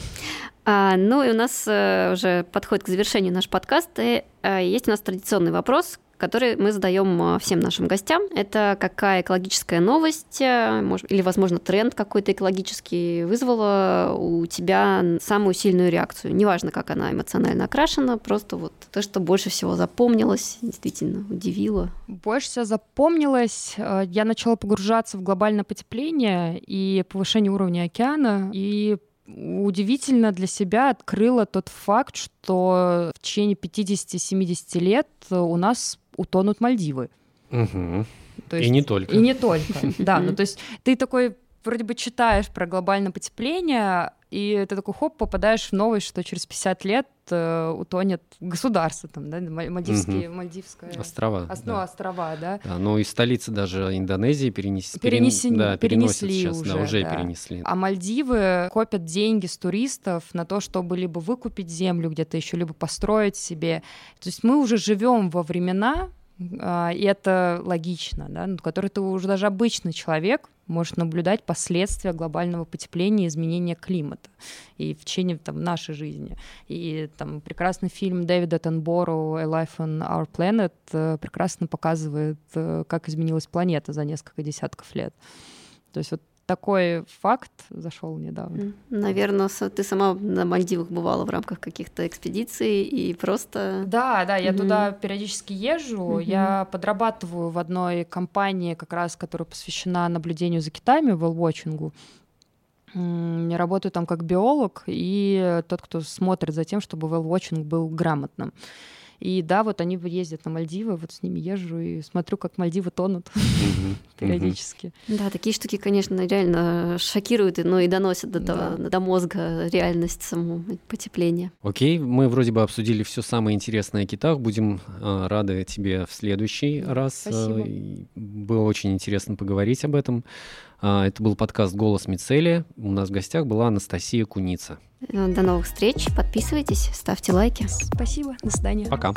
А, 0.64 0.96
ну 0.96 1.24
и 1.24 1.32
у 1.32 1.34
нас 1.34 1.64
э, 1.68 2.12
уже 2.14 2.44
подходит 2.44 2.86
к 2.86 2.88
завершению 2.88 3.34
наш 3.34 3.50
подкаст. 3.50 3.90
И 3.98 4.24
э, 4.44 4.64
есть 4.64 4.88
у 4.88 4.92
нас 4.92 5.00
традиционный 5.00 5.52
вопрос, 5.52 6.00
который 6.22 6.56
мы 6.56 6.72
задаем 6.72 7.20
а, 7.20 7.40
всем 7.40 7.60
нашим 7.60 7.88
гостям. 7.88 8.22
Это 8.36 8.78
какая 8.80 9.22
экологическая 9.22 9.80
новость 9.80 10.40
э, 10.40 10.84
или, 11.10 11.22
возможно, 11.24 11.58
тренд 11.58 11.96
какой-то 11.96 12.32
экологический 12.32 13.24
вызвала 13.24 14.16
у 14.16 14.46
тебя 14.46 15.04
самую 15.20 15.56
сильную 15.56 15.90
реакцию. 15.90 16.36
Неважно, 16.36 16.70
как 16.70 16.92
она 16.92 17.12
эмоционально 17.12 17.66
окрашена, 17.66 18.18
просто 18.18 18.56
вот 18.56 18.72
то, 18.92 19.02
что 19.02 19.20
больше 19.20 19.50
всего 19.50 19.76
запомнилось, 19.76 20.60
действительно 20.62 21.26
удивило. 21.28 21.90
Больше 22.08 22.50
всего 22.50 22.66
запомнилось, 22.66 23.74
э, 23.78 24.04
я 24.06 24.24
начала 24.24 24.56
погружаться 24.56 25.18
в 25.18 25.24
глобальное 25.24 25.64
потепление 25.64 26.60
и 26.60 27.04
повышение 27.10 27.52
уровня 27.52 27.86
океана, 27.86 28.52
и 28.54 28.98
удивительно 29.28 30.32
для 30.32 30.48
себя 30.48 30.90
открыла 30.90 31.46
тот 31.46 31.70
факт, 31.70 32.16
что 32.16 33.12
в 33.16 33.20
течение 33.22 33.56
50-70 33.56 34.80
лет 34.80 35.08
у 35.30 35.56
нас 35.58 35.98
утонут 36.16 36.62
Мальдивы. 36.62 37.10
Угу. 37.52 38.06
То 38.50 38.58
есть, 38.58 38.68
и 38.68 38.70
не 38.70 38.82
только. 38.82 39.14
И 39.14 39.18
не 39.18 39.34
только, 39.34 39.74
да. 40.00 40.20
Ну, 40.20 40.36
то 40.36 40.42
есть 40.42 40.60
ты 40.84 40.96
такой 40.96 41.36
вроде 41.64 41.84
бы 41.84 41.96
читаешь 41.96 42.48
про 42.48 42.66
глобальное 42.66 43.12
потепление, 43.12 44.12
и 44.32 44.66
ты 44.68 44.78
такой 44.78 44.94
хоп, 44.94 45.18
попадаешь 45.18 45.70
в 45.70 45.74
новость, 45.74 46.08
что 46.08 46.24
через 46.24 46.46
50 46.46 46.86
лет 46.86 47.08
э, 47.30 47.76
утонет 47.78 48.24
государство, 48.40 49.10
там, 49.10 49.30
да, 49.30 49.42
Мальдивские, 49.42 50.30
угу. 50.30 50.38
Мальдивское... 50.38 50.90
Острова. 50.98 51.48
Ос, 51.52 51.60
да. 51.60 51.74
Ну, 51.74 51.80
острова, 51.80 52.38
да. 52.40 52.60
да. 52.64 52.78
Ну, 52.78 52.98
и 52.98 53.04
столицы 53.04 53.52
даже 53.52 53.96
Индонезии 53.96 54.50
перенес... 54.50 54.98
Перенеси... 55.02 55.50
перен... 55.50 55.58
да, 55.58 55.78
перенесли 55.78 56.32
сейчас, 56.32 56.62
уже. 56.62 56.74
Да, 56.74 56.82
уже 56.82 57.04
да. 57.04 57.10
перенесли. 57.14 57.62
А 57.66 57.76
Мальдивы 57.76 58.70
копят 58.72 59.04
деньги 59.04 59.48
с 59.48 59.58
туристов 59.58 60.24
на 60.34 60.46
то, 60.46 60.62
чтобы 60.62 60.96
либо 60.96 61.20
выкупить 61.20 61.70
землю 61.70 62.10
где-то 62.10 62.38
еще, 62.38 62.56
либо 62.56 62.74
построить 62.74 63.36
себе. 63.36 63.84
То 64.22 64.30
есть 64.30 64.46
мы 64.46 64.58
уже 64.58 64.78
живем 64.78 65.30
во 65.30 65.44
времена, 65.44 66.10
и 66.38 67.04
это 67.04 67.62
логично, 67.64 68.28
да, 68.30 68.48
в 68.48 68.62
которой 68.62 68.88
ты 68.88 69.02
уже 69.02 69.28
даже 69.28 69.46
обычный 69.46 69.94
человек 69.94 70.50
может 70.68 70.98
наблюдать 70.98 71.44
последствия 71.44 72.14
глобального 72.14 72.66
потепления 72.66 73.26
и 73.26 73.28
изменения 73.28 73.76
климата 73.76 74.30
и 74.78 74.96
в 74.96 75.06
течение 75.06 75.38
там, 75.38 75.64
нашей 75.64 75.94
жизни. 75.94 76.38
И 76.68 77.10
там 77.18 77.42
прекрасный 77.42 77.90
фильм 77.90 78.26
Дэвида 78.26 78.58
Тенборо 78.58 79.38
«A 79.38 79.44
Life 79.44 79.78
on 79.78 80.02
Our 80.02 80.28
Planet» 80.32 81.18
прекрасно 81.20 81.68
показывает, 81.68 82.40
э, 82.56 82.84
как 82.88 83.10
изменилась 83.10 83.48
планета 83.48 83.94
за 83.94 84.06
несколько 84.06 84.42
десятков 84.42 84.96
лет. 84.96 85.14
То 85.92 86.00
есть 86.00 86.12
вот 86.12 86.22
такой 86.46 87.06
факт 87.22 87.52
зашел 87.70 88.18
недавно. 88.18 88.74
Наверное, 88.90 89.48
ты 89.48 89.84
сама 89.84 90.14
на 90.14 90.44
Мальдивах 90.46 90.90
бывала 90.90 91.24
в 91.26 91.30
рамках 91.30 91.60
каких-то 91.60 92.06
экспедиций 92.06 92.84
и 92.84 93.14
просто... 93.14 93.84
Да, 93.88 94.26
да, 94.26 94.38
я 94.38 94.52
mm-hmm. 94.52 94.58
туда 94.58 94.92
периодически 94.92 95.54
езжу. 95.54 96.20
Mm-hmm. 96.20 96.24
Я 96.24 96.68
подрабатываю 96.72 97.50
в 97.50 97.58
одной 97.58 98.04
компании, 98.04 98.74
как 98.74 98.92
раз, 98.94 99.16
которая 99.16 99.46
посвящена 99.46 100.10
наблюдению 100.10 100.62
за 100.62 100.72
китами, 100.72 101.12
whale-watching. 101.12 101.94
Я 102.94 103.58
работаю 103.58 103.92
там 103.92 104.06
как 104.06 104.26
биолог 104.26 104.84
и 104.86 105.64
тот, 105.70 105.82
кто 105.82 106.02
смотрит 106.02 106.54
за 106.54 106.66
тем, 106.66 106.82
чтобы 106.82 107.08
whale-watching 107.08 107.64
был 107.64 107.88
грамотным. 107.88 108.52
И 109.22 109.44
да, 109.44 109.64
вот 109.64 109.82
они 109.82 110.00
ездят 110.04 110.46
на 110.46 110.52
Мальдивы, 110.52 110.98
вот 110.98 111.12
с 111.12 111.22
ними 111.22 111.40
езжу 111.40 111.78
и 111.80 112.02
смотрю, 112.02 112.38
как 112.38 112.58
Мальдивы 112.58 112.90
тонут 112.90 113.28
периодически. 114.20 114.92
Да, 115.08 115.30
такие 115.30 115.54
штуки, 115.54 115.78
конечно, 115.78 116.26
реально 116.26 116.98
шокируют, 116.98 117.58
но 117.58 117.80
и 117.80 117.88
доносят 117.88 118.32
до 118.32 119.00
мозга 119.00 119.68
реальность 119.68 120.24
самого 120.24 120.64
потепления. 120.88 121.52
Окей, 121.62 122.00
мы 122.00 122.28
вроде 122.28 122.52
бы 122.52 122.64
обсудили 122.64 123.04
все 123.04 123.22
самое 123.22 123.56
интересное 123.56 124.04
о 124.04 124.06
китах. 124.08 124.40
Будем 124.40 124.82
э, 125.00 125.28
рады 125.28 125.64
тебе 125.66 126.06
в 126.06 126.14
следующий 126.14 126.82
раз. 126.82 127.22
Спасибо. 127.22 128.08
Было 128.16 128.64
очень 128.64 128.94
интересно 128.94 129.36
поговорить 129.36 129.86
об 129.86 129.96
этом. 129.96 130.24
А, 130.82 131.06
это 131.06 131.22
был 131.22 131.36
подкаст 131.36 131.76
«Голос 131.76 132.08
Мицелия». 132.08 132.66
У 132.76 132.92
нас 132.92 133.10
в 133.10 133.12
гостях 133.12 133.46
была 133.46 133.68
Анастасия 133.68 134.26
Куница. 134.26 134.80
До 135.10 135.42
новых 135.42 135.66
встреч. 135.66 136.08
Подписывайтесь, 136.16 136.90
ставьте 136.94 137.34
лайки. 137.34 137.68
Спасибо. 137.68 138.36
До 138.42 138.50
свидания. 138.50 138.88
Пока. 138.88 139.14